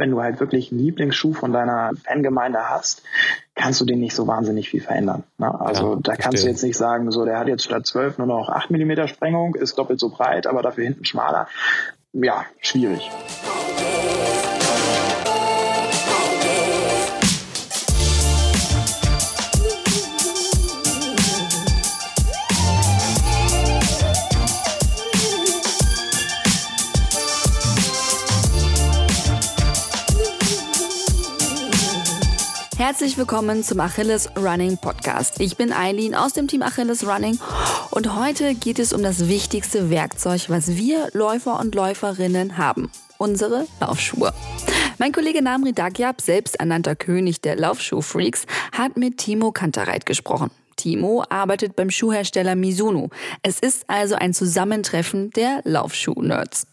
wenn 0.00 0.10
du 0.10 0.20
halt 0.20 0.40
wirklich 0.40 0.72
einen 0.72 0.80
Lieblingsschuh 0.80 1.34
von 1.34 1.52
deiner 1.52 1.90
Fangemeinde 2.04 2.68
hast, 2.68 3.02
kannst 3.54 3.80
du 3.80 3.84
den 3.84 4.00
nicht 4.00 4.16
so 4.16 4.26
wahnsinnig 4.26 4.68
viel 4.70 4.80
verändern. 4.80 5.24
Ne? 5.38 5.60
Also 5.60 5.94
ja, 5.94 6.00
da 6.02 6.12
kannst 6.12 6.22
verstehe. 6.22 6.44
du 6.44 6.50
jetzt 6.50 6.62
nicht 6.62 6.76
sagen, 6.76 7.10
so 7.12 7.24
der 7.24 7.38
hat 7.38 7.46
jetzt 7.46 7.64
statt 7.64 7.86
12 7.86 8.18
nur 8.18 8.26
noch 8.26 8.48
8 8.48 8.70
mm 8.70 9.06
Sprengung, 9.06 9.54
ist 9.54 9.78
doppelt 9.78 10.00
so 10.00 10.08
breit, 10.08 10.46
aber 10.46 10.62
dafür 10.62 10.84
hinten 10.84 11.04
schmaler. 11.04 11.46
Ja, 12.12 12.44
schwierig. 12.60 13.08
Herzlich 32.90 33.16
willkommen 33.16 33.62
zum 33.62 33.78
Achilles 33.78 34.28
Running 34.36 34.76
Podcast. 34.76 35.40
Ich 35.40 35.56
bin 35.56 35.72
Eileen 35.72 36.12
aus 36.16 36.32
dem 36.32 36.48
Team 36.48 36.60
Achilles 36.60 37.06
Running 37.06 37.38
und 37.92 38.16
heute 38.16 38.56
geht 38.56 38.80
es 38.80 38.92
um 38.92 39.00
das 39.00 39.28
wichtigste 39.28 39.90
Werkzeug, 39.90 40.50
was 40.50 40.74
wir 40.76 41.08
Läufer 41.12 41.60
und 41.60 41.76
Läuferinnen 41.76 42.58
haben. 42.58 42.90
Unsere 43.16 43.68
Laufschuhe. 43.80 44.32
Mein 44.98 45.12
Kollege 45.12 45.40
Namri 45.40 45.72
Dagyab, 45.72 46.20
selbsternannter 46.20 46.96
König 46.96 47.40
der 47.40 47.54
Laufschuhfreaks, 47.54 48.46
hat 48.72 48.96
mit 48.96 49.18
Timo 49.18 49.52
Kantereit 49.52 50.04
gesprochen. 50.04 50.50
Timo 50.74 51.22
arbeitet 51.28 51.76
beim 51.76 51.90
Schuhhersteller 51.90 52.56
Mizuno. 52.56 53.10
Es 53.44 53.60
ist 53.60 53.84
also 53.88 54.16
ein 54.16 54.34
Zusammentreffen 54.34 55.30
der 55.30 55.60
Laufschuh-Nerds. 55.62 56.66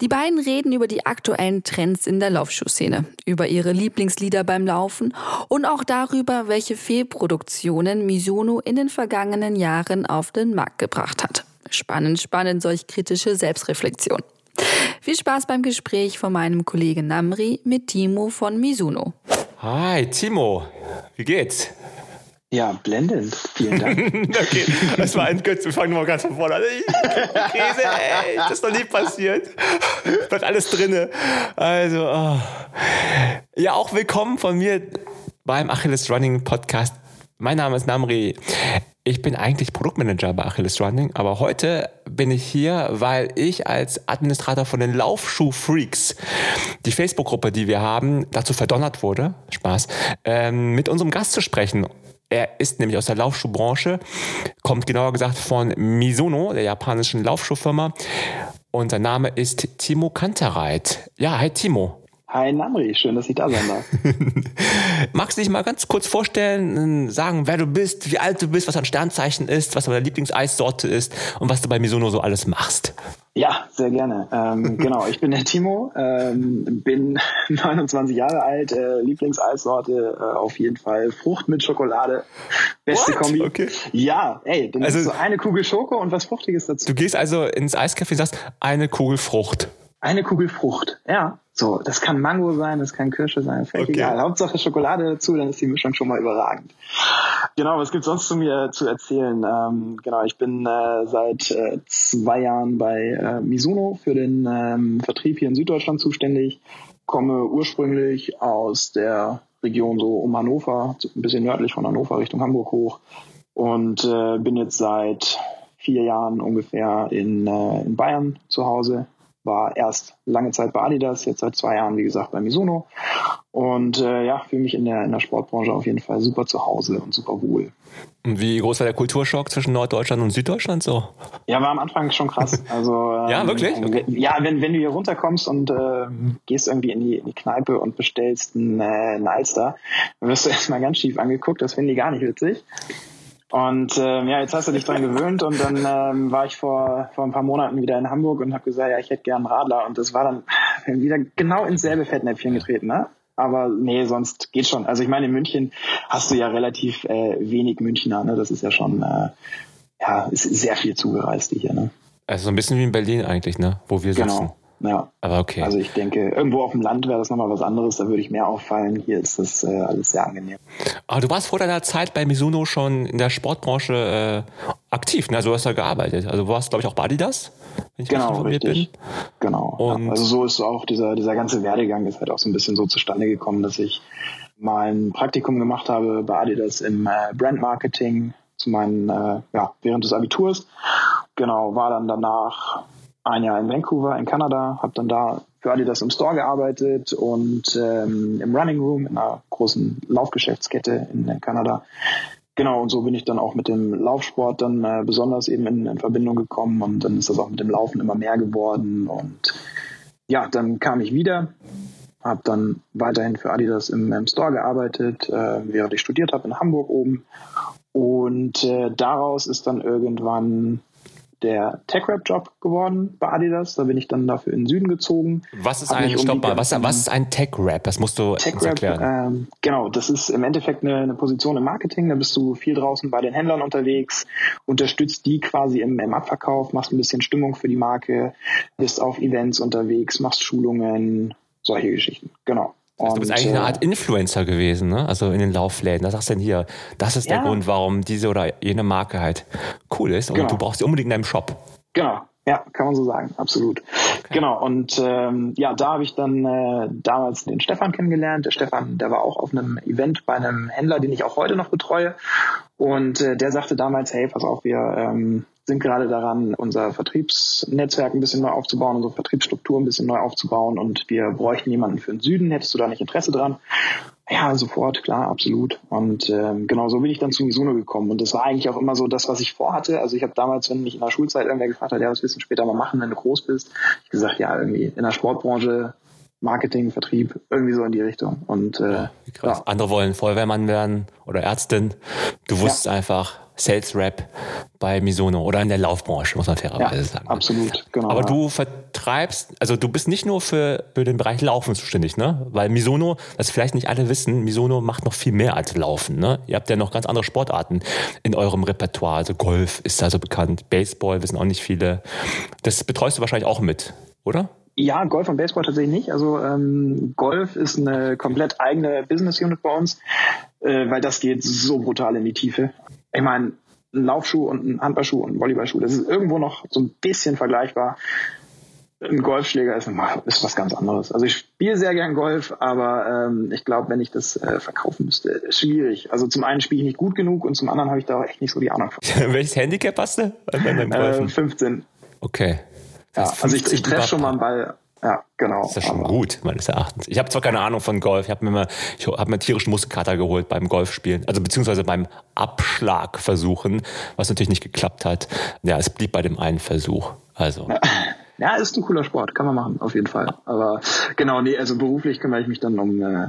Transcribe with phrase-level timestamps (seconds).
[0.00, 5.14] Die beiden reden über die aktuellen Trends in der Laufschuhszene, über ihre Lieblingslieder beim Laufen
[5.48, 11.44] und auch darüber, welche Fehlproduktionen Mizuno in den vergangenen Jahren auf den Markt gebracht hat.
[11.70, 14.20] Spannend, spannend, solch kritische Selbstreflexion.
[15.00, 19.12] Viel Spaß beim Gespräch von meinem Kollegen Namri mit Timo von Mizuno.
[19.58, 20.64] Hi, Timo.
[21.16, 21.70] Wie geht's?
[22.54, 23.34] Ja, blendend.
[23.56, 23.98] Vielen Dank.
[24.40, 24.64] okay,
[24.96, 25.64] das war ein Götz.
[25.64, 26.62] Wir fangen mal ganz von vorne an.
[27.50, 29.50] Käse, ey, das ist noch nie passiert.
[30.28, 31.10] Bleibt alles drinne.
[31.56, 32.38] Also, oh.
[33.56, 34.82] ja, auch willkommen von mir
[35.44, 36.94] beim Achilles Running Podcast.
[37.38, 38.36] Mein Name ist Namri.
[39.02, 44.06] Ich bin eigentlich Produktmanager bei Achilles Running, aber heute bin ich hier, weil ich als
[44.06, 46.14] Administrator von den Laufschuh-Freaks,
[46.86, 49.88] die Facebook-Gruppe, die wir haben, dazu verdonnert wurde, Spaß,
[50.24, 51.84] ähm, mit unserem Gast zu sprechen.
[52.30, 54.00] Er ist nämlich aus der Laufschuhbranche,
[54.62, 57.92] kommt genauer gesagt von Misono, der japanischen Laufschuhfirma.
[58.70, 61.10] Und sein Name ist Timo Kantereit.
[61.16, 62.03] Ja, hi Timo.
[62.34, 63.84] Hi Namri, schön, dass ich da sein darf.
[65.12, 68.66] Magst du dich mal ganz kurz vorstellen, sagen, wer du bist, wie alt du bist,
[68.66, 72.48] was dein Sternzeichen ist, was deine Lieblingseissorte ist und was du bei Misono so alles
[72.48, 72.92] machst?
[73.34, 74.26] Ja, sehr gerne.
[74.32, 77.20] Ähm, genau, ich bin der Timo, ähm, bin
[77.50, 82.24] 29 Jahre alt, äh, Lieblingseissorte äh, auf jeden Fall Frucht mit Schokolade.
[82.84, 83.20] Beste What?
[83.20, 83.42] Kombi.
[83.42, 83.68] Okay.
[83.92, 86.86] Ja, ey, dann also, ist so eine Kugel Schoko und was Fruchtiges dazu.
[86.86, 89.68] Du gehst also ins Eiscafé und sagst, eine Kugel Frucht.
[90.04, 91.38] Eine Kugel Frucht, ja.
[91.54, 94.00] So, das kann Mango sein, das kann Kirsche sein, völlig okay.
[94.00, 94.20] egal.
[94.20, 96.74] Hauptsache Schokolade dazu, dann ist die Mischung schon mal überragend.
[97.56, 99.42] Genau, was gibt's sonst zu mir zu erzählen?
[99.42, 105.00] Ähm, genau, ich bin äh, seit äh, zwei Jahren bei äh, Mizuno für den ähm,
[105.00, 106.60] Vertrieb hier in Süddeutschland zuständig,
[107.06, 112.72] komme ursprünglich aus der Region so um Hannover, ein bisschen nördlich von Hannover Richtung Hamburg
[112.72, 113.00] hoch
[113.54, 115.38] und äh, bin jetzt seit
[115.78, 119.06] vier Jahren ungefähr in, äh, in Bayern zu Hause
[119.44, 122.86] war erst lange Zeit bei Adidas, jetzt seit zwei Jahren, wie gesagt, bei Mizuno.
[123.52, 126.66] Und äh, ja, fühle mich in der, in der Sportbranche auf jeden Fall super zu
[126.66, 127.70] Hause und super wohl.
[128.24, 131.04] Und wie groß war der Kulturschock zwischen Norddeutschland und Süddeutschland so?
[131.46, 132.62] Ja, war am Anfang schon krass.
[132.70, 133.76] Also, ähm, ja, wirklich?
[133.76, 134.04] Okay.
[134.08, 136.06] Ja, wenn, wenn du hier runterkommst und äh,
[136.46, 139.76] gehst irgendwie in die, in die Kneipe und bestellst einen, äh, einen Alster,
[140.20, 142.64] dann wirst du erstmal ganz schief angeguckt, das finden die gar nicht witzig.
[143.54, 147.08] Und ähm, ja, jetzt hast du dich dran gewöhnt und dann ähm, war ich vor,
[147.14, 149.46] vor ein paar Monaten wieder in Hamburg und habe gesagt, ja, ich hätte gern einen
[149.46, 150.42] Radler und das war dann
[151.00, 153.06] wieder genau ins selbe Fettnäpfchen getreten, ne?
[153.36, 154.86] Aber nee, sonst geht schon.
[154.86, 155.70] Also ich meine, in München
[156.08, 158.34] hast du ja relativ äh, wenig Münchner, ne?
[158.34, 159.28] Das ist ja schon, äh,
[160.00, 161.90] ja, ist sehr viel zugereist hier, ne?
[162.26, 163.78] Also so ein bisschen wie in Berlin eigentlich, ne?
[163.86, 164.56] Wo wir genau.
[164.80, 165.08] Ja.
[165.20, 165.62] Aber okay.
[165.62, 168.30] Also ich denke, irgendwo auf dem Land wäre das nochmal was anderes, da würde ich
[168.30, 169.02] mehr auffallen.
[169.04, 170.58] Hier ist das äh, alles sehr angenehm.
[171.06, 174.50] Aber du warst vor deiner Zeit bei Mizuno schon in der Sportbranche äh,
[174.90, 175.38] aktiv, ne?
[175.38, 176.26] Also du hast da gearbeitet.
[176.26, 177.52] Also du warst, glaube ich, auch bei Adidas,
[177.96, 178.90] wenn ich genau, richtig.
[178.92, 179.00] bin.
[179.40, 179.76] Genau.
[179.78, 182.52] Und ja, also so ist auch dieser, dieser ganze Werdegang ist halt auch so ein
[182.52, 184.02] bisschen so zustande gekommen, dass ich
[184.58, 190.04] mal ein Praktikum gemacht habe bei Adidas im äh, Brandmarketing zu meinen, äh, ja, während
[190.04, 190.66] des Abiturs.
[191.36, 192.84] Genau, war dann danach
[193.24, 197.74] ein Jahr in Vancouver in Kanada, habe dann da für Adidas im Store gearbeitet und
[197.74, 201.84] ähm, im Running Room in einer großen Laufgeschäftskette in, Kanada.
[202.54, 205.86] Genau, und so bin ich dann auch mit dem Laufsport dann äh, besonders eben in,
[205.86, 209.54] in Verbindung gekommen und dann ist das auch mit dem Laufen immer mehr geworden und
[210.28, 211.48] ja, dann kam ich wieder,
[212.22, 216.60] habe dann weiterhin für Adidas im, im Store gearbeitet, äh, während ich studiert habe in
[216.60, 217.24] Hamburg oben
[217.92, 220.80] und äh, daraus ist dann irgendwann
[221.44, 223.74] der Tech-Rap-Job geworden bei Adidas.
[223.74, 225.42] Da bin ich dann dafür in den Süden gezogen.
[225.52, 227.84] Was ist ein, stopp mal, was, was ist ein Tech-Rap?
[227.84, 229.00] Das musst du Tech erklären.
[229.02, 232.08] Ähm, genau, das ist im Endeffekt eine, eine, Position im Marketing.
[232.08, 234.26] Da bist du viel draußen bei den Händlern unterwegs,
[234.66, 238.34] unterstützt die quasi im, im Abverkauf, machst ein bisschen Stimmung für die Marke,
[238.76, 242.74] bist auf Events unterwegs, machst Schulungen, solche Geschichten, genau.
[242.98, 245.08] Also du bist eigentlich eine Art äh, Influencer gewesen, ne?
[245.08, 246.04] Also in den Laufläden.
[246.04, 246.66] Da sagst du denn hier,
[246.98, 247.36] das ist ja.
[247.36, 249.46] der Grund, warum diese oder jene Marke halt
[249.98, 250.48] cool ist und genau.
[250.48, 251.56] du brauchst sie unbedingt in deinem Shop.
[251.92, 253.80] Genau, ja, kann man so sagen, absolut.
[253.80, 254.34] Okay.
[254.34, 258.46] Genau, und ähm, ja, da habe ich dann äh, damals den Stefan kennengelernt.
[258.46, 261.56] Der Stefan, der war auch auf einem Event bei einem Händler, den ich auch heute
[261.56, 262.14] noch betreue.
[262.76, 268.14] Und äh, der sagte damals, hey, pass auf, wir ähm, sind gerade daran, unser Vertriebsnetzwerk
[268.14, 272.12] ein bisschen neu aufzubauen, unsere Vertriebsstruktur ein bisschen neu aufzubauen und wir bräuchten jemanden für
[272.12, 272.50] den Süden.
[272.50, 273.56] Hättest du da nicht Interesse dran?
[274.28, 275.80] Ja, sofort, klar, absolut.
[275.90, 278.10] Und ähm, genau so bin ich dann zu Mizuno gekommen.
[278.10, 280.00] Und das war eigentlich auch immer so das, was ich vorhatte.
[280.00, 282.36] Also ich habe damals, wenn mich in der Schulzeit irgendwer gefragt hat, ja, was willst
[282.36, 283.70] du später mal machen, wenn du groß bist,
[284.04, 285.94] ich gesagt, ja, irgendwie in der Sportbranche
[286.40, 288.42] Marketing, Vertrieb, irgendwie so in die Richtung.
[288.46, 289.10] Und äh, ja,
[289.42, 289.62] ja.
[289.64, 291.94] andere wollen Feuerwehrmann werden oder Ärztin.
[292.48, 292.92] Du wusstest ja.
[292.92, 294.28] einfach Sales Rep
[294.78, 297.28] bei Misono oder in der Laufbranche, muss man fairerweise ja, sagen.
[297.28, 298.10] Absolut, genau.
[298.10, 302.46] Aber du vertreibst, also du bist nicht nur für, für den Bereich Laufen zuständig, ne?
[302.50, 306.40] Weil Misono, das vielleicht nicht alle wissen, Misono macht noch viel mehr als Laufen, ne?
[306.46, 307.80] Ihr habt ja noch ganz andere Sportarten
[308.22, 309.16] in eurem Repertoire.
[309.16, 312.02] Also Golf ist da so bekannt, Baseball wissen auch nicht viele.
[312.62, 314.48] Das betreust du wahrscheinlich auch mit, oder?
[314.76, 316.10] Ja, Golf und Baseball tatsächlich nicht.
[316.10, 320.00] Also ähm, Golf ist eine komplett eigene Business Unit bei uns,
[320.60, 322.72] äh, weil das geht so brutal in die Tiefe.
[323.14, 323.52] Ich meine,
[323.94, 327.36] ein Laufschuh und ein Handballschuh und ein Volleyballschuh, das ist irgendwo noch so ein bisschen
[327.36, 327.96] vergleichbar.
[329.00, 329.88] Ein Golfschläger ist,
[330.24, 331.12] ist was ganz anderes.
[331.12, 335.04] Also ich spiele sehr gern Golf, aber ähm, ich glaube, wenn ich das äh, verkaufen
[335.06, 336.10] müsste, ist schwierig.
[336.10, 338.24] Also zum einen spiele ich nicht gut genug und zum anderen habe ich da auch
[338.24, 339.02] echt nicht so die Ahnung von.
[339.32, 340.32] Welches Handicap hast du?
[340.52, 341.84] Äh, 15.
[342.20, 342.60] Okay.
[343.14, 344.74] Ja, also ich, ich treffe schon mal einen Ball.
[345.04, 345.60] Ja, genau.
[345.60, 346.08] Das ist ja schon aber.
[346.08, 347.06] gut, meines Erachtens.
[347.08, 348.68] Ich habe zwar keine Ahnung von Golf, ich habe mir mal,
[348.98, 353.82] ich habe mir tierischen Muskelkater geholt beim Golfspielen, also beziehungsweise beim Abschlagversuchen,
[354.16, 355.28] was natürlich nicht geklappt hat.
[355.62, 357.12] Ja, es blieb bei dem einen Versuch.
[357.34, 357.68] Also.
[357.68, 357.80] Ja.
[358.36, 360.34] Ja, ist ein cooler Sport, kann man machen, auf jeden Fall.
[360.44, 360.80] Aber
[361.14, 363.28] genau, nee, also beruflich kümmere ich mich dann um äh,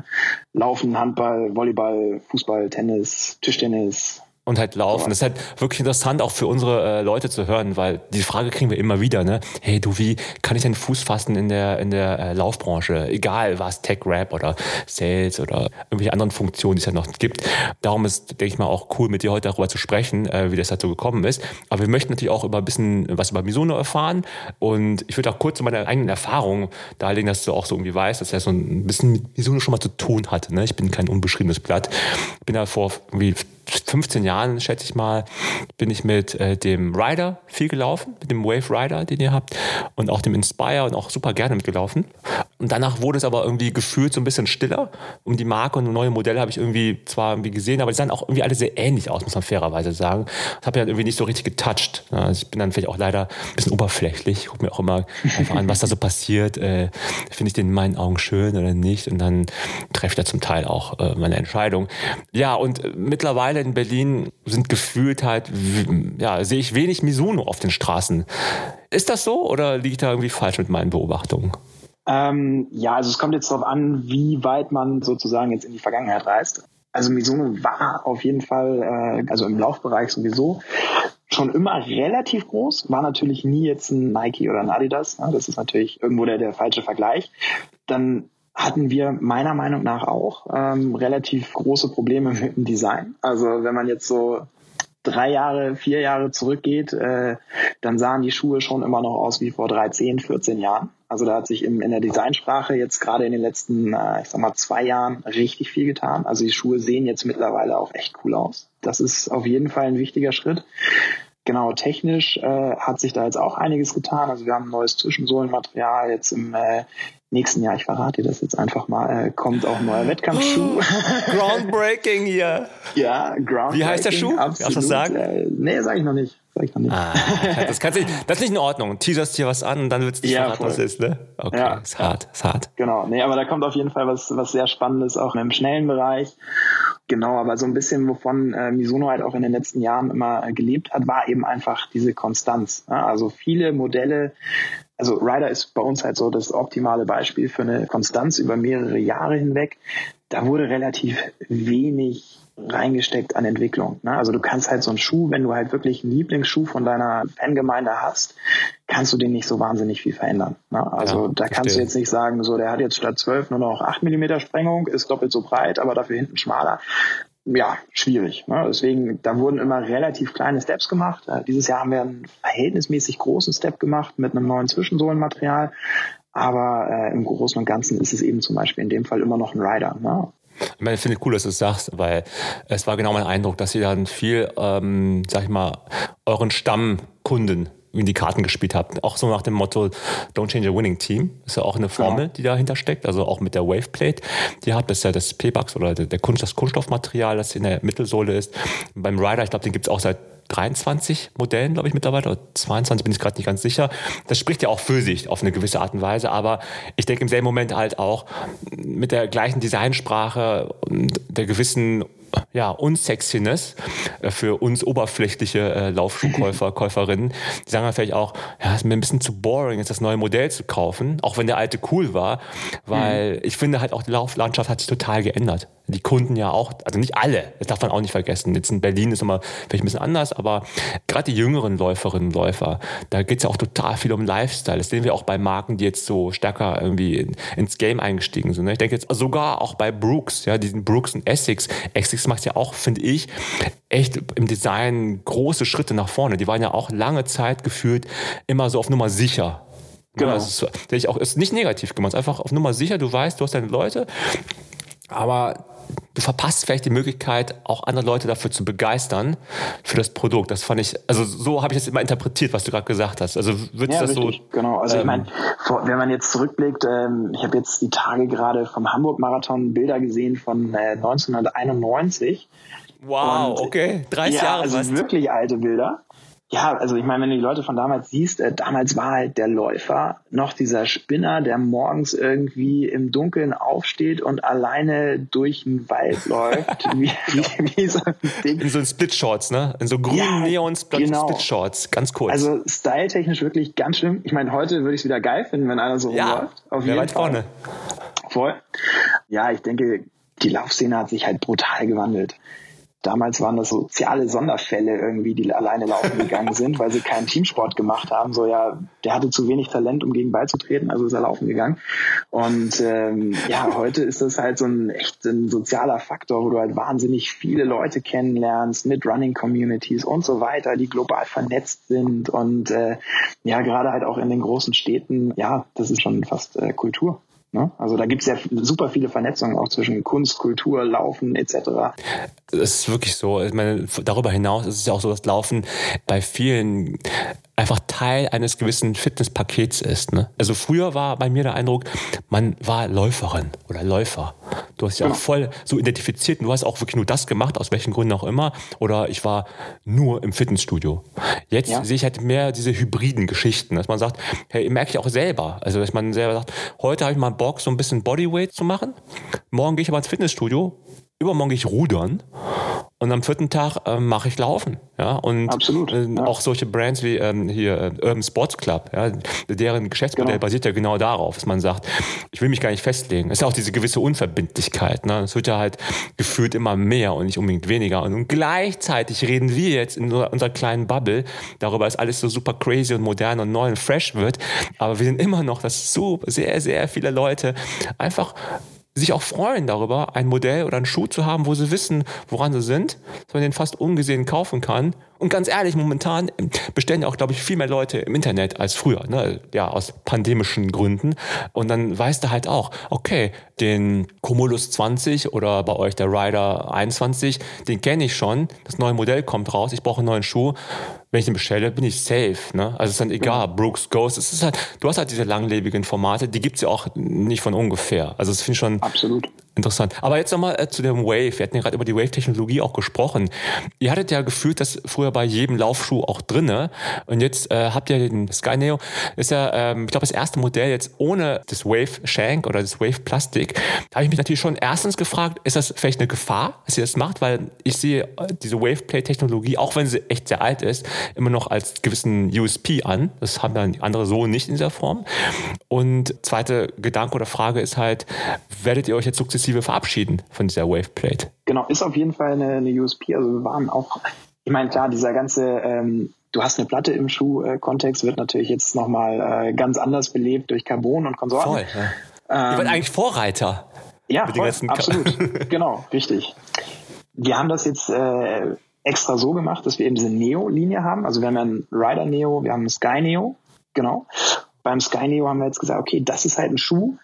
[0.54, 5.10] Laufen, Handball, Volleyball, Fußball, Tennis, Tischtennis, und halt laufen.
[5.10, 8.52] Das ist halt wirklich interessant auch für unsere äh, Leute zu hören, weil die Frage
[8.52, 9.40] kriegen wir immer wieder, ne?
[9.62, 13.10] Hey, du, wie kann ich denn Fuß fassen in der in der äh, Laufbranche?
[13.10, 14.56] Egal, was Tech Rap oder
[14.86, 17.42] Sales oder irgendwelche anderen Funktionen, die es ja noch gibt.
[17.82, 20.56] Darum ist, denke ich mal, auch cool, mit dir heute darüber zu sprechen, äh, wie
[20.56, 21.42] das dazu gekommen ist.
[21.70, 24.26] Aber wir möchten natürlich auch über ein bisschen was über Misono erfahren
[24.60, 26.70] und ich würde auch kurz zu meiner eigenen Erfahrung
[27.00, 29.72] darlegen, dass du auch so irgendwie weißt, dass er so ein bisschen mit Misono schon
[29.72, 30.54] mal zu tun hatte.
[30.54, 30.64] Ne?
[30.64, 31.90] Ich bin kein unbeschriebenes Blatt.
[32.40, 33.34] Ich bin da vor irgendwie
[33.68, 35.26] 15 Jahren, schätze ich mal,
[35.78, 39.56] bin ich mit äh, dem Rider viel gelaufen, mit dem Wave Rider, den ihr habt,
[39.96, 42.06] und auch dem Inspire und auch super gerne mitgelaufen.
[42.58, 44.92] Und danach wurde es aber irgendwie gefühlt so ein bisschen stiller.
[45.24, 48.12] Um die Marke und neue Modelle habe ich irgendwie zwar irgendwie gesehen, aber die sahen
[48.12, 50.26] auch irgendwie alle sehr ähnlich aus, muss man fairerweise sagen.
[50.26, 52.06] Das habe ich halt irgendwie nicht so richtig getoucht.
[52.12, 54.40] Also ich bin dann vielleicht auch leider ein bisschen oberflächlich.
[54.40, 55.06] Ich gucke mir auch immer
[55.38, 56.58] einfach an, was da so passiert.
[56.58, 56.90] Äh,
[57.30, 59.08] Finde ich den in meinen Augen schön oder nicht?
[59.08, 59.46] Und dann
[59.94, 61.88] treffe ich da zum Teil auch äh, meine Entscheidung.
[62.32, 62.92] Ja, und äh,
[63.56, 65.52] mittlerweile in Berlin sind gefühlt halt,
[66.18, 68.26] ja, sehe ich wenig Misuno auf den Straßen.
[68.90, 71.52] Ist das so oder liege ich da irgendwie falsch mit meinen Beobachtungen?
[72.08, 75.80] Ähm, ja, also es kommt jetzt darauf an, wie weit man sozusagen jetzt in die
[75.80, 76.68] Vergangenheit reist.
[76.92, 80.62] Also Mizuno war auf jeden Fall, äh, also im Laufbereich sowieso,
[81.28, 85.20] schon immer relativ groß, war natürlich nie jetzt ein Nike oder ein Adidas.
[85.20, 85.30] Ne?
[85.34, 87.32] Das ist natürlich irgendwo der, der falsche Vergleich.
[87.88, 93.16] Dann hatten wir meiner Meinung nach auch ähm, relativ große Probleme mit dem Design.
[93.22, 94.48] Also wenn man jetzt so
[95.06, 97.36] drei Jahre, vier Jahre zurückgeht, äh,
[97.82, 100.90] dann sahen die Schuhe schon immer noch aus wie vor 13, 14 Jahren.
[101.08, 104.30] Also da hat sich im, in der Designsprache jetzt gerade in den letzten, äh, ich
[104.30, 106.26] sag mal, zwei Jahren richtig viel getan.
[106.26, 108.70] Also die Schuhe sehen jetzt mittlerweile auch echt cool aus.
[108.82, 110.64] Das ist auf jeden Fall ein wichtiger Schritt.
[111.46, 114.32] Genau, technisch äh, hat sich da jetzt auch einiges getan.
[114.32, 116.86] Also wir haben ein neues Zwischensohlenmaterial jetzt im äh,
[117.30, 120.80] nächsten Jahr, ich verrate dir das jetzt einfach mal, äh, kommt auch ein neuer Wettkampfschuh.
[121.28, 122.68] Groundbreaking hier.
[122.96, 123.80] Ja, Groundbreaking.
[123.80, 124.38] Wie heißt der Schuh?
[124.38, 124.72] Absolut.
[124.72, 125.16] Du das sagen?
[125.16, 126.36] Äh, nee, sag ich noch nicht.
[126.56, 126.94] Sag ich noch nicht.
[126.94, 127.14] Ah,
[127.68, 128.98] das, kannst du, das ist nicht in Ordnung.
[128.98, 131.20] Teaserst dir was an und dann wird es nicht ja, verraten, was ist, ne?
[131.38, 131.76] Okay, ja.
[131.76, 132.70] ist hart, ist hart.
[132.78, 135.86] Genau, nee, aber da kommt auf jeden Fall was, was sehr Spannendes auch im schnellen
[135.86, 136.30] Bereich.
[137.10, 140.48] Genau, aber so ein bisschen, wovon äh, Misono halt auch in den letzten Jahren immer
[140.48, 142.86] äh, gelebt hat, war eben einfach diese Konstanz.
[142.90, 143.06] Ja?
[143.06, 144.32] Also viele Modelle
[144.98, 148.98] also Rider ist bei uns halt so das optimale Beispiel für eine Konstanz über mehrere
[148.98, 149.78] Jahre hinweg.
[150.30, 151.18] Da wurde relativ
[151.50, 154.00] wenig reingesteckt an Entwicklung.
[154.04, 154.16] Ne?
[154.16, 157.24] Also du kannst halt so einen Schuh, wenn du halt wirklich einen Lieblingsschuh von deiner
[157.38, 158.36] Fangemeinde hast,
[158.88, 160.56] kannst du den nicht so wahnsinnig viel verändern.
[160.70, 160.94] Ne?
[160.94, 161.78] Also ja, da kannst verstehe.
[161.78, 164.88] du jetzt nicht sagen, so der hat jetzt statt 12 nur noch 8 Millimeter Sprengung,
[164.88, 166.80] ist doppelt so breit, aber dafür hinten schmaler
[167.46, 168.48] ja, schwierig.
[168.48, 168.64] Ne?
[168.68, 171.28] Deswegen, da wurden immer relativ kleine Steps gemacht.
[171.28, 175.72] Äh, dieses Jahr haben wir einen verhältnismäßig großen Step gemacht mit einem neuen Zwischensohlenmaterial.
[176.34, 179.38] Aber äh, im Großen und Ganzen ist es eben zum Beispiel in dem Fall immer
[179.38, 179.96] noch ein Rider.
[180.02, 180.28] Ne?
[180.60, 182.24] Ich meine, ich finde es cool, dass du es sagst, weil
[182.68, 185.78] es war genau mein Eindruck, dass ihr dann viel, ähm, sag ich mal,
[186.26, 187.70] euren Stammkunden
[188.00, 189.04] in die Karten gespielt habt.
[189.04, 189.90] Auch so nach dem Motto
[190.36, 191.32] Don't change a winning team.
[191.46, 193.06] Ist ja auch eine Formel, die dahinter steckt.
[193.06, 194.22] Also auch mit der Waveplate,
[194.64, 197.64] die ihr habt, das ist ja das P-Bugs oder der Kunst, das Kunststoffmaterial, das in
[197.64, 198.54] der Mittelsohle ist.
[198.96, 200.18] beim Rider, ich glaube, den gibt es auch seit
[200.50, 203.90] 23 Modellen, glaube ich, mittlerweile, oder 22, bin ich gerade nicht ganz sicher.
[204.28, 206.60] Das spricht ja auch für sich auf eine gewisse Art und Weise, aber
[206.96, 208.26] ich denke im selben Moment halt auch
[208.76, 212.04] mit der gleichen Designsprache und der gewissen
[212.54, 213.76] ja, Unsexiness
[214.22, 217.34] äh, für uns oberflächliche äh, Laufschuhkäufer, Käuferinnen.
[217.66, 218.34] Die sagen dann vielleicht auch,
[218.64, 221.48] ja, ist mir ein bisschen zu boring, jetzt das neue Modell zu kaufen, auch wenn
[221.48, 222.40] der alte cool war,
[222.86, 223.40] weil mhm.
[223.44, 225.68] ich finde halt auch die Lauflandschaft hat sich total geändert.
[225.88, 228.56] Die Kunden ja auch, also nicht alle, das darf man auch nicht vergessen.
[228.56, 230.64] Jetzt in Berlin ist immer vielleicht ein bisschen anders, aber
[231.08, 234.78] gerade die jüngeren Läuferinnen und Läufer, da geht es ja auch total viel um Lifestyle.
[234.78, 238.54] Das sehen wir auch bei Marken, die jetzt so stärker irgendwie in, ins Game eingestiegen
[238.54, 238.66] sind.
[238.66, 238.74] Ne?
[238.74, 241.68] Ich denke jetzt sogar auch bei Brooks, ja, diesen Brooks und Essex.
[241.94, 243.28] Essex macht ja auch, finde ich,
[243.90, 246.38] echt im Design große Schritte nach vorne.
[246.38, 248.08] Die waren ja auch lange Zeit gefühlt
[248.48, 249.66] immer so auf Nummer sicher.
[250.16, 250.32] Genau.
[250.32, 253.40] Ja, das ist, ich auch, ist nicht negativ gemeint, einfach auf Nummer sicher, du weißt,
[253.40, 254.08] du hast deine Leute,
[255.10, 255.75] aber
[256.14, 259.38] du verpasst vielleicht die Möglichkeit, auch andere Leute dafür zu begeistern
[259.84, 260.52] für das Produkt.
[260.52, 263.38] Das fand ich, also so habe ich das immer interpretiert, was du gerade gesagt hast.
[263.38, 264.58] Also würdest ja, das richtig, so?
[264.58, 264.80] Genau.
[264.80, 265.26] Also ähm, ich meine,
[265.84, 270.38] wenn man jetzt zurückblickt, ähm, ich habe jetzt die Tage gerade vom Hamburg-Marathon Bilder gesehen
[270.38, 272.48] von äh, 1991.
[273.02, 274.96] Wow, Und, okay, 30 ja, Jahre also fast.
[274.96, 276.05] wirklich alte Bilder
[276.56, 279.38] ja, also ich meine, wenn du die Leute von damals siehst, äh, damals war halt
[279.38, 285.90] der Läufer noch dieser Spinner, der morgens irgendwie im Dunkeln aufsteht und alleine durch den
[285.90, 288.62] Wald läuft, wie, wie, wie so ein Ding.
[288.62, 289.74] In so Split-Shorts, ne?
[289.80, 292.32] In so grünen ja, Neon-Split-Shorts, ganz kurz.
[292.32, 294.22] Also styletechnisch wirklich ganz schlimm.
[294.24, 296.64] Ich meine, heute würde ich es wieder geil finden, wenn einer so ja, rumläuft.
[296.70, 297.22] Auf jeden weit Fall.
[297.22, 297.44] vorne.
[298.30, 298.56] Voll.
[299.28, 300.06] Ja, ich denke,
[300.42, 302.36] die Laufszene hat sich halt brutal gewandelt.
[303.06, 307.76] Damals waren das soziale Sonderfälle irgendwie, die alleine laufen gegangen sind, weil sie keinen Teamsport
[307.76, 308.34] gemacht haben.
[308.34, 311.78] So ja, der hatte zu wenig Talent, um gegen beizutreten, also ist er laufen gegangen.
[312.32, 316.60] Und ähm, ja, heute ist das halt so ein echt ein sozialer Faktor, wo du
[316.60, 322.30] halt wahnsinnig viele Leute kennenlernst mit Running Communities und so weiter, die global vernetzt sind
[322.30, 322.98] und äh,
[323.44, 327.22] ja, gerade halt auch in den großen Städten, ja, das ist schon fast äh, Kultur.
[327.56, 327.72] Ne?
[327.78, 331.96] Also da gibt es ja super viele Vernetzungen auch zwischen Kunst, Kultur, Laufen etc.
[332.52, 333.42] Das ist wirklich so.
[333.42, 335.66] Ich meine, darüber hinaus ist es ja auch so, dass Laufen
[336.06, 337.00] bei vielen
[337.56, 340.14] einfach Teil eines gewissen Fitnesspakets ist.
[340.14, 340.30] Ne?
[340.38, 341.86] Also früher war bei mir der Eindruck,
[342.30, 344.36] man war Läuferin oder Läufer.
[344.78, 345.18] Du hast ja genau.
[345.18, 348.26] voll so identifiziert und du hast auch wirklich nur das gemacht, aus welchen Gründen auch
[348.26, 348.52] immer.
[348.80, 349.46] Oder ich war
[349.86, 351.04] nur im Fitnessstudio.
[351.48, 351.84] Jetzt ja.
[351.84, 354.20] sehe ich halt mehr diese hybriden Geschichten, dass man sagt,
[354.50, 355.60] hey, merke ich auch selber.
[355.62, 358.66] Also dass man selber sagt, heute habe ich mal Bock, so ein bisschen Bodyweight zu
[358.66, 358.94] machen.
[359.50, 360.78] Morgen gehe ich aber ins Fitnessstudio.
[361.20, 362.22] Übermorgen gehe ich rudern
[362.98, 364.78] und am vierten Tag äh, mache ich Laufen.
[364.98, 365.16] Ja?
[365.16, 366.26] Und Absolut, äh, ja.
[366.26, 369.12] auch solche Brands wie ähm, hier äh, Urban Sports Club, ja?
[369.48, 370.42] deren Geschäftsmodell genau.
[370.42, 371.88] basiert ja genau darauf, dass man sagt,
[372.32, 373.32] ich will mich gar nicht festlegen.
[373.32, 375.06] Es ist auch diese gewisse Unverbindlichkeit.
[375.06, 375.20] Ne?
[375.20, 375.78] Es wird ja halt
[376.18, 378.04] gefühlt immer mehr und nicht unbedingt weniger.
[378.04, 381.24] Und, und gleichzeitig reden wir jetzt in unserer kleinen Bubble
[381.60, 384.38] darüber, dass alles so super crazy und modern und neu und fresh wird.
[384.80, 387.56] Aber wir sind immer noch, dass so sehr, sehr viele Leute
[387.98, 388.36] einfach
[388.98, 392.54] sich auch freuen darüber, ein Modell oder einen Schuh zu haben, wo sie wissen, woran
[392.54, 394.96] sie sind, dass man den fast ungesehen kaufen kann.
[395.18, 396.32] Und ganz ehrlich, momentan
[396.74, 399.40] bestellen ja auch, glaube ich, viel mehr Leute im Internet als früher, ne?
[399.54, 401.16] ja, aus pandemischen Gründen.
[401.54, 406.74] Und dann weißt du halt auch, okay, den Cumulus 20 oder bei euch der Rider
[406.74, 410.54] 21, den kenne ich schon, das neue Modell kommt raus, ich brauche einen neuen Schuh
[411.16, 412.36] wenn ich den bestelle, bin ich safe.
[412.54, 412.76] Ne?
[412.78, 415.86] Also es ist dann egal, Brooks, Ghost, es ist halt, du hast halt diese langlebigen
[415.86, 418.16] Formate, die gibt es ja auch nicht von ungefähr.
[418.18, 419.30] Also das finde ich schon Absolut.
[419.56, 419.96] Interessant.
[420.04, 421.40] Aber jetzt nochmal äh, zu dem Wave.
[421.40, 423.30] Wir hatten ja gerade über die Wave-Technologie auch gesprochen.
[423.80, 426.72] Ihr hattet ja gefühlt das früher bei jedem Laufschuh auch drinne.
[427.06, 428.80] Und jetzt äh, habt ihr den Sky Neo.
[429.16, 432.82] Ist ja, ähm, ich glaube, das erste Modell jetzt ohne das Wave Shank oder das
[432.82, 433.54] Wave Plastik.
[433.92, 436.84] Da habe ich mich natürlich schon erstens gefragt, ist das vielleicht eine Gefahr, dass ihr
[436.84, 437.22] das macht?
[437.22, 440.86] Weil ich sehe äh, diese Wave Play Technologie, auch wenn sie echt sehr alt ist,
[441.16, 443.10] immer noch als gewissen USP an.
[443.22, 445.06] Das haben dann andere so nicht in dieser Form.
[445.70, 448.06] Und zweite Gedanke oder Frage ist halt,
[448.62, 451.32] werdet ihr euch jetzt sukzessive sukzessive verabschieden von dieser Waveplate.
[451.46, 453.16] Genau, ist auf jeden Fall eine, eine USP.
[453.16, 454.00] Also wir waren auch,
[454.44, 458.76] ich meine, klar, dieser ganze, ähm, du hast eine Platte im Schuh-Kontext, wird natürlich jetzt
[458.76, 461.52] nochmal äh, ganz anders belebt durch Carbon und Konsorten.
[461.52, 461.66] Voll,
[462.30, 462.54] ja.
[462.54, 463.68] Ähm, Ihr eigentlich Vorreiter.
[464.08, 465.50] Ja, voll, absolut.
[465.50, 466.36] genau, richtig.
[467.14, 471.06] Wir haben das jetzt äh, extra so gemacht, dass wir eben diese Neo-Linie haben.
[471.06, 473.36] Also wir haben ja einen Rider Neo, wir haben einen Sky Neo,
[473.74, 474.06] genau.
[474.64, 476.98] beim Sky Neo haben wir jetzt gesagt, okay, das ist halt ein Schuh,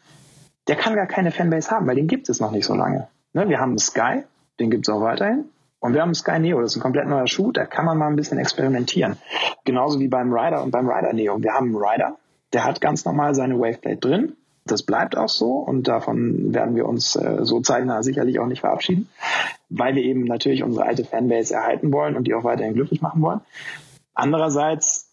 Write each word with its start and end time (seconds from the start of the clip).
der 0.67 0.75
kann 0.75 0.95
gar 0.95 1.07
keine 1.07 1.31
Fanbase 1.31 1.71
haben, 1.71 1.87
weil 1.87 1.95
den 1.95 2.07
gibt 2.07 2.29
es 2.29 2.39
noch 2.39 2.51
nicht 2.51 2.65
so 2.65 2.75
lange. 2.75 3.07
Ne, 3.33 3.49
wir 3.49 3.59
haben 3.59 3.77
Sky, 3.77 4.23
den 4.59 4.69
gibt 4.69 4.87
es 4.87 4.93
auch 4.93 5.01
weiterhin. 5.01 5.45
Und 5.79 5.95
wir 5.95 6.01
haben 6.01 6.13
Sky 6.13 6.37
Neo, 6.39 6.61
das 6.61 6.73
ist 6.73 6.77
ein 6.77 6.83
komplett 6.83 7.07
neuer 7.07 7.27
Schuh, 7.27 7.51
da 7.51 7.65
kann 7.65 7.85
man 7.85 7.97
mal 7.97 8.07
ein 8.07 8.15
bisschen 8.15 8.37
experimentieren. 8.37 9.17
Genauso 9.65 9.99
wie 9.99 10.07
beim 10.07 10.31
Rider 10.31 10.61
und 10.61 10.69
beim 10.69 10.87
Rider 10.87 11.11
Neo. 11.11 11.41
Wir 11.41 11.53
haben 11.53 11.75
einen 11.75 11.75
Rider, 11.75 12.17
der 12.53 12.65
hat 12.65 12.81
ganz 12.81 13.03
normal 13.03 13.33
seine 13.33 13.59
Waveplate 13.59 13.97
drin. 13.97 14.33
Das 14.63 14.83
bleibt 14.83 15.17
auch 15.17 15.29
so 15.29 15.53
und 15.53 15.87
davon 15.87 16.53
werden 16.53 16.75
wir 16.75 16.87
uns 16.87 17.15
äh, 17.15 17.39
so 17.41 17.61
zeitnah 17.61 18.03
sicherlich 18.03 18.39
auch 18.39 18.45
nicht 18.45 18.59
verabschieden, 18.59 19.09
weil 19.69 19.95
wir 19.95 20.03
eben 20.03 20.25
natürlich 20.25 20.61
unsere 20.61 20.85
alte 20.85 21.03
Fanbase 21.03 21.55
erhalten 21.55 21.91
wollen 21.91 22.15
und 22.15 22.25
die 22.25 22.35
auch 22.35 22.43
weiterhin 22.43 22.75
glücklich 22.75 23.01
machen 23.01 23.23
wollen. 23.23 23.41
Andererseits 24.13 25.09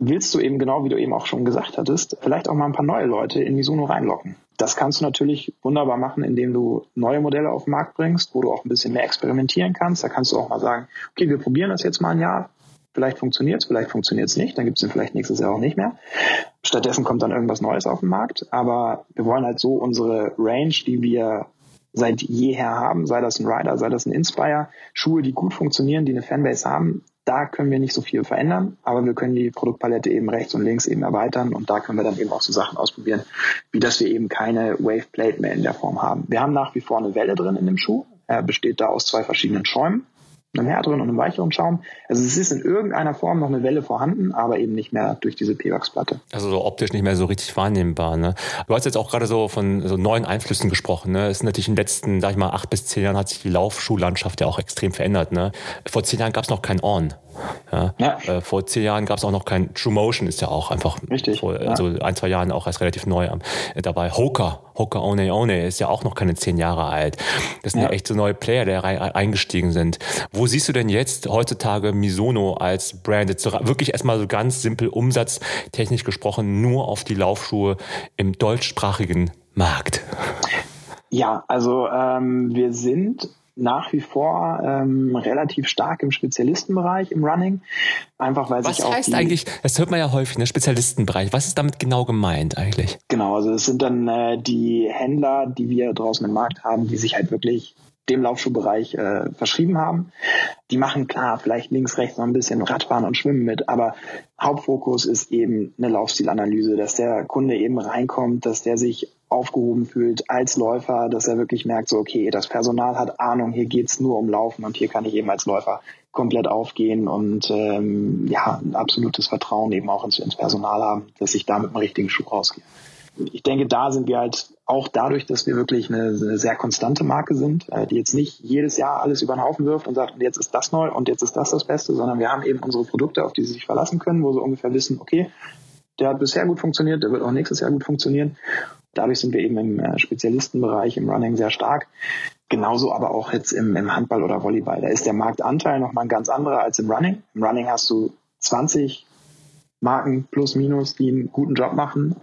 willst 0.00 0.34
du 0.34 0.40
eben 0.40 0.58
genau, 0.58 0.84
wie 0.84 0.88
du 0.88 0.98
eben 0.98 1.12
auch 1.12 1.26
schon 1.26 1.44
gesagt 1.44 1.78
hattest, 1.78 2.16
vielleicht 2.20 2.48
auch 2.48 2.54
mal 2.54 2.66
ein 2.66 2.72
paar 2.72 2.84
neue 2.84 3.06
Leute 3.06 3.40
in 3.40 3.54
Mizuno 3.54 3.84
reinlocken. 3.84 4.34
Das 4.56 4.76
kannst 4.76 5.00
du 5.00 5.04
natürlich 5.04 5.54
wunderbar 5.62 5.96
machen, 5.96 6.22
indem 6.22 6.52
du 6.52 6.86
neue 6.94 7.20
Modelle 7.20 7.50
auf 7.50 7.64
den 7.64 7.70
Markt 7.70 7.94
bringst, 7.96 8.34
wo 8.34 8.42
du 8.42 8.52
auch 8.52 8.64
ein 8.64 8.68
bisschen 8.68 8.92
mehr 8.92 9.04
experimentieren 9.04 9.72
kannst. 9.72 10.04
Da 10.04 10.08
kannst 10.08 10.32
du 10.32 10.38
auch 10.38 10.48
mal 10.48 10.60
sagen, 10.60 10.88
okay, 11.12 11.28
wir 11.28 11.38
probieren 11.38 11.70
das 11.70 11.82
jetzt 11.82 12.00
mal 12.00 12.10
ein 12.10 12.20
Jahr. 12.20 12.50
Vielleicht 12.94 13.18
funktioniert 13.18 13.62
es, 13.62 13.66
vielleicht 13.66 13.90
funktioniert 13.90 14.28
es 14.28 14.36
nicht. 14.36 14.58
Dann 14.58 14.66
gibt 14.66 14.76
es 14.76 14.82
den 14.82 14.90
vielleicht 14.90 15.14
nächstes 15.14 15.38
Jahr 15.38 15.54
auch 15.54 15.58
nicht 15.58 15.76
mehr. 15.76 15.96
Stattdessen 16.62 17.04
kommt 17.04 17.22
dann 17.22 17.30
irgendwas 17.30 17.62
Neues 17.62 17.86
auf 17.86 18.00
den 18.00 18.10
Markt. 18.10 18.46
Aber 18.50 19.06
wir 19.14 19.24
wollen 19.24 19.44
halt 19.44 19.58
so 19.58 19.74
unsere 19.74 20.34
Range, 20.36 20.74
die 20.86 21.00
wir 21.00 21.46
seit 21.94 22.22
jeher 22.22 22.70
haben, 22.70 23.06
sei 23.06 23.20
das 23.20 23.38
ein 23.38 23.46
Rider, 23.46 23.76
sei 23.78 23.88
das 23.88 24.06
ein 24.06 24.12
Inspire, 24.12 24.68
Schuhe, 24.94 25.22
die 25.22 25.32
gut 25.32 25.54
funktionieren, 25.54 26.04
die 26.04 26.12
eine 26.12 26.22
Fanbase 26.22 26.68
haben, 26.68 27.04
da 27.24 27.46
können 27.46 27.70
wir 27.70 27.78
nicht 27.78 27.94
so 27.94 28.02
viel 28.02 28.24
verändern, 28.24 28.78
aber 28.82 29.04
wir 29.04 29.14
können 29.14 29.34
die 29.34 29.50
Produktpalette 29.50 30.10
eben 30.10 30.28
rechts 30.28 30.54
und 30.54 30.62
links 30.62 30.86
eben 30.86 31.02
erweitern 31.02 31.52
und 31.52 31.70
da 31.70 31.80
können 31.80 31.98
wir 31.98 32.04
dann 32.04 32.18
eben 32.18 32.32
auch 32.32 32.42
so 32.42 32.52
Sachen 32.52 32.78
ausprobieren, 32.78 33.22
wie 33.70 33.78
dass 33.78 34.00
wir 34.00 34.08
eben 34.08 34.28
keine 34.28 34.76
Waveplate 34.78 35.40
mehr 35.40 35.52
in 35.52 35.62
der 35.62 35.74
Form 35.74 36.02
haben. 36.02 36.24
Wir 36.28 36.40
haben 36.40 36.52
nach 36.52 36.74
wie 36.74 36.80
vor 36.80 36.98
eine 36.98 37.14
Welle 37.14 37.34
drin 37.34 37.56
in 37.56 37.66
dem 37.66 37.78
Schuh. 37.78 38.06
Er 38.26 38.42
besteht 38.42 38.80
da 38.80 38.86
aus 38.86 39.06
zwei 39.06 39.24
verschiedenen 39.24 39.64
Schäumen 39.64 40.06
einem 40.58 40.68
härteren 40.68 41.00
und 41.00 41.08
einem 41.08 41.16
weicheren 41.16 41.50
Schaum. 41.50 41.82
Also 42.08 42.22
es 42.22 42.36
ist 42.36 42.52
in 42.52 42.60
irgendeiner 42.60 43.14
Form 43.14 43.40
noch 43.40 43.48
eine 43.48 43.62
Welle 43.62 43.82
vorhanden, 43.82 44.32
aber 44.32 44.58
eben 44.58 44.74
nicht 44.74 44.92
mehr 44.92 45.16
durch 45.20 45.34
diese 45.34 45.54
P-Wax-Platte. 45.54 46.20
Also 46.30 46.50
so 46.50 46.64
optisch 46.64 46.92
nicht 46.92 47.02
mehr 47.02 47.16
so 47.16 47.24
richtig 47.24 47.56
wahrnehmbar. 47.56 48.18
Ne? 48.18 48.34
Du 48.66 48.74
hast 48.74 48.84
jetzt 48.84 48.96
auch 48.96 49.10
gerade 49.10 49.26
so 49.26 49.48
von 49.48 49.80
so 49.86 49.96
neuen 49.96 50.26
Einflüssen 50.26 50.68
gesprochen. 50.68 51.12
Ne? 51.12 51.28
Es 51.28 51.38
ist 51.38 51.44
natürlich 51.44 51.68
in 51.68 51.74
den 51.74 51.78
letzten, 51.78 52.20
sag 52.20 52.32
ich 52.32 52.36
mal, 52.36 52.50
acht 52.50 52.68
bis 52.68 52.84
zehn 52.84 53.02
Jahren 53.02 53.16
hat 53.16 53.30
sich 53.30 53.40
die 53.40 53.48
Laufschuhlandschaft 53.48 54.42
ja 54.42 54.46
auch 54.46 54.58
extrem 54.58 54.92
verändert. 54.92 55.32
Ne? 55.32 55.52
Vor 55.90 56.02
zehn 56.02 56.20
Jahren 56.20 56.32
gab 56.32 56.44
es 56.44 56.50
noch 56.50 56.60
kein 56.60 56.82
On. 56.82 57.14
Ja. 57.70 57.94
ja. 57.98 58.18
Äh, 58.26 58.40
vor 58.40 58.66
zehn 58.66 58.82
Jahren 58.84 59.06
gab 59.06 59.18
es 59.18 59.24
auch 59.24 59.30
noch 59.30 59.44
kein 59.44 59.72
True 59.74 59.92
Motion, 59.92 60.28
ist 60.28 60.40
ja 60.40 60.48
auch 60.48 60.70
einfach 60.70 60.98
Richtig, 61.10 61.40
vor, 61.40 61.60
ja. 61.60 61.70
also 61.70 61.86
ein, 62.00 62.16
zwei 62.16 62.28
Jahren 62.28 62.52
auch 62.52 62.66
erst 62.66 62.80
relativ 62.80 63.06
neu 63.06 63.26
äh, 63.74 63.82
dabei. 63.82 64.10
Hoka, 64.10 64.60
Hoka 64.76 64.98
One 64.98 65.32
One 65.32 65.64
ist 65.66 65.80
ja 65.80 65.88
auch 65.88 66.04
noch 66.04 66.14
keine 66.14 66.34
zehn 66.34 66.58
Jahre 66.58 66.84
alt. 66.84 67.16
Das 67.62 67.72
sind 67.72 67.82
ja, 67.82 67.88
echt 67.90 68.06
so 68.06 68.14
neue 68.14 68.34
Player, 68.34 68.64
die 68.64 68.72
rein, 68.72 68.98
eingestiegen 68.98 69.72
sind. 69.72 69.98
Wo 70.32 70.46
siehst 70.46 70.68
du 70.68 70.72
denn 70.72 70.88
jetzt 70.88 71.28
heutzutage 71.28 71.92
Misono 71.92 72.54
als 72.54 73.02
Brand? 73.02 73.30
Jetzt 73.30 73.42
so, 73.42 73.52
wirklich 73.52 73.92
erstmal 73.92 74.18
so 74.18 74.26
ganz 74.26 74.62
simpel 74.62 74.88
umsatztechnisch 74.88 76.04
gesprochen, 76.04 76.60
nur 76.60 76.88
auf 76.88 77.04
die 77.04 77.14
Laufschuhe 77.14 77.76
im 78.16 78.32
deutschsprachigen 78.32 79.30
Markt. 79.54 80.02
Ja, 81.10 81.44
also 81.46 81.88
ähm, 81.88 82.54
wir 82.54 82.72
sind 82.72 83.28
nach 83.54 83.92
wie 83.92 84.00
vor 84.00 84.60
ähm, 84.64 85.14
relativ 85.14 85.68
stark 85.68 86.02
im 86.02 86.10
Spezialistenbereich 86.10 87.12
im 87.12 87.24
Running. 87.24 87.60
Einfach 88.18 88.50
weil 88.50 88.64
Was 88.64 88.76
sich 88.76 88.84
auch 88.84 88.94
heißt 88.94 89.14
eigentlich, 89.14 89.44
das 89.62 89.78
hört 89.78 89.90
man 89.90 89.98
ja 89.98 90.12
häufig, 90.12 90.38
ne 90.38 90.46
Spezialistenbereich. 90.46 91.32
Was 91.32 91.46
ist 91.46 91.58
damit 91.58 91.78
genau 91.78 92.04
gemeint 92.04 92.56
eigentlich? 92.56 92.98
Genau, 93.08 93.36
also 93.36 93.52
es 93.52 93.66
sind 93.66 93.82
dann 93.82 94.08
äh, 94.08 94.38
die 94.40 94.88
Händler, 94.90 95.46
die 95.46 95.68
wir 95.68 95.92
draußen 95.92 96.26
im 96.26 96.32
Markt 96.32 96.64
haben, 96.64 96.88
die 96.88 96.96
sich 96.96 97.14
halt 97.14 97.30
wirklich 97.30 97.74
dem 98.08 98.22
Laufschuhbereich 98.22 98.94
äh, 98.94 99.30
verschrieben 99.32 99.78
haben. 99.78 100.12
Die 100.70 100.76
machen 100.76 101.06
klar, 101.06 101.38
vielleicht 101.38 101.70
links, 101.70 101.98
rechts 101.98 102.18
noch 102.18 102.24
ein 102.24 102.32
bisschen 102.32 102.62
Radfahren 102.62 103.04
und 103.04 103.16
Schwimmen 103.16 103.44
mit, 103.44 103.68
aber 103.68 103.94
Hauptfokus 104.40 105.04
ist 105.04 105.30
eben 105.30 105.72
eine 105.78 105.88
Laufstilanalyse, 105.88 106.76
dass 106.76 106.96
der 106.96 107.24
Kunde 107.24 107.56
eben 107.56 107.78
reinkommt, 107.78 108.44
dass 108.44 108.62
der 108.62 108.76
sich 108.76 109.08
aufgehoben 109.32 109.86
fühlt 109.86 110.28
als 110.28 110.56
Läufer, 110.56 111.08
dass 111.08 111.26
er 111.26 111.38
wirklich 111.38 111.64
merkt, 111.64 111.88
so 111.88 111.98
okay, 111.98 112.30
das 112.30 112.46
Personal 112.46 112.98
hat 112.98 113.20
Ahnung, 113.20 113.52
hier 113.52 113.66
geht's 113.66 114.00
nur 114.00 114.18
um 114.18 114.28
Laufen 114.28 114.64
und 114.64 114.76
hier 114.76 114.88
kann 114.88 115.04
ich 115.04 115.14
eben 115.14 115.30
als 115.30 115.46
Läufer 115.46 115.80
komplett 116.10 116.46
aufgehen 116.46 117.08
und 117.08 117.50
ähm, 117.50 118.26
ja, 118.28 118.60
ein 118.62 118.74
absolutes 118.74 119.28
Vertrauen 119.28 119.72
eben 119.72 119.88
auch 119.88 120.04
ins, 120.04 120.18
ins 120.18 120.36
Personal 120.36 120.82
haben, 120.82 121.06
dass 121.18 121.34
ich 121.34 121.46
da 121.46 121.58
mit 121.58 121.70
dem 121.70 121.76
richtigen 121.76 122.10
Schuh 122.10 122.24
rausgehe 122.24 122.62
ich 123.16 123.42
denke, 123.42 123.66
da 123.66 123.90
sind 123.90 124.08
wir 124.08 124.18
halt 124.18 124.48
auch 124.64 124.88
dadurch, 124.88 125.26
dass 125.26 125.46
wir 125.46 125.54
wirklich 125.54 125.90
eine, 125.90 126.08
eine, 126.08 126.38
sehr 126.38 126.56
konstante 126.56 127.04
Marke 127.04 127.34
sind, 127.34 127.68
äh, 127.70 127.86
die 127.86 127.96
jetzt 127.96 128.14
nicht 128.14 128.40
jedes 128.40 128.76
Jahr 128.78 129.02
alles 129.02 129.22
über 129.22 129.34
den 129.34 129.42
Haufen 129.42 129.66
wirft 129.66 129.86
und 129.86 129.94
sagt, 129.94 130.14
jetzt 130.20 130.38
ist 130.38 130.54
das 130.54 130.72
neu 130.72 130.90
und 130.90 131.08
jetzt 131.08 131.22
ist 131.22 131.36
das 131.36 131.50
das 131.50 131.64
Beste, 131.64 131.94
sondern 131.94 132.18
wir 132.18 132.30
haben 132.30 132.42
eben 132.42 132.60
unsere 132.60 132.84
Produkte, 132.84 133.24
auf 133.24 133.32
die 133.32 133.44
sie 133.44 133.52
sich 133.52 133.66
verlassen 133.66 133.98
können, 133.98 134.22
wo 134.22 134.32
sie 134.32 134.40
ungefähr 134.40 134.72
wissen, 134.72 134.98
okay, 135.00 135.30
der 135.98 136.08
hat 136.08 136.20
bisher 136.20 136.46
gut 136.46 136.58
funktioniert, 136.58 137.02
der 137.02 137.12
wird 137.12 137.22
auch 137.22 137.32
nächstes 137.32 137.60
Jahr 137.60 137.70
gut 137.70 137.84
funktionieren. 137.84 138.36
Dadurch 138.94 139.20
sind 139.20 139.32
wir 139.32 139.40
eben 139.40 139.58
im 139.58 139.80
äh, 139.80 139.98
Spezialistenbereich, 139.98 140.96
im 140.96 141.08
Running 141.08 141.36
sehr 141.36 141.50
stark. 141.50 141.88
Genauso 142.48 142.92
aber 142.92 143.10
auch 143.12 143.32
jetzt 143.32 143.52
im, 143.52 143.74
im 143.76 143.94
Handball 143.96 144.22
oder 144.22 144.42
Volleyball. 144.42 144.80
Da 144.82 144.88
ist 144.88 145.06
der 145.06 145.14
Marktanteil 145.14 145.80
nochmal 145.80 146.04
ein 146.04 146.08
ganz 146.08 146.28
anderer 146.28 146.60
als 146.60 146.78
im 146.78 146.90
Running. 146.90 147.22
Im 147.34 147.42
Running 147.42 147.68
hast 147.68 147.88
du 147.88 148.12
20 148.40 149.06
Marken 149.80 150.28
plus 150.30 150.54
minus, 150.54 150.94
die 150.94 151.08
einen 151.08 151.32
guten 151.32 151.54
Job 151.54 151.72
machen. 151.72 152.16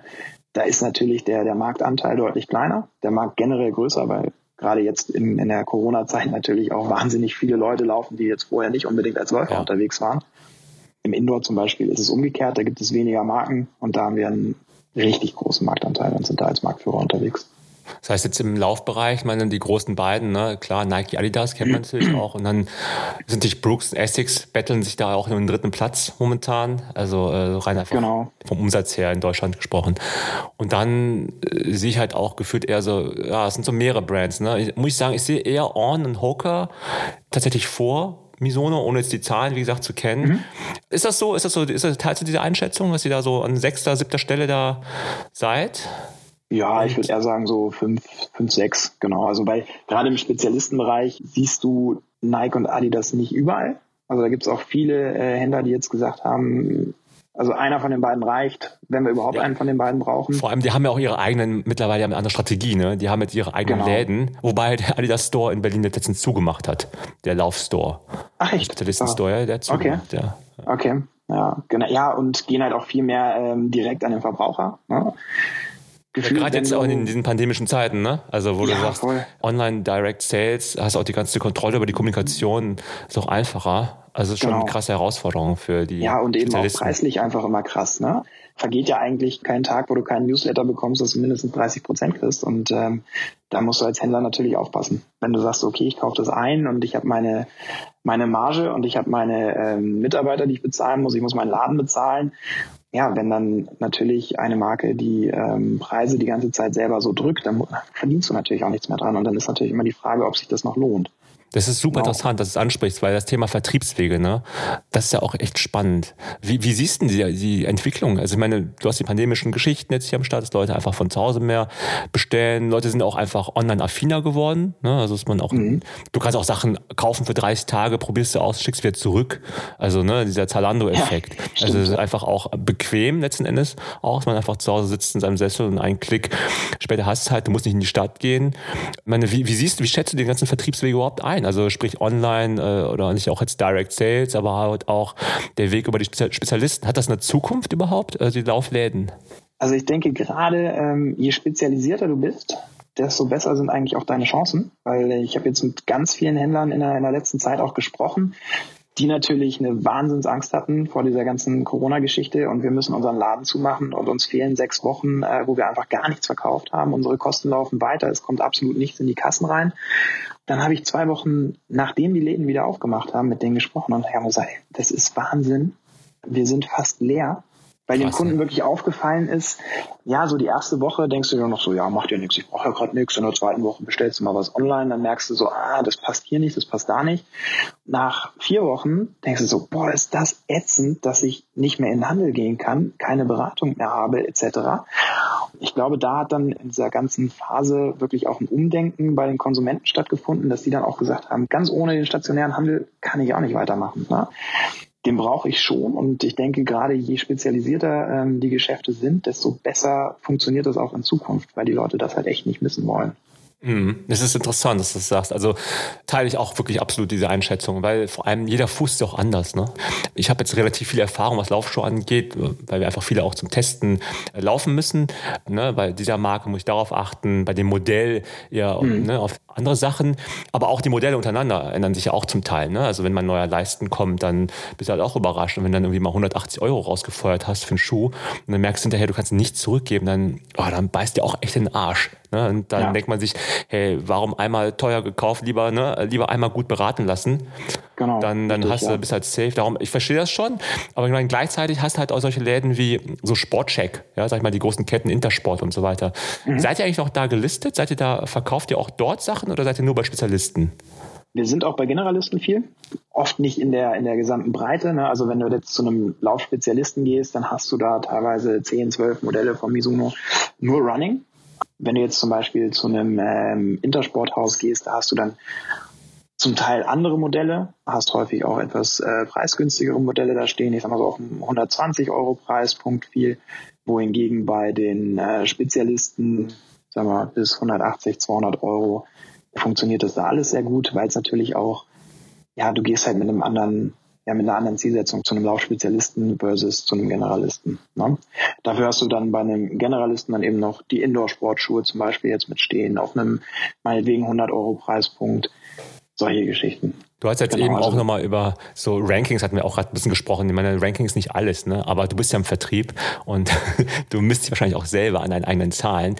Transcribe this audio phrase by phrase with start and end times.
[0.54, 5.10] Da ist natürlich der, der Marktanteil deutlich kleiner, der Markt generell größer, weil gerade jetzt
[5.10, 9.18] in, in der Corona-Zeit natürlich auch wahnsinnig viele Leute laufen, die jetzt vorher nicht unbedingt
[9.18, 9.60] als Läufer ja.
[9.60, 10.24] unterwegs waren.
[11.04, 14.16] Im Indoor zum Beispiel ist es umgekehrt, da gibt es weniger Marken und da haben
[14.16, 14.56] wir einen
[15.00, 17.48] richtig großen Marktanteil und sind da als Marktführer unterwegs.
[18.02, 21.72] Das heißt jetzt im Laufbereich, ich meine die großen beiden, ne, klar, Nike, Adidas kennt
[21.72, 22.68] man natürlich auch und dann
[23.28, 27.30] sind sich Brooks und Essex betteln sich da auch in den dritten Platz momentan, also
[27.32, 28.32] äh, rein einfach genau.
[28.46, 29.96] vom Umsatz her in Deutschland gesprochen.
[30.58, 34.02] Und dann äh, sehe ich halt auch gefühlt eher so, ja, es sind so mehrere
[34.02, 34.60] Brands, ne.
[34.60, 36.70] Ich, muss ich sagen, ich sehe eher On und Hoka
[37.32, 40.28] tatsächlich vor Misono, ohne jetzt die Zahlen, wie gesagt, zu kennen.
[40.28, 40.43] Mhm.
[40.89, 41.36] Ist das so?
[41.36, 41.63] Ist das so?
[41.63, 44.82] Ist das teilst du diese Einschätzung, dass ihr da so an sechster, siebter Stelle da
[45.32, 45.88] seid?
[46.52, 49.25] Ja, ich würde eher sagen so fünf, fünf, sechs, genau.
[49.25, 53.80] Also bei gerade im Spezialistenbereich siehst du Nike und Adidas nicht überall.
[54.08, 56.95] Also da gibt es auch viele äh, Händler, die jetzt gesagt haben,
[57.39, 59.43] also einer von den beiden reicht, wenn wir überhaupt ja.
[59.43, 60.36] einen von den beiden brauchen.
[60.36, 62.97] Vor allem, die haben ja auch ihre eigenen, mittlerweile eine andere Strategie, ne?
[62.97, 63.89] Die haben jetzt ihre eigenen genau.
[63.89, 66.89] Läden, wobei der Adidas Store in Berlin letztens zugemacht hat.
[67.23, 68.02] Der Laufstore.
[68.39, 68.65] Ach echt?
[68.65, 70.21] Spezialisten-Store, ja, der hat zugemacht, okay.
[70.21, 70.38] ja.
[70.65, 71.88] Okay, ja, genau.
[71.88, 74.80] Ja, und gehen halt auch viel mehr ähm, direkt an den Verbraucher.
[74.89, 75.13] Ne?
[76.17, 78.19] Ja, Gerade jetzt auch in diesen pandemischen Zeiten, ne?
[78.30, 79.25] Also wo ja, du sagst, voll.
[79.41, 82.75] Online Direct Sales, hast auch die ganze Kontrolle über die Kommunikation,
[83.08, 83.99] ist auch einfacher.
[84.13, 84.62] Also ist schon genau.
[84.62, 86.00] eine krasse Herausforderung für die.
[86.00, 88.24] Ja, und eben auch preislich einfach immer krass, ne?
[88.56, 92.15] Vergeht ja eigentlich kein Tag, wo du keinen Newsletter bekommst, dass du mindestens 30 Prozent
[92.15, 92.43] kriegst.
[92.43, 93.04] Und ähm,
[93.50, 95.02] da musst du als Händler natürlich aufpassen.
[95.22, 97.48] Wenn du sagst, okay, ich kaufe das ein und ich habe meine
[98.04, 101.52] meine Marge und ich habe meine ähm, Mitarbeiter, die ich bezahlen muss, ich muss meinen
[101.52, 102.34] Laden bezahlen
[102.91, 107.45] ja, wenn dann natürlich eine Marke die ähm, Preise die ganze Zeit selber so drückt,
[107.45, 109.15] dann verdienst du natürlich auch nichts mehr dran.
[109.15, 111.12] Und dann ist natürlich immer die Frage, ob sich das noch lohnt.
[111.52, 112.12] Das ist super genau.
[112.12, 114.44] interessant, dass du es ansprichst, weil das Thema Vertriebswege, ne,
[114.92, 116.16] das ist ja auch echt spannend.
[116.42, 118.20] Wie, wie siehst du die, die Entwicklung?
[118.20, 120.94] Also ich meine, du hast die pandemischen Geschichten jetzt hier am Start, dass Leute einfach
[120.94, 121.68] von zu Hause mehr
[122.12, 122.70] bestellen.
[122.70, 124.76] Leute sind auch einfach online affiner geworden.
[124.82, 124.96] Ne?
[125.00, 125.82] Also dass man auch, mhm.
[126.12, 129.42] du kannst auch Sachen kaufen für 30 Tage, probierst du aus, schickst wieder zurück.
[129.78, 131.36] Also ne, dieser Zalando-Effekt.
[131.36, 134.88] Ja, also es ist einfach auch bequem letzten Endes auch, dass man einfach zu Hause
[134.88, 136.30] sitzt in seinem Sessel und einen Klick
[136.80, 138.56] später hast du halt, du musst nicht in die Stadt gehen.
[138.84, 141.38] Ich meine, wie, wie siehst du, wie schätzt du den ganzen Vertriebsweg überhaupt ein?
[141.45, 145.15] Also sprich online äh, oder nicht auch jetzt Direct Sales, aber halt auch
[145.58, 146.88] der Weg über die Spezialisten.
[146.88, 149.12] Hat das eine Zukunft überhaupt, also die Laufläden?
[149.58, 152.58] Also ich denke gerade, ähm, je spezialisierter du bist,
[152.97, 154.71] desto besser sind eigentlich auch deine Chancen.
[154.84, 157.73] Weil ich habe jetzt mit ganz vielen Händlern in der, in der letzten Zeit auch
[157.73, 158.36] gesprochen,
[158.99, 163.93] die natürlich eine Wahnsinnsangst hatten vor dieser ganzen Corona-Geschichte und wir müssen unseren Laden zumachen
[163.93, 166.93] und uns fehlen sechs Wochen, äh, wo wir einfach gar nichts verkauft haben.
[166.93, 169.73] Unsere Kosten laufen weiter, es kommt absolut nichts in die Kassen rein.
[170.50, 174.12] Dann habe ich zwei Wochen, nachdem die Läden wieder aufgemacht haben, mit denen gesprochen und
[174.12, 175.76] haben gesagt, das ist Wahnsinn.
[176.26, 177.44] Wir sind fast leer
[177.89, 179.60] weil dem Kunden wirklich aufgefallen ist,
[180.06, 182.47] ja, so die erste Woche denkst du dir noch so, ja, macht ja nichts, ich
[182.47, 183.17] brauche ja gerade nichts.
[183.17, 185.97] In der zweiten Woche bestellst du mal was online, dann merkst du so, ah, das
[185.97, 187.25] passt hier nicht, das passt da nicht.
[187.86, 192.02] Nach vier Wochen denkst du so, boah, ist das ätzend, dass ich nicht mehr in
[192.02, 194.86] den Handel gehen kann, keine Beratung mehr habe, etc.
[195.60, 199.39] Ich glaube, da hat dann in dieser ganzen Phase wirklich auch ein Umdenken bei den
[199.39, 203.34] Konsumenten stattgefunden, dass die dann auch gesagt haben, ganz ohne den stationären Handel kann ich
[203.34, 204.06] auch nicht weitermachen.
[204.12, 204.28] Ne?
[205.06, 205.94] Den brauche ich schon.
[205.94, 210.94] Und ich denke, gerade je spezialisierter ähm, die Geschäfte sind, desto besser funktioniert das auch
[210.94, 213.14] in Zukunft, weil die Leute das halt echt nicht missen wollen.
[213.62, 214.06] Mhm.
[214.08, 215.34] Es ist interessant, dass du das sagst.
[215.34, 215.56] Also
[216.06, 219.20] teile ich auch wirklich absolut diese Einschätzung, weil vor allem jeder Fuß ist ja auch
[219.20, 219.54] anders.
[219.54, 219.66] Ne?
[220.16, 223.50] Ich habe jetzt relativ viel Erfahrung, was Laufschuhe angeht, weil wir einfach viele auch zum
[223.50, 224.00] Testen
[224.34, 225.08] äh, laufen müssen.
[225.50, 225.74] Ne?
[225.74, 229.04] Bei dieser Marke muss ich darauf achten, bei dem Modell ja mhm.
[229.04, 230.16] ne, auf andere Sachen.
[230.52, 232.70] Aber auch die Modelle untereinander ändern sich ja auch zum Teil.
[232.70, 232.82] Ne?
[232.82, 235.58] Also wenn mal ein neuer Leisten kommt, dann bist du halt auch überrascht.
[235.58, 238.84] Und wenn dann irgendwie mal 180 Euro rausgefeuert hast für einen Schuh und dann merkst
[238.84, 241.74] du hinterher, du kannst ihn nicht zurückgeben, dann, oh, dann beißt dir auch echt den
[241.74, 242.12] Arsch.
[242.32, 242.48] Ne?
[242.48, 242.92] Und dann ja.
[242.92, 243.34] denkt man sich,
[243.68, 247.48] hey, warum einmal teuer gekauft, lieber, ne, lieber einmal gut beraten lassen.
[248.00, 248.22] Genau.
[248.22, 248.98] Dann, dann richtig, hast du, ja.
[248.98, 249.52] bist halt safe.
[249.52, 250.58] Darum, ich verstehe das schon,
[250.96, 254.38] aber ich meine, gleichzeitig hast du halt auch solche Läden wie so Sportcheck, ja, sag
[254.38, 256.14] ich mal, die großen Ketten Intersport und so weiter.
[256.46, 256.60] Mhm.
[256.60, 257.76] Seid ihr eigentlich noch da gelistet?
[257.76, 260.72] Seid ihr da, verkauft ihr auch dort Sachen oder seid ihr nur bei Spezialisten?
[261.34, 262.64] Wir sind auch bei Generalisten viel,
[263.12, 264.94] oft nicht in der, in der gesamten Breite.
[264.94, 265.08] Ne?
[265.08, 269.24] Also wenn du jetzt zu einem Laufspezialisten gehst, dann hast du da teilweise 10, 12
[269.24, 270.14] Modelle von Mizuno
[270.60, 271.26] nur Running.
[271.78, 275.36] Wenn du jetzt zum Beispiel zu einem ähm, Intersporthaus gehst, da hast du dann
[276.39, 280.73] zum Teil andere Modelle, hast häufig auch etwas äh, preisgünstigere Modelle da stehen.
[280.73, 283.38] Ich sag mal so auf einem 120 Euro Preispunkt viel,
[283.86, 286.54] wohingegen bei den äh, Spezialisten,
[286.89, 289.06] sag mal, bis 180, 200 Euro
[289.54, 291.86] funktioniert das da alles sehr gut, weil es natürlich auch,
[292.56, 293.93] ja, du gehst halt mit einem anderen
[294.30, 297.80] ja mit einer anderen Zielsetzung zu einem Laufspezialisten versus zu einem Generalisten.
[297.95, 298.17] Ne?
[298.62, 302.47] Dafür hast du dann bei einem Generalisten dann eben noch die Indoor-Sportschuhe zum Beispiel jetzt
[302.47, 303.41] mitstehen, auf einem
[303.84, 305.49] meinetwegen 100 Euro Preispunkt,
[306.20, 306.94] solche Geschichten.
[307.20, 309.90] Du hast jetzt genau, eben auch also, nochmal über so Rankings, hatten wir auch gerade
[309.90, 310.48] ein bisschen gesprochen.
[310.48, 311.86] Ich meine, Rankings nicht alles, ne?
[311.86, 312.94] aber du bist ja im Vertrieb
[313.26, 313.52] und
[314.10, 316.16] du misst dich wahrscheinlich auch selber an deinen eigenen Zahlen.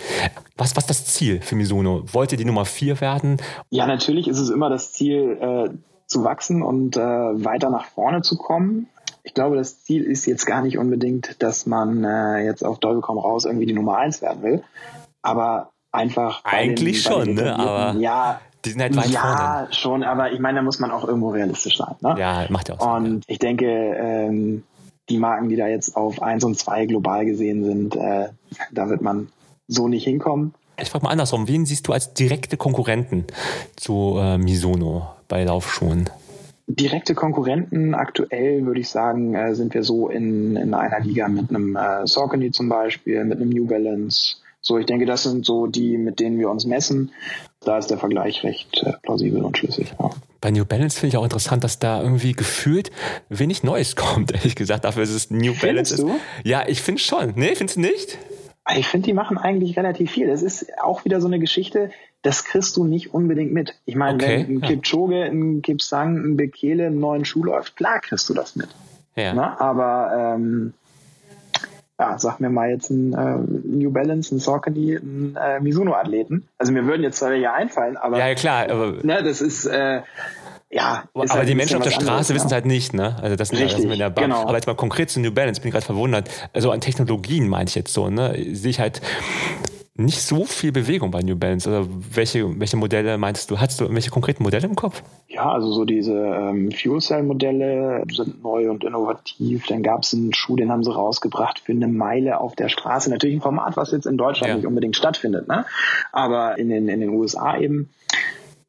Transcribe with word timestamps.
Was, 0.58 0.76
was 0.76 0.86
ist 0.86 0.90
das 0.90 1.06
Ziel 1.06 1.40
für 1.42 1.56
Mizuno? 1.56 2.04
Wollt 2.12 2.32
ihr 2.32 2.38
die 2.38 2.46
Nummer 2.46 2.66
vier 2.66 3.00
werden? 3.00 3.38
Ja, 3.70 3.88
natürlich 3.88 4.28
ist 4.28 4.40
es 4.40 4.50
immer 4.50 4.70
das 4.70 4.92
Ziel, 4.92 5.38
äh, 5.40 5.70
zu 6.10 6.24
wachsen 6.24 6.64
und 6.64 6.98
äh, 6.98 7.00
weiter 7.00 7.70
nach 7.70 7.86
vorne 7.86 8.22
zu 8.22 8.36
kommen. 8.36 8.88
Ich 9.24 9.34
glaube, 9.36 9.56
das 9.56 9.84
Ziel 9.84 10.04
ist 10.04 10.26
jetzt 10.26 10.46
gar 10.46 10.64
nicht 10.64 10.78
unbedingt, 10.78 11.42
dass 11.42 11.66
man 11.66 12.04
äh, 12.04 12.44
jetzt 12.44 12.66
auf 12.66 12.80
Teufel 12.80 13.02
komm 13.02 13.20
raus 13.20 13.46
irgendwie 13.46 13.68
die 13.68 13.74
Nummer 13.74 13.98
eins 13.98 14.22
werden 14.22 14.42
will. 14.42 14.64
Aber 15.22 15.70
einfach. 15.92 16.44
Eigentlich 16.46 17.04
den, 17.04 17.12
schon, 17.12 17.34
ne? 17.36 17.58
Aber 17.58 18.00
ja, 18.00 18.42
die 18.66 18.72
sind 18.72 18.82
halt 18.82 18.96
weit 18.96 19.10
ja, 19.10 19.22
vorne. 19.22 19.38
Ja, 19.38 19.68
schon, 19.72 20.04
aber 20.04 20.32
ich 20.32 20.40
meine, 20.40 20.58
da 20.58 20.62
muss 20.64 20.80
man 20.80 20.92
auch 20.92 21.08
irgendwo 21.08 21.30
realistisch 21.30 21.78
sein. 21.78 21.96
Ne? 22.02 22.16
Ja, 22.20 22.46
macht 22.50 22.70
ja 22.70 22.76
auch 22.76 22.96
Sinn. 22.96 23.14
Und 23.14 23.24
ich 23.28 23.40
denke, 23.40 23.66
ähm, 23.66 24.64
die 25.10 25.18
Marken, 25.18 25.50
die 25.50 25.56
da 25.56 25.68
jetzt 25.68 25.96
auf 25.96 26.22
eins 26.22 26.44
und 26.44 26.58
zwei 26.58 26.86
global 26.86 27.26
gesehen 27.26 27.64
sind, 27.64 27.96
äh, 27.96 28.30
da 28.72 28.90
wird 28.90 29.02
man 29.02 29.30
so 29.68 29.88
nicht 29.88 30.04
hinkommen. 30.04 30.54
Ich 30.82 30.90
frage 30.90 31.06
mal 31.06 31.12
andersrum, 31.12 31.48
wen 31.48 31.66
siehst 31.66 31.88
du 31.88 31.94
als 31.94 32.14
direkte 32.14 32.58
Konkurrenten 32.58 33.26
zu 33.76 34.18
äh, 34.18 34.38
Misono 34.38 35.10
bei 35.28 35.44
Laufschuhen? 35.44 36.10
Direkte 36.68 37.16
Konkurrenten 37.16 37.96
aktuell 37.96 38.66
würde 38.66 38.80
ich 38.80 38.90
sagen, 38.90 39.34
äh, 39.34 39.56
sind 39.56 39.74
wir 39.74 39.84
so 39.84 40.10
in, 40.10 40.56
in 40.56 40.74
einer 40.74 41.00
Liga 41.00 41.28
mit 41.28 41.50
einem 41.50 41.76
äh, 41.76 42.06
Saucony 42.06 42.52
zum 42.52 42.70
Beispiel, 42.70 43.26
mit 43.26 43.42
einem 43.42 43.50
New 43.50 43.66
Balance. 43.66 44.38
So, 44.62 44.78
ich 44.78 44.86
denke, 44.86 45.06
das 45.06 45.24
sind 45.24 45.46
so 45.46 45.68
die, 45.68 45.98
mit 45.98 46.20
denen 46.20 46.38
wir 46.38 46.50
uns 46.50 46.66
messen. 46.66 47.12
Da 47.62 47.78
ist 47.78 47.88
der 47.88 47.98
Vergleich 47.98 48.44
recht 48.44 48.84
äh, 48.84 48.94
plausibel 49.02 49.44
und 49.44 49.58
schlüssig. 49.58 49.94
Ja. 50.00 50.10
Bei 50.42 50.52
New 50.52 50.66
Balance 50.66 51.00
finde 51.00 51.16
ich 51.16 51.18
auch 51.18 51.24
interessant, 51.24 51.64
dass 51.64 51.80
da 51.80 52.02
irgendwie 52.02 52.34
gefühlt 52.34 52.92
wenig 53.30 53.64
Neues 53.64 53.96
kommt, 53.96 54.32
ehrlich 54.32 54.56
gesagt. 54.56 54.86
Dafür 54.86 55.04
ist 55.04 55.14
es 55.14 55.32
New 55.32 55.54
Balance. 55.56 55.96
Findest 55.96 56.00
du? 56.00 56.48
Ja, 56.48 56.68
ich 56.68 56.82
finde 56.82 57.02
schon. 57.02 57.34
Nee, 57.36 57.56
findest 57.56 57.78
du 57.78 57.82
nicht? 57.82 58.18
Ich 58.78 58.88
finde, 58.88 59.08
die 59.08 59.14
machen 59.14 59.38
eigentlich 59.38 59.78
relativ 59.78 60.12
viel. 60.12 60.28
Das 60.28 60.44
ist 60.44 60.68
auch 60.82 61.04
wieder 61.06 61.22
so 61.22 61.28
eine 61.28 61.40
Geschichte, 61.40 61.90
das 62.22 62.44
kriegst 62.44 62.76
du 62.78 62.84
nicht 62.84 63.14
unbedingt 63.14 63.54
mit. 63.54 63.76
Ich 63.86 63.96
meine, 63.96 64.16
okay, 64.16 64.46
wenn 64.48 64.58
ein 64.58 64.62
Kipchoge, 64.62 65.24
ein 65.24 65.62
Kipsang, 65.62 66.18
ein 66.18 66.38
Bekele 66.38 66.88
einen 66.88 67.00
neuen 67.00 67.26
Schuh 67.26 67.44
läuft, 67.44 67.78
klar 67.78 68.00
kriegst 68.00 68.28
du 68.30 68.34
das 68.34 68.56
mit. 68.56 68.70
Ja. 69.16 69.34
Na, 69.34 69.60
aber 69.60 70.36
ähm, 70.36 70.74
ja, 72.00 72.18
sag 72.18 72.40
mir 72.40 72.50
mal 72.50 72.70
jetzt 72.70 72.90
ein 72.90 73.14
äh, 73.14 73.38
New 73.68 73.92
Balance, 73.92 74.34
ein 74.34 74.40
Saucony, 74.40 74.96
ein 74.96 75.38
äh, 75.40 75.60
Mizuno-Athleten. 75.60 76.48
Also 76.58 76.72
mir 76.72 76.86
würden 76.86 77.04
jetzt 77.04 77.20
zwei 77.20 77.38
hier 77.38 77.54
einfallen, 77.54 77.98
aber 77.98 78.18
ja, 78.18 78.34
klar, 78.36 78.70
aber 78.70 78.94
ne, 79.04 79.22
das 79.22 79.42
ist 79.42 79.66
äh, 79.66 80.02
ja, 80.72 81.04
aber 81.14 81.28
halt 81.28 81.50
die 81.50 81.56
Menschen 81.56 81.78
auf 81.78 81.84
der 81.84 81.92
Straße 81.92 82.34
wissen 82.36 82.48
es 82.48 82.54
halt 82.54 82.66
nicht, 82.66 82.94
ne? 82.94 83.18
Also 83.22 83.36
das 83.36 83.50
sind 83.50 83.60
Richtig, 83.60 83.86
in 83.86 83.98
der 83.98 84.12
Bar. 84.12 84.26
Genau. 84.26 84.44
Aber 84.44 84.54
jetzt 84.54 84.68
mal 84.68 84.76
konkret 84.76 85.10
zu 85.10 85.20
New 85.20 85.32
Balance, 85.32 85.60
bin 85.62 85.70
ich 85.70 85.74
gerade 85.74 85.86
verwundert. 85.86 86.30
Also 86.54 86.70
an 86.72 86.80
Technologien 86.80 87.48
meine 87.50 87.68
ich 87.68 87.76
jetzt 87.76 87.92
so, 87.92 88.10
ne? 88.10 88.36
Sehe 88.54 88.70
ich 88.70 88.80
halt 88.80 89.02
nicht 90.00 90.22
so 90.22 90.46
viel 90.46 90.72
Bewegung 90.72 91.12
bei 91.12 91.22
New 91.22 91.36
Balance. 91.36 91.70
Oder 91.70 91.86
welche, 92.14 92.60
welche 92.60 92.78
Modelle 92.78 93.18
meintest 93.18 93.52
du? 93.52 93.60
Hattest 93.60 93.82
du 93.82 93.94
welche 93.94 94.10
konkreten 94.10 94.44
Modelle 94.44 94.66
im 94.66 94.76
Kopf? 94.76 95.04
Ja, 95.28 95.52
also 95.52 95.72
so 95.72 95.86
diese 95.86 96.14
ähm, 96.14 96.72
Fuel 96.72 97.02
Cell 97.02 97.24
Modelle 97.24 98.04
sind 98.12 98.42
neu 98.42 98.70
und 98.70 98.84
innovativ. 98.84 99.68
Dann 99.68 99.84
gab 99.84 100.04
es 100.04 100.14
einen 100.14 100.34
Schuh, 100.34 100.56
den 100.56 100.72
haben 100.72 100.84
sie 100.84 100.94
rausgebracht 100.94 101.60
für 101.60 101.74
eine 101.74 101.88
Meile 101.88 102.40
auf 102.40 102.56
der 102.56 102.70
Straße. 102.70 103.10
Natürlich 103.10 103.38
ein 103.38 103.42
Format, 103.42 103.78
was 103.78 103.92
jetzt 103.92 104.06
in 104.06 104.18
Deutschland 104.18 104.50
ja. 104.50 104.56
nicht 104.56 104.66
unbedingt 104.66 104.96
stattfindet, 104.96 105.48
ne? 105.48 105.66
aber 106.12 106.58
in 106.58 106.70
den, 106.70 106.88
in 106.88 107.02
den 107.02 107.10
USA 107.10 107.58
eben. 107.58 107.90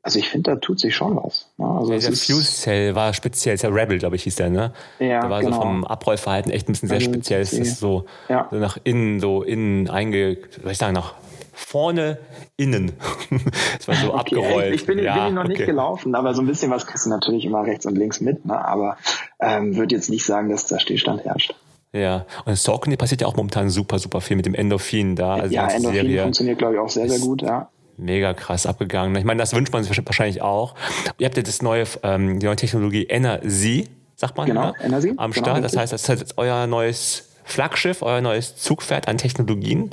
Also 0.02 0.18
ich 0.18 0.30
finde, 0.30 0.52
da 0.52 0.56
tut 0.56 0.80
sich 0.80 0.96
schon 0.96 1.16
was. 1.16 1.50
Ne? 1.58 1.66
Also 1.66 1.92
ja, 1.92 1.98
der 1.98 2.12
Fuel 2.12 2.42
Cell 2.42 2.94
war 2.94 3.12
speziell, 3.12 3.54
ist 3.54 3.62
ja 3.62 3.68
Rebel, 3.68 3.98
glaube 3.98 4.16
ich, 4.16 4.22
hieß 4.22 4.36
der, 4.36 4.48
ne? 4.48 4.72
Ja, 4.98 5.20
der 5.20 5.30
war 5.30 5.40
genau. 5.40 5.56
so 5.56 5.62
vom 5.62 5.84
Abrollverhalten 5.84 6.50
echt 6.50 6.68
ein 6.68 6.72
bisschen 6.72 6.88
sehr 6.88 7.00
speziell. 7.00 7.42
Es 7.42 7.52
ist 7.52 7.80
so, 7.80 8.06
ja. 8.28 8.48
so 8.50 8.56
nach 8.56 8.78
innen, 8.82 9.20
so 9.20 9.42
innen 9.42 9.90
einge, 9.90 10.38
soll 10.62 10.72
ich 10.72 10.78
sagen, 10.78 10.94
nach 10.94 11.14
vorne, 11.52 12.18
innen. 12.56 12.92
das 13.76 13.88
war 13.88 13.94
so 13.94 14.14
okay, 14.14 14.18
abgerollt. 14.20 14.74
Ich 14.74 14.86
bin, 14.86 14.98
ja, 14.98 15.26
bin 15.26 15.34
noch 15.34 15.44
okay. 15.44 15.52
nicht 15.52 15.66
gelaufen, 15.66 16.14
aber 16.14 16.32
so 16.32 16.40
ein 16.40 16.46
bisschen 16.46 16.70
was 16.70 16.86
kriegst 16.86 17.04
du 17.04 17.10
natürlich 17.10 17.44
immer 17.44 17.64
rechts 17.64 17.84
und 17.84 17.96
links 17.96 18.22
mit. 18.22 18.46
Ne? 18.46 18.64
Aber 18.64 18.96
ähm, 19.38 19.76
würde 19.76 19.94
jetzt 19.94 20.08
nicht 20.08 20.24
sagen, 20.24 20.48
dass 20.48 20.66
da 20.66 20.80
Stillstand 20.80 21.26
herrscht. 21.26 21.54
Ja, 21.92 22.24
und 22.44 22.56
Saucony 22.56 22.96
passiert 22.96 23.20
ja 23.20 23.26
auch 23.26 23.36
momentan 23.36 23.68
super, 23.68 23.98
super 23.98 24.20
viel 24.20 24.36
mit 24.36 24.46
dem 24.46 24.54
Endorphin 24.54 25.16
da. 25.16 25.34
Also 25.34 25.54
ja, 25.54 25.66
Endorphin 25.66 26.02
Serie 26.02 26.22
funktioniert, 26.22 26.58
glaube 26.58 26.74
ich, 26.74 26.80
auch 26.80 26.88
sehr, 26.88 27.08
sehr 27.08 27.18
gut, 27.18 27.42
ja. 27.42 27.68
Mega 28.00 28.32
krass 28.34 28.66
abgegangen. 28.66 29.14
Ich 29.16 29.24
meine, 29.24 29.38
das 29.38 29.54
wünscht 29.54 29.72
man 29.72 29.84
sich 29.84 30.04
wahrscheinlich 30.04 30.40
auch. 30.42 30.74
Ihr 31.18 31.26
habt 31.26 31.36
ja 31.36 31.42
das 31.42 31.60
neue, 31.62 31.84
ähm, 32.02 32.38
die 32.38 32.46
neue 32.46 32.56
Technologie 32.56 33.04
Energy, 33.04 33.88
sagt 34.16 34.36
man, 34.36 34.46
genau, 34.46 34.68
ne? 34.68 34.74
Energy, 34.82 35.10
am 35.10 35.30
genau, 35.30 35.32
Start. 35.32 35.56
Genau, 35.56 35.60
das 35.60 35.76
heißt, 35.76 35.92
das 35.92 36.02
ist 36.02 36.08
jetzt 36.08 36.38
euer 36.38 36.66
neues 36.66 37.30
Flaggschiff, 37.44 38.02
euer 38.02 38.20
neues 38.20 38.56
Zugpferd 38.56 39.08
an 39.08 39.18
Technologien 39.18 39.90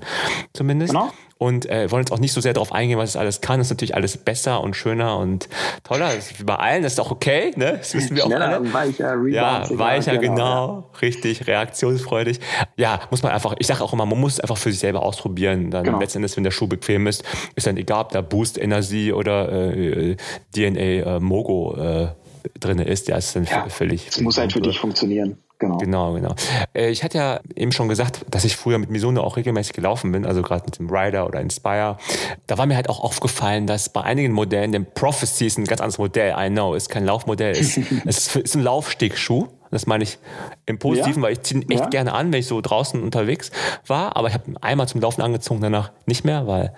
zumindest. 0.54 0.94
Genau. 0.94 1.12
Und 1.38 1.70
äh, 1.70 1.92
wollen 1.92 2.02
jetzt 2.02 2.12
auch 2.12 2.20
nicht 2.20 2.34
so 2.34 2.42
sehr 2.42 2.54
darauf 2.54 2.72
eingehen, 2.72 2.98
was 2.98 3.10
es 3.12 3.16
alles 3.16 3.42
kann. 3.42 3.60
Das 3.60 3.68
ist 3.68 3.72
natürlich 3.72 3.96
alles 3.96 4.18
besser 4.18 4.62
und 4.62 4.76
schöner 4.76 5.18
und 5.18 5.48
toller. 5.84 6.08
Das 6.16 6.32
ist 6.32 6.40
wie 6.40 6.44
bei 6.44 6.56
allen, 6.56 6.84
das 6.84 6.94
ist 6.94 7.00
auch 7.00 7.12
okay, 7.12 7.52
ne? 7.56 7.76
Das 7.78 7.94
wissen 7.94 8.16
wir 8.16 8.24
Schneller, 8.24 8.48
auch 8.48 8.54
alle. 8.54 8.74
Weicher, 8.74 9.28
ja, 9.28 9.68
weicher, 9.72 10.18
genau, 10.18 10.36
genau. 10.36 10.92
richtig, 11.02 11.46
reaktionsfreudig. 11.48 12.40
Ja, 12.76 13.02
muss 13.12 13.24
man 13.24 13.32
einfach, 13.32 13.56
ich 13.60 13.68
sage 13.68 13.84
auch 13.84 13.94
immer, 13.94 14.06
man 14.06 14.20
muss 14.20 14.34
es 14.34 14.40
einfach 14.40 14.58
für 14.58 14.72
sich 14.72 14.80
selber 14.80 15.04
ausprobieren. 15.04 15.70
Dann 15.70 15.84
genau. 15.84 16.00
letztendlich, 16.00 16.36
wenn 16.38 16.44
der 16.44 16.52
Schuh 16.52 16.68
bequem 16.68 17.08
ist, 17.08 17.24
ist 17.56 17.68
dann 17.68 17.78
egal, 17.78 18.02
ob 18.02 18.12
da 18.12 18.22
Boost 18.22 18.58
Energie 18.58 19.12
oder 19.14 19.52
äh, 19.52 20.16
DNA 20.56 20.80
äh, 20.82 21.20
Mogo 21.20 21.76
äh, 21.78 22.08
drin 22.60 22.80
ist, 22.80 23.08
ja, 23.08 23.18
ist 23.18 23.36
dann 23.36 23.46
ja, 23.46 23.68
völlig. 23.70 24.08
Es 24.08 24.20
muss 24.20 24.38
halt 24.38 24.54
für 24.54 24.62
dich 24.62 24.80
funktionieren. 24.80 25.38
Genau. 25.60 25.78
Genau, 25.78 26.14
genau. 26.14 26.36
Äh, 26.76 26.90
ich 26.90 27.04
hatte 27.04 27.18
ja 27.18 27.40
eben 27.56 27.72
schon 27.72 27.88
gesagt, 27.88 28.26
dass 28.30 28.46
ich 28.46 28.56
früher 28.56 28.78
mit 28.78 28.92
Misono 28.92 29.22
auch 29.22 29.38
regelmäßig 29.38 29.74
gelaufen 29.74 30.12
bin, 30.12 30.26
also 30.26 30.44
gerade 30.44 30.66
mit 30.66 30.78
dem 30.78 30.90
Rider 30.90 31.26
oder 31.26 31.42
Inspire. 31.42 31.98
Da 32.46 32.58
war 32.60 32.68
mir 32.68 32.76
halt 32.76 32.90
auch 32.90 33.00
aufgefallen, 33.00 33.66
dass 33.66 33.90
bei 33.90 34.02
einigen 34.02 34.34
Modellen, 34.34 34.72
dem 34.72 34.86
Prophecy 34.86 35.48
ist 35.48 35.58
ein 35.58 35.66
ganz 35.66 35.82
anderes 35.82 35.98
Modell, 35.98 36.36
I 36.38 36.50
know, 36.50 36.76
ist 36.76 36.90
kein 36.90 37.06
Laufmodell, 37.06 37.56
ist, 37.56 37.80
es 38.06 38.36
ist 38.36 38.56
ein 38.56 38.64
Laufstegschuh. 38.64 39.48
Das 39.70 39.86
meine 39.86 40.04
ich 40.04 40.18
im 40.66 40.80
Positiven, 40.80 41.22
ja. 41.22 41.24
weil 41.24 41.34
ich 41.34 41.42
ziehe 41.42 41.62
ihn 41.62 41.70
echt 41.70 41.82
ja. 41.82 41.90
gerne 41.90 42.14
an, 42.14 42.32
wenn 42.32 42.40
ich 42.40 42.48
so 42.48 42.62
draußen 42.62 43.04
unterwegs 43.04 43.52
war. 43.86 44.16
Aber 44.16 44.30
ich 44.30 44.34
habe 44.34 44.50
ihn 44.50 44.58
einmal 44.58 44.88
zum 44.88 45.02
Laufen 45.02 45.22
angezogen, 45.22 45.60
danach 45.60 45.92
nicht 46.06 46.24
mehr, 46.24 46.48
weil 46.48 46.74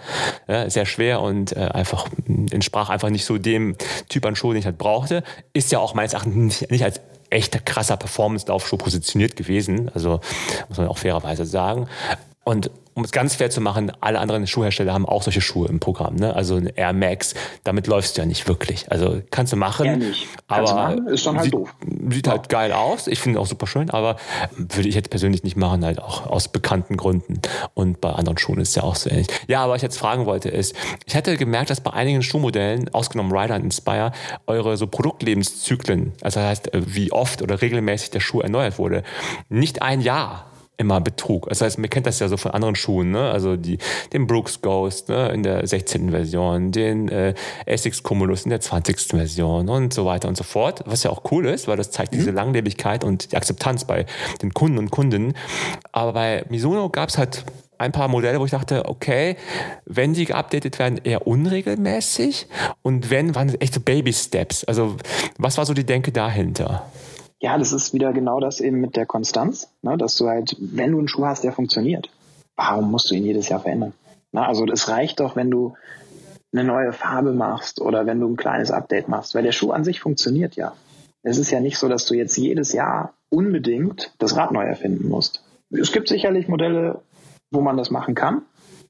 ja, 0.48 0.68
sehr 0.70 0.86
schwer 0.88 1.22
und 1.22 1.56
äh, 1.56 1.60
einfach 1.60 2.08
entsprach 2.52 2.90
einfach 2.90 3.10
nicht 3.10 3.26
so 3.26 3.38
dem 3.38 3.76
Typ 4.08 4.26
an 4.26 4.36
Schuh, 4.36 4.54
den 4.54 4.60
ich 4.60 4.66
halt 4.66 4.80
brauchte. 4.80 5.24
Ist 5.54 5.72
ja 5.72 5.78
auch 5.78 5.94
meines 5.94 6.14
Erachtens 6.14 6.36
nicht, 6.36 6.72
nicht 6.72 6.84
als 6.84 7.00
echt 7.30 7.66
krasser 7.66 7.98
Performance-Laufschuh 7.98 8.78
positioniert 8.78 9.36
gewesen. 9.36 9.90
Also 9.94 10.22
muss 10.68 10.78
man 10.78 10.88
auch 10.88 10.98
fairerweise 10.98 11.46
sagen. 11.46 11.88
Und 12.44 12.72
um 13.00 13.06
es 13.06 13.12
ganz 13.12 13.36
fair 13.36 13.50
zu 13.50 13.62
machen, 13.62 13.94
alle 14.02 14.20
anderen 14.20 14.46
Schuhhersteller 14.46 14.94
haben 14.94 15.06
auch 15.06 15.24
solche 15.24 15.40
Schuhe 15.40 15.70
im 15.70 15.80
Programm. 15.80 16.16
Ne? 16.16 16.36
Also 16.36 16.56
ein 16.56 16.68
Air 16.68 16.92
Max, 16.92 17.34
damit 17.64 17.88
läufst 17.88 18.18
du 18.18 18.22
ja 18.22 18.26
nicht 18.26 18.46
wirklich. 18.50 18.92
Also 18.92 19.22
kannst 19.32 19.54
du 19.54 19.58
machen, 19.58 20.00
nicht. 20.00 20.28
aber 20.50 20.74
machen, 20.74 21.08
ist 21.08 21.26
dann 21.26 21.38
halt 21.38 21.46
sieht, 21.46 21.54
doof. 21.54 21.74
Sieht 22.10 22.28
ja. 22.28 22.34
halt 22.34 22.50
geil 22.50 22.74
aus. 22.74 23.08
Ich 23.08 23.20
finde 23.20 23.40
es 23.40 23.46
auch 23.46 23.48
super 23.48 23.68
schön, 23.68 23.90
aber 23.90 24.18
würde 24.58 24.90
ich 24.90 24.96
jetzt 24.96 25.10
persönlich 25.10 25.44
nicht 25.44 25.56
machen, 25.56 25.86
halt 25.86 26.02
auch 26.02 26.28
aus 26.28 26.50
bekannten 26.50 26.98
Gründen. 26.98 27.40
Und 27.74 28.02
bei 28.02 28.12
anderen 28.12 28.38
Schuhen 28.38 28.60
ist 28.60 28.70
es 28.70 28.76
ja 28.76 28.84
auch 28.84 28.98
so 28.98 29.10
ähnlich. 29.10 29.28
Ja, 29.48 29.64
aber 29.64 29.74
was 29.74 29.78
ich 29.78 29.84
jetzt 29.84 29.98
fragen 29.98 30.26
wollte 30.26 30.50
ist, 30.50 30.76
ich 31.06 31.16
hatte 31.16 31.38
gemerkt, 31.38 31.70
dass 31.70 31.80
bei 31.80 31.94
einigen 31.94 32.22
Schuhmodellen, 32.22 32.94
ausgenommen 32.94 33.32
Rider 33.32 33.56
und 33.56 33.64
Inspire, 33.64 34.12
eure 34.46 34.76
so 34.76 34.88
Produktlebenszyklen, 34.88 36.12
also 36.22 36.42
das 36.42 36.50
heißt, 36.50 36.72
wie 36.74 37.14
oft 37.14 37.42
oder 37.42 37.62
regelmäßig 37.62 38.12
der 38.12 38.20
Schuh 38.20 38.42
erneuert 38.42 38.78
wurde, 38.78 39.04
nicht 39.48 39.82
ein 39.82 40.02
Jahr 40.02 40.49
immer 40.80 41.02
Betrug. 41.02 41.48
Das 41.50 41.60
heißt, 41.60 41.78
man 41.78 41.90
kennt 41.90 42.08
das 42.08 42.20
ja 42.20 42.30
so 42.30 42.38
von 42.38 42.52
anderen 42.52 42.76
Schuhen, 42.76 43.12
ne? 43.12 43.30
Also 43.30 43.58
die, 43.58 43.78
den 44.14 44.28
Brooks 44.28 44.62
Ghost 44.62 45.10
ne? 45.10 45.30
in 45.30 45.44
der 45.44 45.68
16. 45.68 46.10
Version, 46.10 46.72
den 46.72 47.10
äh, 47.10 47.34
Essex 47.66 48.02
Cumulus 48.02 48.44
in 48.44 48.50
der 48.50 48.62
20. 48.62 48.98
Version 49.10 49.68
und 49.68 49.94
so 49.94 50.06
weiter 50.06 50.30
und 50.30 50.38
so 50.38 50.46
fort. 50.46 50.82
Was 50.86 51.04
ja 51.04 51.12
auch 51.12 51.30
cool 51.32 51.46
ist, 51.48 51.68
weil 51.68 51.76
das 51.76 51.92
zeigt 51.92 52.14
mhm. 52.14 52.18
diese 52.18 52.32
Langlebigkeit 52.32 53.04
und 53.04 53.34
die 53.34 53.36
Akzeptanz 53.36 53.84
bei 53.84 54.06
den 54.42 54.54
Kunden 54.54 54.78
und 54.78 54.90
Kundinnen. 54.90 55.34
Aber 55.92 56.14
bei 56.14 56.46
Mizuno 56.50 56.90
gab 56.90 57.10
es 57.10 57.18
halt 57.18 57.44
ein 57.78 57.92
paar 57.92 58.08
Modelle, 58.08 58.40
wo 58.40 58.46
ich 58.46 58.52
dachte, 58.52 58.86
okay, 58.86 59.36
wenn 59.86 60.14
die 60.14 60.26
geupdatet 60.26 60.80
werden, 60.80 61.00
eher 61.04 61.28
unregelmäßig 61.28 62.48
und 62.84 63.10
wenn, 63.10 63.36
waren 63.36 63.54
echt 63.60 63.74
so 63.74 63.82
Baby 63.82 64.14
Steps. 64.14 64.64
Also 64.64 64.96
was 65.38 65.58
war 65.58 65.66
so 65.66 65.74
die 65.74 65.86
Denke 65.86 66.14
dahinter? 66.14 66.86
Ja, 67.40 67.58
das 67.58 67.72
ist 67.72 67.94
wieder 67.94 68.12
genau 68.12 68.40
das 68.40 68.60
eben 68.60 68.82
mit 68.82 68.96
der 68.96 69.06
Konstanz, 69.06 69.70
ne? 69.82 69.98
dass 69.98 70.16
du 70.16 70.28
halt, 70.28 70.56
wenn 70.60 70.92
du 70.92 71.00
einen 71.00 71.08
Schuh 71.08 71.26
hast, 71.26 71.44
der 71.44 71.54
funktioniert, 71.54 72.10
warum 72.56 72.92
musst 72.92 73.10
du 73.10 73.16
ihn 73.16 73.24
jedes 73.24 73.48
Jahr 73.48 73.62
verändern? 73.62 73.94
Na, 74.32 74.46
also 74.46 74.66
es 74.66 74.90
reicht 74.90 75.22
doch, 75.22 75.36
wenn 75.36 75.50
du 75.50 75.74
eine 76.52 76.64
neue 76.64 76.92
Farbe 76.92 77.32
machst 77.32 77.80
oder 77.80 78.06
wenn 78.06 78.20
du 78.20 78.28
ein 78.28 78.36
kleines 78.36 78.72
Update 78.72 79.08
machst, 79.08 79.36
weil 79.36 79.44
der 79.44 79.52
Schuh 79.52 79.72
an 79.72 79.84
sich 79.84 80.00
funktioniert 80.00 80.56
ja. 80.56 80.74
Es 81.24 81.38
ist 81.38 81.52
ja 81.52 81.60
nicht 81.60 81.78
so, 81.78 81.88
dass 81.88 82.06
du 82.06 82.14
jetzt 82.14 82.38
jedes 82.38 82.74
Jahr 82.74 83.14
unbedingt 83.30 84.14
das 84.20 84.36
Rad 84.36 84.52
neu 84.52 84.64
erfinden 84.64 85.08
musst. 85.08 85.44
Es 85.70 85.92
gibt 85.92 86.08
sicherlich 86.08 86.48
Modelle, 86.48 87.02
wo 87.52 87.62
man 87.62 87.78
das 87.78 87.92
machen 87.92 88.16
kann, 88.16 88.42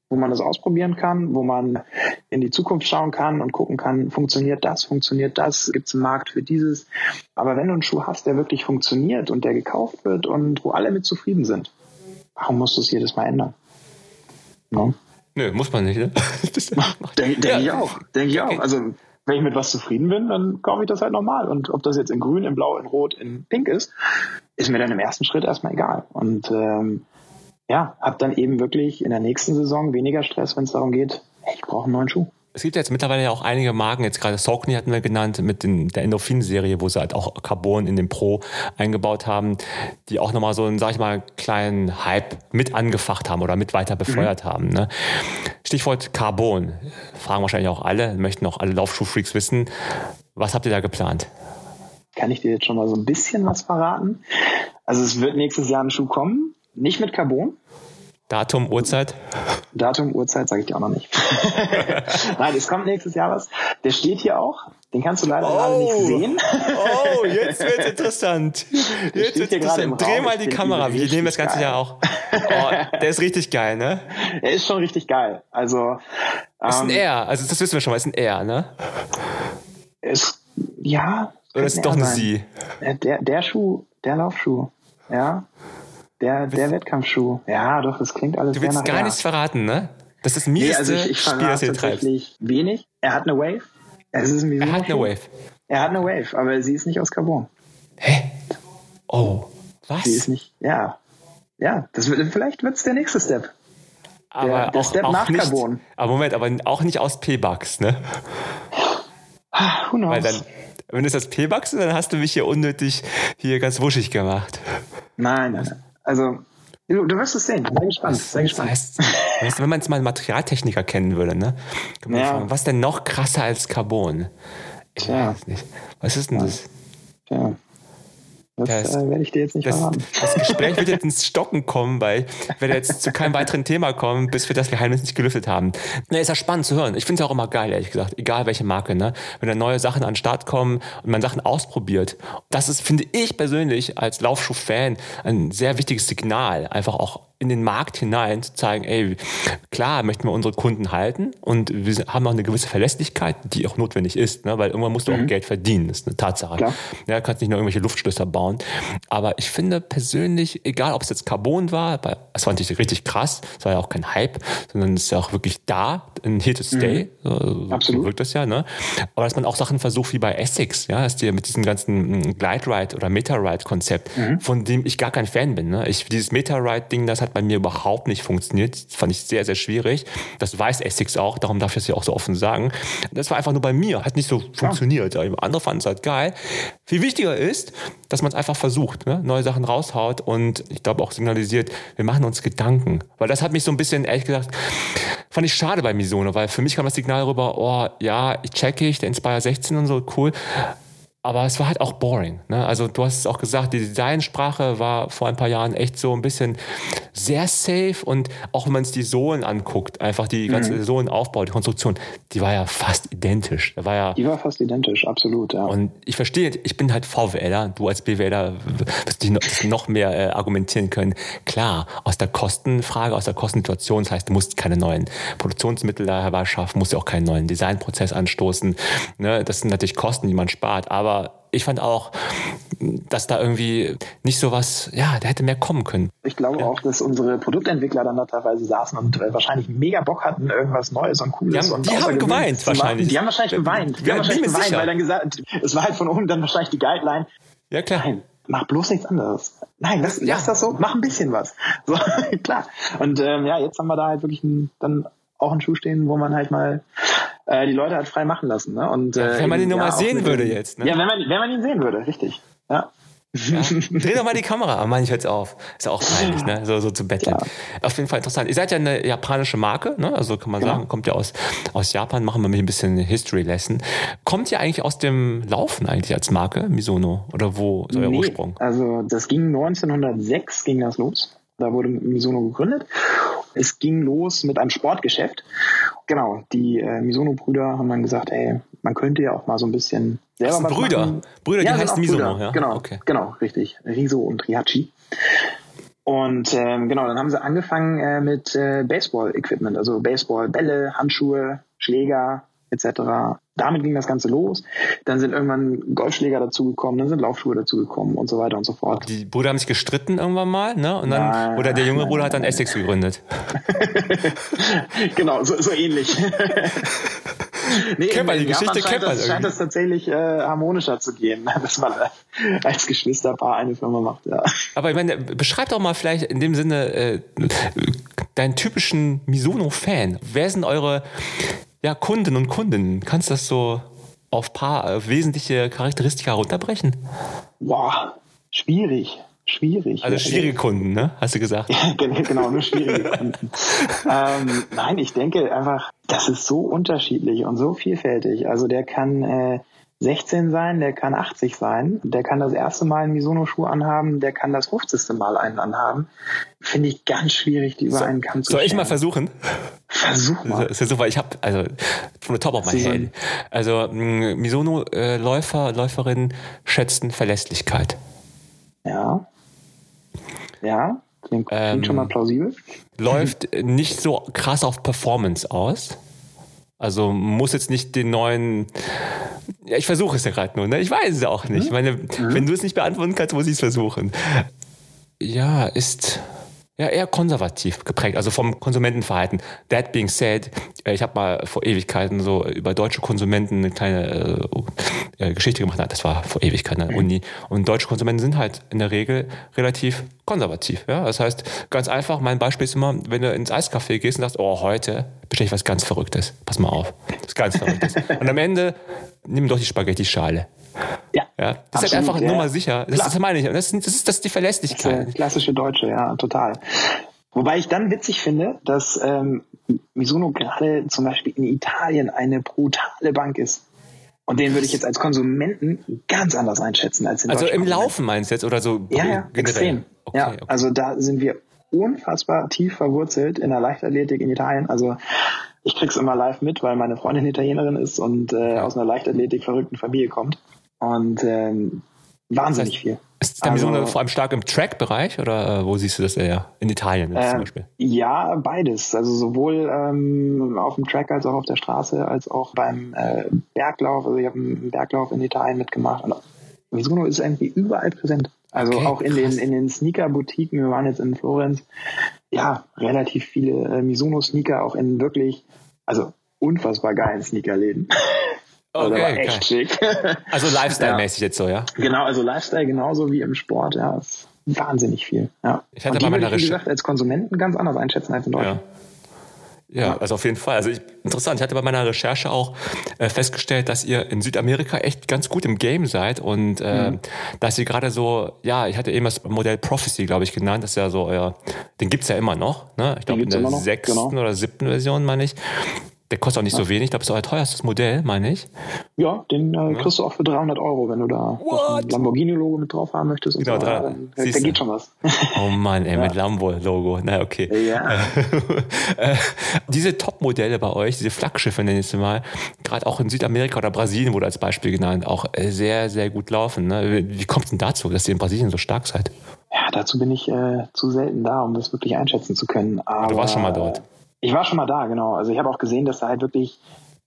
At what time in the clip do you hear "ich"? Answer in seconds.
17.60-17.72, 18.30-18.41, 19.38-19.43, 20.84-20.88, 31.54-31.62, 40.92-40.98, 52.32-52.42, 60.62-60.68, 90.94-91.12, 91.12-91.22, 124.95-125.04, 129.24-129.32, 132.56-132.62, 136.95-137.06, 143.12-143.38, 159.38-159.50, 174.86-174.98, 175.88-176.06, 179.12-179.22, 181.72-181.76, 190.69-190.82, 195.45-195.54, 198.41-198.52, 198.88-198.99, 216.06-216.16, 216.64-216.78, 231.52-231.63, 236.24-236.36, 324.90-324.96, 345.00-345.13, 356.88-357.04, 358.62-358.74, 361.08-361.18, 379.77-379.86, 380.80-380.90, 381.65-381.71, 383.48-383.54, 390.94-391.02, 405.48-405.52, 413.40-413.46, 417.58-417.67, 424.65-424.74, 435.63-435.76, 454.17-454.25, 475.74-475.86, 476.36-476.44, 480.72-480.82, 481.40-481.44, 488.67-488.78, 490.24-490.34, 493.00-493.06, 495.24-495.36, 496.86-496.90, 498.32-498.48, 511.80-511.88, 520.12-520.28, 524.22-524.34, 525.32-525.40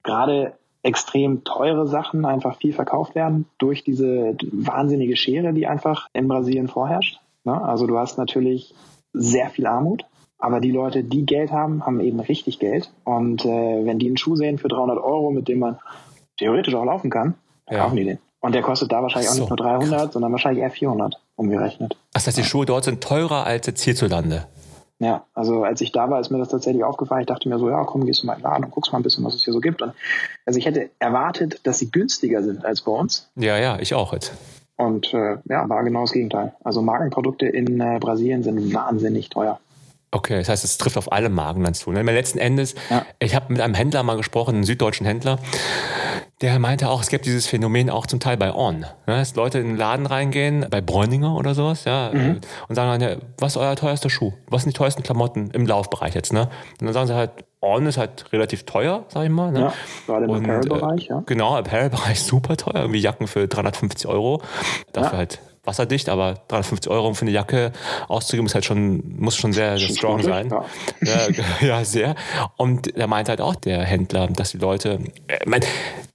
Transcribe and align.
gerade 0.03 0.55
extrem 0.83 1.45
teure 1.45 1.87
Sachen 1.87 2.25
einfach 2.25 2.57
viel 2.57 2.73
verkauft 2.73 3.15
werden 3.15 3.47
durch 3.59 3.85
diese 3.85 4.37
wahnsinnige 4.51 5.17
Schere, 5.17 5.53
die 5.53 5.67
einfach 5.67 6.09
in 6.13 6.29
Brasilien 6.29 6.69
vorherrscht. 6.69 7.21
Ne? 7.45 7.61
Also 7.63 7.87
du 7.87 7.99
hast 7.99 8.19
natürlich 8.19 8.75
sehr 9.13 9.51
viel 9.51 9.67
Armut, 9.67 10.05
aber 10.39 10.61
die 10.61 10.73
Leute, 10.73 11.05
die 11.05 11.25
Geld 11.25 11.53
haben, 11.53 11.87
haben 11.87 12.01
eben 12.01 12.19
richtig 12.19 12.59
Geld. 12.59 12.93
Und 13.05 13.45
äh, 13.45 13.85
wenn 13.85 13.99
die 13.99 14.09
einen 14.09 14.17
Schuh 14.17 14.35
sehen 14.35 14.59
für 14.59 14.69
300 14.69 14.99
Euro, 14.99 15.31
mit 15.31 15.47
dem 15.49 15.61
man 15.61 15.79
theoretisch 16.37 16.75
auch 16.75 16.85
laufen 16.85 17.11
kann, 17.11 17.35
dann 17.67 17.77
ja. 17.77 17.85
kaufen 17.85 17.97
die 17.97 18.05
den. 18.05 18.19
Und 18.41 18.57
der 18.57 18.63
kostet 18.63 18.91
da 18.91 19.03
wahrscheinlich 19.03 19.31
auch 19.31 19.37
nicht 19.37 19.49
nur 19.49 19.57
300, 19.57 19.89
krass. 19.89 20.13
sondern 20.15 20.33
wahrscheinlich 20.33 20.65
eher 20.65 20.71
400 20.71 21.15
umgerechnet. 21.37 21.97
Das 22.13 22.27
heißt, 22.27 22.37
die 22.37 22.43
Schuhe 22.43 22.67
dort 22.67 22.83
sind 22.85 23.01
teurer 23.01 23.47
als 23.47 23.69
jetzt 23.69 23.83
hierzulande? 23.83 24.49
Ja, 25.03 25.27
also 25.35 25.65
als 25.65 25.81
ich 25.81 25.91
da 25.91 26.09
war, 26.11 26.21
ist 26.21 26.31
mir 26.31 26.39
das 26.39 26.51
tatsächlich 26.51 26.85
aufgefallen. 26.85 27.23
Ich 27.23 27.27
dachte 27.27 27.49
mir 27.49 27.59
so, 27.59 27.69
ja, 27.69 27.83
komm, 27.83 28.07
gehst 28.07 28.23
du 28.23 28.27
mal 28.29 28.35
in 28.35 28.39
den 28.39 28.45
Laden 28.45 28.65
und 28.67 28.71
guckst 28.71 28.93
mal 28.93 29.01
ein 29.01 29.03
bisschen, 29.03 29.25
was 29.25 29.35
es 29.35 29.43
hier 29.43 29.53
so 29.53 29.59
gibt. 29.59 29.83
Und 29.83 29.95
also 30.47 30.61
ich 30.61 30.65
hätte 30.65 30.91
erwartet, 31.01 31.59
dass 31.65 31.81
sie 31.81 31.91
günstiger 31.91 32.45
sind 32.45 32.65
als 32.65 32.83
bei 32.83 32.93
uns. 32.93 33.29
Ja, 33.35 33.59
ja, 33.59 33.81
ich 33.81 33.95
auch 33.95 34.13
jetzt. 34.13 34.33
Und 34.77 35.13
äh, 35.13 35.39
ja, 35.49 35.69
war 35.69 35.83
genau 35.83 36.03
das 36.03 36.13
Gegenteil. 36.13 36.55
Also 36.63 36.83
Markenprodukte 36.83 37.47
in 37.47 37.81
äh, 37.81 37.99
Brasilien 38.01 38.45
sind 38.45 38.73
wahnsinnig 38.73 39.29
teuer. 39.29 39.59
Okay, 40.15 40.39
das 40.39 40.51
heißt, 40.51 40.63
es 40.63 40.77
trifft 40.77 40.99
auf 40.99 41.11
alle 41.11 41.31
Marken 41.31 41.65
dann 41.65 41.73
zu. 41.73 41.91
Ne? 41.91 42.03
Letzten 42.03 42.39
Endes, 42.39 42.75
ja. 42.91 43.07
ich 43.19 43.35
habe 43.35 43.51
mit 43.51 43.63
einem 43.63 43.73
Händler 43.73 44.03
mal 44.03 44.19
gesprochen, 44.19 44.55
einem 44.55 44.65
süddeutschen 44.65 45.07
Händler, 45.07 45.39
der 46.43 46.59
meinte 46.59 46.91
auch, 46.91 47.01
es 47.01 47.09
gibt 47.09 47.25
dieses 47.25 47.47
Phänomen 47.47 47.89
auch 47.89 48.07
zum 48.07 48.21
Teil 48.21 48.37
bei 48.37 48.55
On. 48.55 48.81
Ne? 48.81 48.89
Dass 49.07 49.37
Leute 49.37 49.59
in 49.59 49.69
den 49.69 49.77
Laden 49.77 50.05
reingehen, 50.05 50.67
bei 50.69 50.83
Bräuninger 50.83 51.35
oder 51.35 51.55
sowas, 51.55 51.85
ja, 51.85 52.11
mhm. 52.13 52.41
und 52.69 52.75
sagen 52.75 53.01
dann, 53.01 53.23
was 53.39 53.53
ist 53.53 53.57
euer 53.57 53.75
teuerster 53.75 54.11
Schuh? 54.11 54.35
Was 54.49 54.63
sind 54.63 54.75
die 54.75 54.79
teuersten 54.79 55.03
Klamotten 55.03 55.51
im 55.53 55.67
Laufbereich 55.67 56.15
jetzt, 56.15 56.33
ne? 56.33 56.51
Und 56.81 56.87
dann 56.87 56.93
sagen 56.93 57.07
sie 57.07 57.15
halt, 57.15 57.31
On 57.63 57.87
ist 57.87 57.97
halt 57.97 58.31
relativ 58.33 58.67
teuer, 58.67 59.05
sag 59.09 59.25
ich 59.25 59.31
mal. 59.31 59.53
Ne? 59.53 59.61
Ja, 59.61 59.73
gerade 60.07 60.25
im 60.27 60.35
Apparel-Bereich, 60.35 61.07
ja. 61.07 61.23
Genau, 61.25 61.57
Apparel-Bereich 61.57 62.21
super 62.25 62.57
teuer, 62.57 62.81
irgendwie 62.81 63.01
Jacken 63.01 63.29
für 63.29 63.47
350 63.47 64.09
Euro. 64.09 64.43
Dafür 64.93 65.13
ja. 65.13 65.19
halt 65.19 65.41
wasserdicht, 65.65 66.09
aber 66.09 66.35
350 66.49 66.91
Euro 66.91 67.15
für 67.15 67.23
eine 67.23 67.31
Jacke 67.31 67.73
auszugeben, 68.09 68.47
ist 68.47 68.55
halt 68.55 68.65
schon, 68.65 69.17
muss 69.19 69.37
schon 69.37 69.53
sehr, 69.53 69.79
sehr 69.79 69.89
strong 69.89 70.23
sein. 70.23 70.51
Ja. 70.51 70.65
ja. 71.03 71.29
Ja, 71.61 71.85
sehr. 71.85 72.17
Und 72.57 72.97
er 72.97 73.07
meint 73.07 73.29
halt 73.29 73.41
auch, 73.41 73.55
der 73.55 73.83
Händler, 73.85 74.27
dass 74.27 74.51
die 74.51 74.59
Leute, 74.59 74.99
äh, 75.29 75.39
mein, 75.47 75.61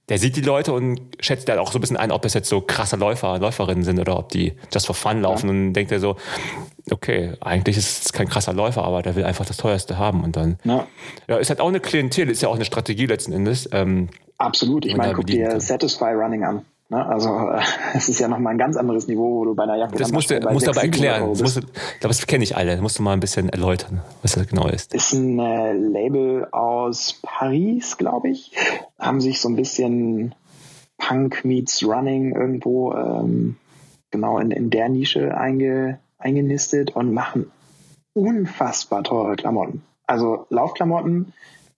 der 0.08 0.18
sieht 0.18 0.36
die 0.36 0.42
Leute 0.42 0.72
und 0.72 1.00
schätzt 1.20 1.48
halt 1.48 1.58
auch 1.58 1.72
so 1.72 1.78
ein 1.78 1.80
bisschen 1.80 1.96
ein, 1.96 2.10
ob 2.10 2.24
es 2.24 2.34
jetzt 2.34 2.48
so 2.48 2.60
krasse 2.60 2.96
Läufer, 2.96 3.38
Läuferinnen 3.38 3.84
sind 3.84 3.98
oder 3.98 4.18
ob 4.18 4.30
die 4.30 4.54
just 4.72 4.86
for 4.86 4.94
fun 4.94 5.22
laufen 5.22 5.46
ja. 5.46 5.52
und 5.52 5.72
denkt 5.72 5.92
er 5.92 6.00
so, 6.00 6.16
okay, 6.90 7.34
eigentlich 7.40 7.76
ist 7.76 8.06
es 8.06 8.12
kein 8.12 8.28
krasser 8.28 8.52
Läufer, 8.52 8.84
aber 8.84 9.02
der 9.02 9.16
will 9.16 9.24
einfach 9.24 9.46
das 9.46 9.56
teuerste 9.56 9.98
haben 9.98 10.24
und 10.24 10.36
dann, 10.36 10.58
ja, 10.64 10.86
ja 11.26 11.36
ist 11.36 11.50
halt 11.50 11.60
auch 11.60 11.68
eine 11.68 11.80
Klientel, 11.80 12.30
ist 12.30 12.42
ja 12.42 12.48
auch 12.48 12.54
eine 12.54 12.64
Strategie 12.64 13.06
letzten 13.06 13.32
Endes. 13.32 13.68
Ähm, 13.72 14.08
Absolut, 14.38 14.86
ich 14.86 14.96
meine, 14.96 15.14
guck 15.14 15.26
dir 15.26 15.60
Satisfy 15.60 16.12
Running 16.12 16.44
an. 16.44 16.64
Ne? 16.88 17.04
Also 17.06 17.50
es 17.94 18.08
ist 18.08 18.18
ja 18.18 18.28
nochmal 18.28 18.54
ein 18.54 18.58
ganz 18.58 18.76
anderes 18.76 19.06
Niveau, 19.08 19.40
wo 19.40 19.44
du 19.44 19.54
bei 19.54 19.64
einer 19.64 19.76
Jacke 19.76 19.96
Das 19.98 20.12
musst 20.12 20.30
du, 20.30 20.40
musst 20.50 20.66
du 20.66 20.70
aber 20.70 20.82
erklären. 20.82 21.28
Das 21.30 21.42
musst 21.42 21.56
du, 21.56 21.60
ich 21.60 22.00
glaube, 22.00 22.14
das 22.14 22.26
kenne 22.26 22.44
ich 22.44 22.56
alle. 22.56 22.72
Das 22.72 22.80
musst 22.80 22.98
du 22.98 23.02
mal 23.02 23.12
ein 23.12 23.20
bisschen 23.20 23.48
erläutern, 23.48 24.02
was 24.22 24.32
das 24.32 24.46
genau 24.46 24.66
ist. 24.68 24.94
Ist 24.94 25.12
ein 25.12 25.38
äh, 25.38 25.72
Label 25.72 26.48
aus 26.52 27.18
Paris, 27.22 27.96
glaube 27.98 28.30
ich. 28.30 28.52
Haben 28.98 29.20
sich 29.20 29.40
so 29.40 29.48
ein 29.48 29.56
bisschen 29.56 30.34
Punk 30.96 31.44
meets 31.44 31.84
Running 31.84 32.34
irgendwo 32.34 32.92
ähm, 32.92 33.56
genau 34.10 34.38
in, 34.38 34.50
in 34.50 34.70
der 34.70 34.88
Nische 34.88 35.36
einge, 35.36 35.98
eingenistet 36.18 36.96
und 36.96 37.12
machen 37.12 37.50
unfassbar 38.14 39.04
teure 39.04 39.36
Klamotten. 39.36 39.82
Also 40.06 40.46
Laufklamotten, 40.48 41.32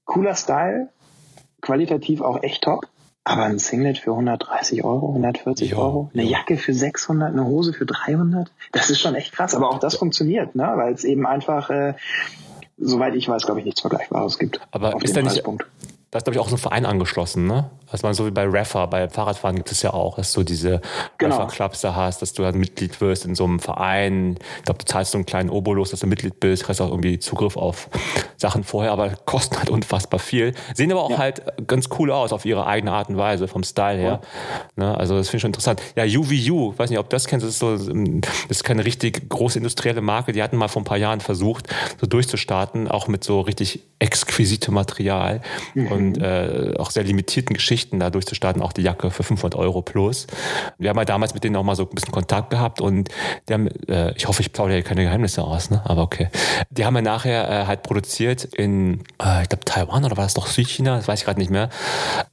cooler 0.05 0.35
Style, 0.35 0.89
qualitativ 1.61 2.23
auch 2.23 2.43
echt 2.43 2.63
top. 2.63 2.87
Aber 3.25 3.45
ein 3.45 3.59
Singlet 3.59 3.99
für 3.99 4.13
130 4.13 4.83
Euro, 4.83 5.09
140 5.09 5.71
jo, 5.71 5.79
Euro, 5.79 6.11
eine 6.15 6.25
jo. 6.25 6.31
Jacke 6.31 6.57
für 6.57 6.73
600, 6.73 7.33
eine 7.33 7.45
Hose 7.45 7.73
für 7.73 7.87
300, 7.87 8.51
das 8.73 8.91
ist 8.91 9.01
schon 9.01 9.15
echt 9.15 9.33
krass. 9.33 9.55
Aber 9.55 9.71
auch 9.71 9.79
das 9.79 9.97
funktioniert, 9.97 10.55
ne? 10.55 10.73
weil 10.77 10.95
es 10.95 11.05
eben 11.05 11.27
einfach, 11.27 11.71
äh, 11.71 11.95
soweit 12.79 13.15
ich 13.15 13.29
weiß, 13.29 13.45
glaube 13.45 13.61
ich, 13.61 13.67
nichts 13.67 13.83
Vergleichbares 13.83 14.39
gibt. 14.39 14.61
Aber 14.71 15.03
ist 15.03 15.17
da 15.17 15.23
nicht, 15.23 15.45
da 16.11 16.19
ist, 16.19 16.25
glaube 16.25 16.35
ich, 16.35 16.41
auch 16.41 16.49
so 16.49 16.57
ein 16.57 16.59
Verein 16.59 16.87
angeschlossen, 16.87 17.47
ne? 17.47 17.71
Also 17.91 18.07
man 18.07 18.15
so 18.15 18.27
wie 18.27 18.31
bei 18.31 18.47
Raffer, 18.47 18.87
bei 18.87 19.09
Fahrradfahren 19.09 19.57
gibt 19.57 19.73
es 19.73 19.83
ja 19.83 19.93
auch, 19.93 20.17
dass 20.17 20.33
du 20.33 20.43
diese 20.43 20.81
genau. 21.19 21.37
Raffer-Clubs 21.37 21.81
da 21.81 21.95
hast, 21.95 22.23
dass 22.23 22.33
du 22.33 22.45
halt 22.45 22.55
Mitglied 22.55 23.01
wirst 23.01 23.25
in 23.25 23.35
so 23.35 23.45
einem 23.45 23.59
Verein. 23.59 24.39
Ich 24.59 24.65
glaube, 24.65 24.79
du 24.79 24.85
zahlst 24.85 25.13
so 25.13 25.19
einen 25.19 25.27
kleinen 25.27 25.51
Obolus, 25.51 25.91
dass 25.91 26.01
du 26.01 26.07
Mitglied 26.07 26.39
bist, 26.39 26.65
kriegst 26.65 26.81
auch 26.81 26.91
irgendwie 26.91 27.19
Zugriff 27.19 27.57
auf 27.57 27.89
Sachen 28.37 28.63
vorher, 28.63 28.93
aber 28.93 29.11
kosten 29.25 29.57
halt 29.59 29.71
unfassbar 29.71 30.21
viel. 30.21 30.55
Sehen 30.75 30.93
aber 30.93 31.03
auch 31.03 31.11
ja. 31.11 31.19
halt 31.19 31.43
ganz 31.67 31.89
cool 31.99 32.13
aus 32.13 32.33
auf 32.33 32.45
ihre 32.45 32.67
eigene 32.67 32.93
Art 32.93 33.09
und 33.09 33.17
Weise, 33.17 33.49
vom 33.49 33.65
Style 33.65 33.99
her. 33.99 34.21
Ja. 34.77 34.85
Ne? 34.85 34.99
Also 34.99 35.17
das 35.17 35.29
finde 35.29 35.39
ich 35.39 35.43
schon 35.43 35.49
interessant. 35.51 35.83
Ja, 35.97 36.05
UVU, 36.05 36.75
weiß 36.77 36.91
nicht, 36.91 36.99
ob 36.99 37.11
das 37.11 37.27
kennst, 37.27 37.45
das 37.45 37.55
ist 37.55 37.59
so, 37.59 37.77
das 37.77 38.31
ist 38.49 38.65
keine 38.65 38.85
richtig 38.85 39.29
große 39.29 39.59
industrielle 39.59 40.01
Marke. 40.01 40.33
Die 40.33 40.43
hatten 40.43 40.57
mal 40.57 40.69
vor 40.69 40.83
ein 40.83 40.87
paar 40.87 40.97
Jahren 40.97 41.21
versucht, 41.21 41.67
so 42.01 42.07
durchzustarten, 42.07 42.89
auch 42.89 43.09
mit 43.09 43.25
so 43.25 43.41
richtig 43.41 43.81
exquisitem 43.99 44.75
Material 44.75 45.43
mhm. 45.75 45.87
und 45.89 46.00
äh, 46.01 46.75
auch 46.79 46.91
sehr 46.91 47.05
limitierten 47.05 47.55
Geschichten 47.55 48.01
da 48.01 48.11
durchzustarten, 48.11 48.63
auch 48.63 48.73
die 48.73 48.83
Jacke 48.83 49.11
für 49.11 49.23
500 49.23 49.59
Euro 49.59 49.83
plus. 49.83 50.27
Wir 50.79 50.91
haben 50.91 50.99
ja 50.99 51.05
damals 51.05 51.35
mit 51.35 51.45
denen 51.45 51.57
auch 51.57 51.63
mal 51.63 51.77
so 51.77 51.85
ein 51.85 51.95
bisschen 51.95 52.13
Kontakt 52.13 52.51
gehabt 52.51 52.81
und 52.81 53.09
die 53.49 53.55
haben, 53.55 53.69
äh, 53.89 54.13
ich 54.17 54.27
hoffe, 54.27 54.43
ich 54.43 54.53
plaudere 54.53 54.77
hier 54.77 54.85
keine 54.85 55.05
Geheimnisse 55.05 55.43
aus, 55.43 55.71
ne? 55.71 55.83
aber 55.85 56.03
okay. 56.03 56.29
Die 56.71 56.85
haben 56.85 56.97
ja 56.97 57.03
nachher 57.03 57.49
äh, 57.49 57.67
halt 57.67 57.83
produziert 57.83 58.45
in, 58.45 59.01
äh, 59.23 59.43
ich 59.43 59.49
glaube, 59.49 59.65
Taiwan 59.65 60.05
oder 60.05 60.17
war 60.17 60.25
das 60.25 60.35
doch 60.35 60.47
Südchina, 60.47 60.97
das 60.97 61.09
weiß 61.09 61.21
ich 61.21 61.25
gerade 61.25 61.39
nicht 61.39 61.51
mehr. 61.51 61.69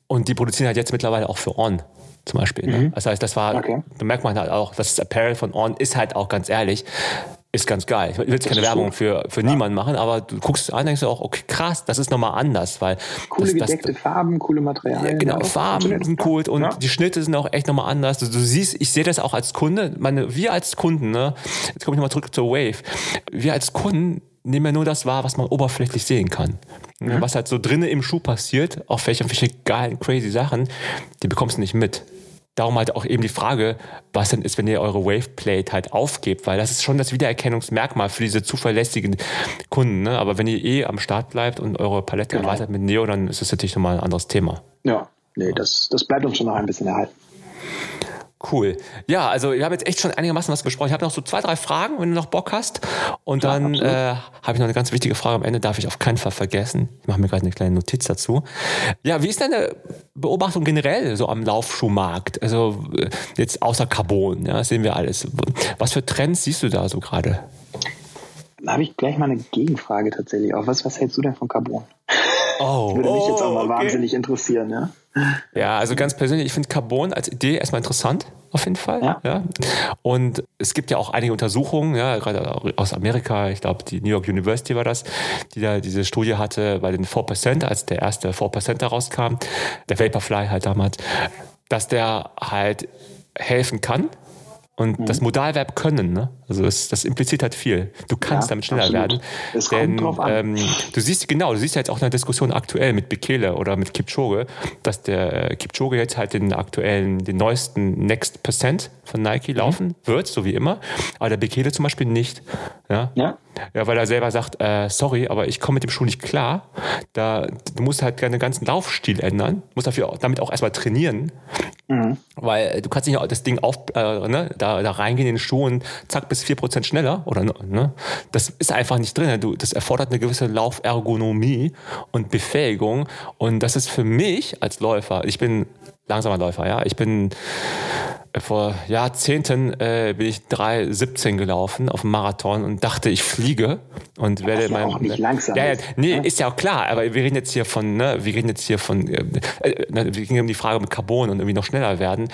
Und 0.07 0.27
die 0.27 0.33
produzieren 0.33 0.67
halt 0.67 0.77
jetzt 0.77 0.91
mittlerweile 0.91 1.29
auch 1.29 1.37
für 1.37 1.57
On 1.57 1.81
zum 2.25 2.39
Beispiel. 2.39 2.67
Ne? 2.69 2.77
Mhm. 2.77 2.91
Das 2.93 3.05
heißt, 3.05 3.21
das 3.23 3.35
war, 3.35 3.55
okay. 3.55 3.81
da 3.97 4.05
merkt 4.05 4.23
man 4.23 4.37
halt 4.37 4.49
auch, 4.49 4.75
das 4.75 4.99
Apparel 4.99 5.35
von 5.35 5.53
On 5.53 5.75
ist 5.77 5.95
halt 5.95 6.15
auch 6.15 6.29
ganz 6.29 6.49
ehrlich, 6.49 6.85
ist 7.51 7.65
ganz 7.65 7.85
geil. 7.85 8.11
Ich 8.11 8.17
will 8.17 8.29
jetzt 8.29 8.47
keine 8.47 8.61
Werbung 8.61 8.91
für, 8.91 9.23
für 9.29 9.41
ja. 9.41 9.49
niemanden 9.49 9.73
machen, 9.73 9.95
aber 9.95 10.21
du 10.21 10.39
guckst 10.39 10.71
an, 10.73 10.85
denkst 10.85 11.01
du 11.01 11.07
auch, 11.07 11.21
okay, 11.21 11.43
krass, 11.47 11.85
das 11.85 11.97
ist 11.97 12.11
nochmal 12.11 12.37
anders, 12.37 12.81
weil. 12.81 12.97
Coole 13.29 13.53
das, 13.55 13.67
gedeckte 13.69 13.93
das, 13.93 14.01
Farben, 14.01 14.37
coole 14.37 14.61
Materialien. 14.61 15.05
Ja, 15.05 15.17
genau, 15.17 15.43
Farben 15.43 16.03
sind 16.03 16.25
cool 16.25 16.43
und 16.49 16.61
ja. 16.61 16.69
die 16.73 16.89
Schnitte 16.89 17.23
sind 17.23 17.35
auch 17.35 17.51
echt 17.51 17.67
nochmal 17.67 17.89
anders. 17.89 18.17
Du, 18.17 18.25
du, 18.25 18.39
siehst, 18.39 18.75
ich 18.79 18.91
sehe 18.91 19.03
das 19.03 19.19
auch 19.19 19.33
als 19.33 19.53
Kunde, 19.53 19.93
meine, 19.97 20.35
wir 20.35 20.51
als 20.51 20.75
Kunden, 20.75 21.11
ne, 21.11 21.33
jetzt 21.73 21.85
komme 21.85 21.95
ich 21.95 21.99
nochmal 21.99 22.11
zurück 22.11 22.33
zur 22.33 22.49
Wave, 22.49 22.77
wir 23.31 23.53
als 23.53 23.73
Kunden 23.73 24.21
nehmen 24.43 24.65
ja 24.65 24.71
nur 24.71 24.85
das 24.85 25.05
wahr, 25.05 25.23
was 25.23 25.37
man 25.37 25.47
oberflächlich 25.47 26.05
sehen 26.05 26.29
kann. 26.29 26.57
Mhm. 26.99 27.21
Was 27.21 27.35
halt 27.35 27.47
so 27.47 27.57
drinnen 27.57 27.89
im 27.89 28.01
Schuh 28.01 28.19
passiert, 28.19 28.89
auf 28.89 29.05
welche, 29.07 29.25
welche 29.25 29.49
geilen, 29.65 29.99
crazy 29.99 30.31
Sachen, 30.31 30.67
die 31.21 31.27
bekommst 31.27 31.57
du 31.57 31.61
nicht 31.61 31.73
mit 31.73 32.03
darum 32.57 32.75
halt 32.77 32.95
auch 32.95 33.05
eben 33.05 33.21
die 33.21 33.29
Frage, 33.29 33.77
was 34.13 34.29
denn 34.29 34.41
ist, 34.41 34.57
wenn 34.57 34.67
ihr 34.67 34.81
eure 34.81 35.05
Waveplate 35.05 35.71
halt 35.71 35.93
aufgebt, 35.93 36.47
weil 36.47 36.57
das 36.57 36.71
ist 36.71 36.83
schon 36.83 36.97
das 36.97 37.13
Wiedererkennungsmerkmal 37.13 38.09
für 38.09 38.23
diese 38.23 38.43
zuverlässigen 38.43 39.15
Kunden. 39.69 40.01
Ne? 40.01 40.17
Aber 40.17 40.37
wenn 40.37 40.47
ihr 40.47 40.63
eh 40.63 40.85
am 40.85 40.97
Start 40.97 41.29
bleibt 41.29 41.59
und 41.59 41.79
eure 41.79 42.01
Palette 42.01 42.35
genau. 42.35 42.49
erweitert 42.49 42.69
mit 42.69 42.81
Neo, 42.81 43.05
dann 43.05 43.27
ist 43.27 43.41
das 43.41 43.51
natürlich 43.51 43.75
nochmal 43.75 43.97
ein 43.97 44.03
anderes 44.03 44.27
Thema. 44.27 44.63
Ja, 44.83 45.07
nee, 45.35 45.51
das, 45.53 45.87
das 45.89 46.03
bleibt 46.03 46.25
uns 46.25 46.37
schon 46.37 46.47
noch 46.47 46.55
ein 46.55 46.65
bisschen 46.65 46.87
erhalten. 46.87 47.13
Cool. 48.51 48.77
Ja, 49.07 49.29
also 49.29 49.51
wir 49.51 49.65
haben 49.65 49.71
jetzt 49.71 49.87
echt 49.87 49.99
schon 49.99 50.11
einigermaßen 50.11 50.51
was 50.51 50.63
gesprochen. 50.63 50.87
Ich 50.87 50.93
habe 50.93 51.03
noch 51.03 51.11
so 51.11 51.21
zwei, 51.21 51.41
drei 51.41 51.55
Fragen, 51.55 51.99
wenn 51.99 52.09
du 52.09 52.15
noch 52.15 52.27
Bock 52.27 52.51
hast. 52.51 52.81
Und 53.23 53.43
dann 53.43 53.73
ja, 53.73 54.11
äh, 54.11 54.15
habe 54.43 54.53
ich 54.53 54.59
noch 54.59 54.65
eine 54.65 54.73
ganz 54.73 54.91
wichtige 54.91 55.15
Frage 55.15 55.35
am 55.35 55.43
Ende, 55.43 55.59
darf 55.59 55.79
ich 55.79 55.87
auf 55.87 55.97
keinen 55.97 56.17
Fall 56.17 56.31
vergessen. 56.31 56.89
Ich 57.01 57.07
mache 57.07 57.19
mir 57.19 57.29
gerade 57.29 57.41
eine 57.41 57.51
kleine 57.51 57.73
Notiz 57.73 58.05
dazu. 58.05 58.43
Ja, 59.03 59.23
wie 59.23 59.27
ist 59.27 59.41
deine 59.41 59.75
Beobachtung 60.13 60.63
generell 60.63 61.15
so 61.15 61.27
am 61.29 61.41
Laufschuhmarkt? 61.43 62.43
Also 62.43 62.85
äh, 62.95 63.09
jetzt 63.37 63.63
außer 63.63 63.87
Carbon, 63.87 64.45
ja, 64.45 64.63
sehen 64.63 64.83
wir 64.83 64.95
alles. 64.95 65.27
Was 65.79 65.93
für 65.93 66.05
Trends 66.05 66.43
siehst 66.43 66.61
du 66.61 66.69
da 66.69 66.87
so 66.89 66.99
gerade? 66.99 67.39
Da 68.61 68.73
habe 68.73 68.83
ich 68.83 68.95
gleich 68.97 69.17
mal 69.17 69.31
eine 69.31 69.37
Gegenfrage 69.51 70.11
tatsächlich 70.11 70.53
auch. 70.53 70.67
Was, 70.67 70.85
was 70.85 70.99
hältst 70.99 71.17
du 71.17 71.21
denn 71.21 71.33
von 71.33 71.47
Carbon? 71.47 71.83
Oh, 72.59 72.87
das 72.87 72.95
würde 72.95 73.11
mich 73.11 73.21
oh, 73.21 73.29
jetzt 73.29 73.41
auch 73.41 73.53
mal 73.53 73.65
okay. 73.65 73.69
wahnsinnig 73.69 74.13
interessieren, 74.13 74.69
ja. 74.69 74.89
Ja, 75.55 75.79
also 75.79 75.95
ganz 75.95 76.15
persönlich, 76.15 76.45
ich 76.45 76.53
finde 76.53 76.69
Carbon 76.69 77.11
als 77.11 77.27
Idee 77.27 77.55
erstmal 77.55 77.79
interessant, 77.79 78.27
auf 78.51 78.65
jeden 78.65 78.75
Fall. 78.75 79.01
Ja. 79.01 79.19
ja. 79.23 79.43
Und 80.03 80.43
es 80.59 80.75
gibt 80.75 80.91
ja 80.91 80.97
auch 80.97 81.09
einige 81.09 81.33
Untersuchungen, 81.33 81.95
ja, 81.95 82.17
gerade 82.17 82.61
aus 82.75 82.93
Amerika, 82.93 83.49
ich 83.49 83.61
glaube, 83.61 83.83
die 83.83 83.99
New 83.99 84.09
York 84.09 84.27
University 84.27 84.75
war 84.75 84.83
das, 84.83 85.03
die 85.55 85.61
da 85.61 85.79
diese 85.79 86.05
Studie 86.05 86.35
hatte 86.35 86.79
bei 86.79 86.91
den 86.91 87.05
4%, 87.05 87.63
als 87.65 87.85
der 87.85 88.01
erste 88.01 88.29
4% 88.29 88.75
da 88.75 88.87
rauskam, 88.87 89.37
der 89.89 89.99
Vaporfly 89.99 90.47
halt 90.47 90.65
damals, 90.65 90.97
dass 91.67 91.87
der 91.87 92.29
halt 92.39 92.87
helfen 93.35 93.81
kann, 93.81 94.09
und 94.77 94.99
mhm. 94.99 95.05
das 95.05 95.19
Modalverb 95.21 95.75
können, 95.75 96.13
ne? 96.13 96.29
Also 96.49 96.63
das, 96.63 96.87
das 96.87 97.03
impliziert 97.03 97.43
halt 97.43 97.55
viel. 97.55 97.91
Du 98.07 98.15
kannst 98.15 98.47
ja, 98.47 98.49
damit 98.49 98.65
schneller 98.65 98.83
absolut. 98.83 99.09
werden. 99.11 99.21
Es 99.53 99.69
denn 99.69 99.99
ähm, 100.27 100.55
du 100.93 101.01
siehst 101.01 101.27
genau, 101.27 101.53
du 101.53 101.59
siehst 101.59 101.75
ja 101.75 101.79
jetzt 101.79 101.89
auch 101.89 101.97
in 101.97 102.01
der 102.01 102.09
Diskussion 102.09 102.51
aktuell 102.53 102.93
mit 102.93 103.09
Bekele 103.09 103.55
oder 103.55 103.75
mit 103.75 103.93
Kipchoge, 103.93 104.47
dass 104.83 105.01
der 105.01 105.51
äh, 105.51 105.55
Kipchoge 105.55 105.97
jetzt 105.97 106.17
halt 106.17 106.33
den 106.33 106.53
aktuellen, 106.53 107.23
den 107.23 107.37
neuesten 107.37 108.05
Next 108.05 108.43
Percent 108.43 108.89
von 109.03 109.21
Nike 109.21 109.49
mhm. 109.49 109.57
laufen 109.57 109.95
wird, 110.05 110.27
so 110.27 110.45
wie 110.45 110.53
immer. 110.53 110.79
Aber 111.19 111.29
der 111.29 111.37
Bekele 111.37 111.71
zum 111.71 111.83
Beispiel 111.83 112.07
nicht. 112.07 112.41
Ja. 112.89 113.11
ja. 113.15 113.37
Ja, 113.73 113.87
weil 113.87 113.97
er 113.97 114.05
selber 114.05 114.31
sagt, 114.31 114.61
äh, 114.61 114.89
sorry, 114.89 115.27
aber 115.27 115.47
ich 115.47 115.59
komme 115.59 115.77
mit 115.77 115.83
dem 115.83 115.89
Schuh 115.89 116.05
nicht 116.05 116.21
klar. 116.21 116.69
Da, 117.13 117.47
du 117.75 117.83
musst 117.83 118.01
halt 118.01 118.21
deinen 118.21 118.39
ganzen 118.39 118.65
Laufstil 118.65 119.19
ändern, 119.19 119.55
du 119.55 119.71
musst 119.75 119.87
dafür 119.87 120.13
damit 120.19 120.39
auch 120.39 120.51
erstmal 120.51 120.71
trainieren. 120.71 121.31
Mhm. 121.87 122.17
Weil 122.35 122.81
du 122.81 122.89
kannst 122.89 123.07
nicht 123.07 123.19
das 123.31 123.43
Ding 123.43 123.59
auf, 123.59 123.77
äh, 123.95 124.27
ne, 124.27 124.49
da, 124.57 124.81
da 124.83 124.91
reingehen 124.91 125.27
in 125.27 125.35
den 125.35 125.39
Schuh 125.39 125.65
und 125.65 125.83
zack, 126.07 126.29
bis 126.39 126.57
4% 126.57 126.83
schneller. 126.83 127.23
Oder, 127.25 127.43
ne? 127.43 127.93
Das 128.31 128.49
ist 128.49 128.71
einfach 128.71 128.97
nicht 128.97 129.17
drin. 129.17 129.39
Du, 129.39 129.55
das 129.55 129.73
erfordert 129.73 130.09
eine 130.09 130.19
gewisse 130.19 130.47
Laufergonomie 130.47 131.73
und 132.11 132.29
Befähigung. 132.29 133.07
Und 133.37 133.59
das 133.59 133.75
ist 133.75 133.89
für 133.89 134.03
mich 134.03 134.61
als 134.61 134.79
Läufer, 134.79 135.23
ich 135.25 135.37
bin 135.37 135.67
langsamer 136.07 136.37
Läufer, 136.37 136.67
ja. 136.67 136.85
Ich 136.85 136.95
bin 136.95 137.31
vor 138.39 138.75
Jahrzehnten 138.87 139.73
äh, 139.79 140.13
bin 140.17 140.27
ich 140.27 140.41
3,17 140.49 141.37
gelaufen 141.37 141.89
auf 141.89 142.01
dem 142.01 142.11
Marathon 142.11 142.63
und 142.63 142.83
dachte, 142.83 143.09
ich 143.09 143.23
fliege 143.23 143.79
und 144.17 144.45
werde 144.45 144.63
ja 144.63 144.69
mein. 144.69 144.83
Auch 144.83 144.99
nicht 144.99 145.17
langsam. 145.17 145.55
Ja, 145.55 145.73
ja, 145.73 145.73
nee, 145.95 146.15
ja? 146.15 146.21
ist 146.21 146.39
ja 146.39 146.47
auch 146.47 146.55
klar, 146.55 146.87
aber 146.87 147.03
wir 147.13 147.23
reden 147.23 147.35
jetzt 147.35 147.51
hier 147.51 147.65
von, 147.65 147.97
ne, 147.97 148.17
wir 148.21 148.35
reden 148.35 148.49
jetzt 148.49 148.63
hier 148.63 148.79
von, 148.79 149.07
äh, 149.07 149.23
äh, 149.61 149.91
ne, 149.91 150.13
wir 150.13 150.25
gehen 150.25 150.39
um 150.39 150.47
die 150.47 150.53
Frage 150.53 150.79
mit 150.79 150.89
Carbon 150.89 151.29
und 151.29 151.39
irgendwie 151.39 151.53
noch 151.53 151.65
schneller 151.65 151.99
werden. 151.99 152.29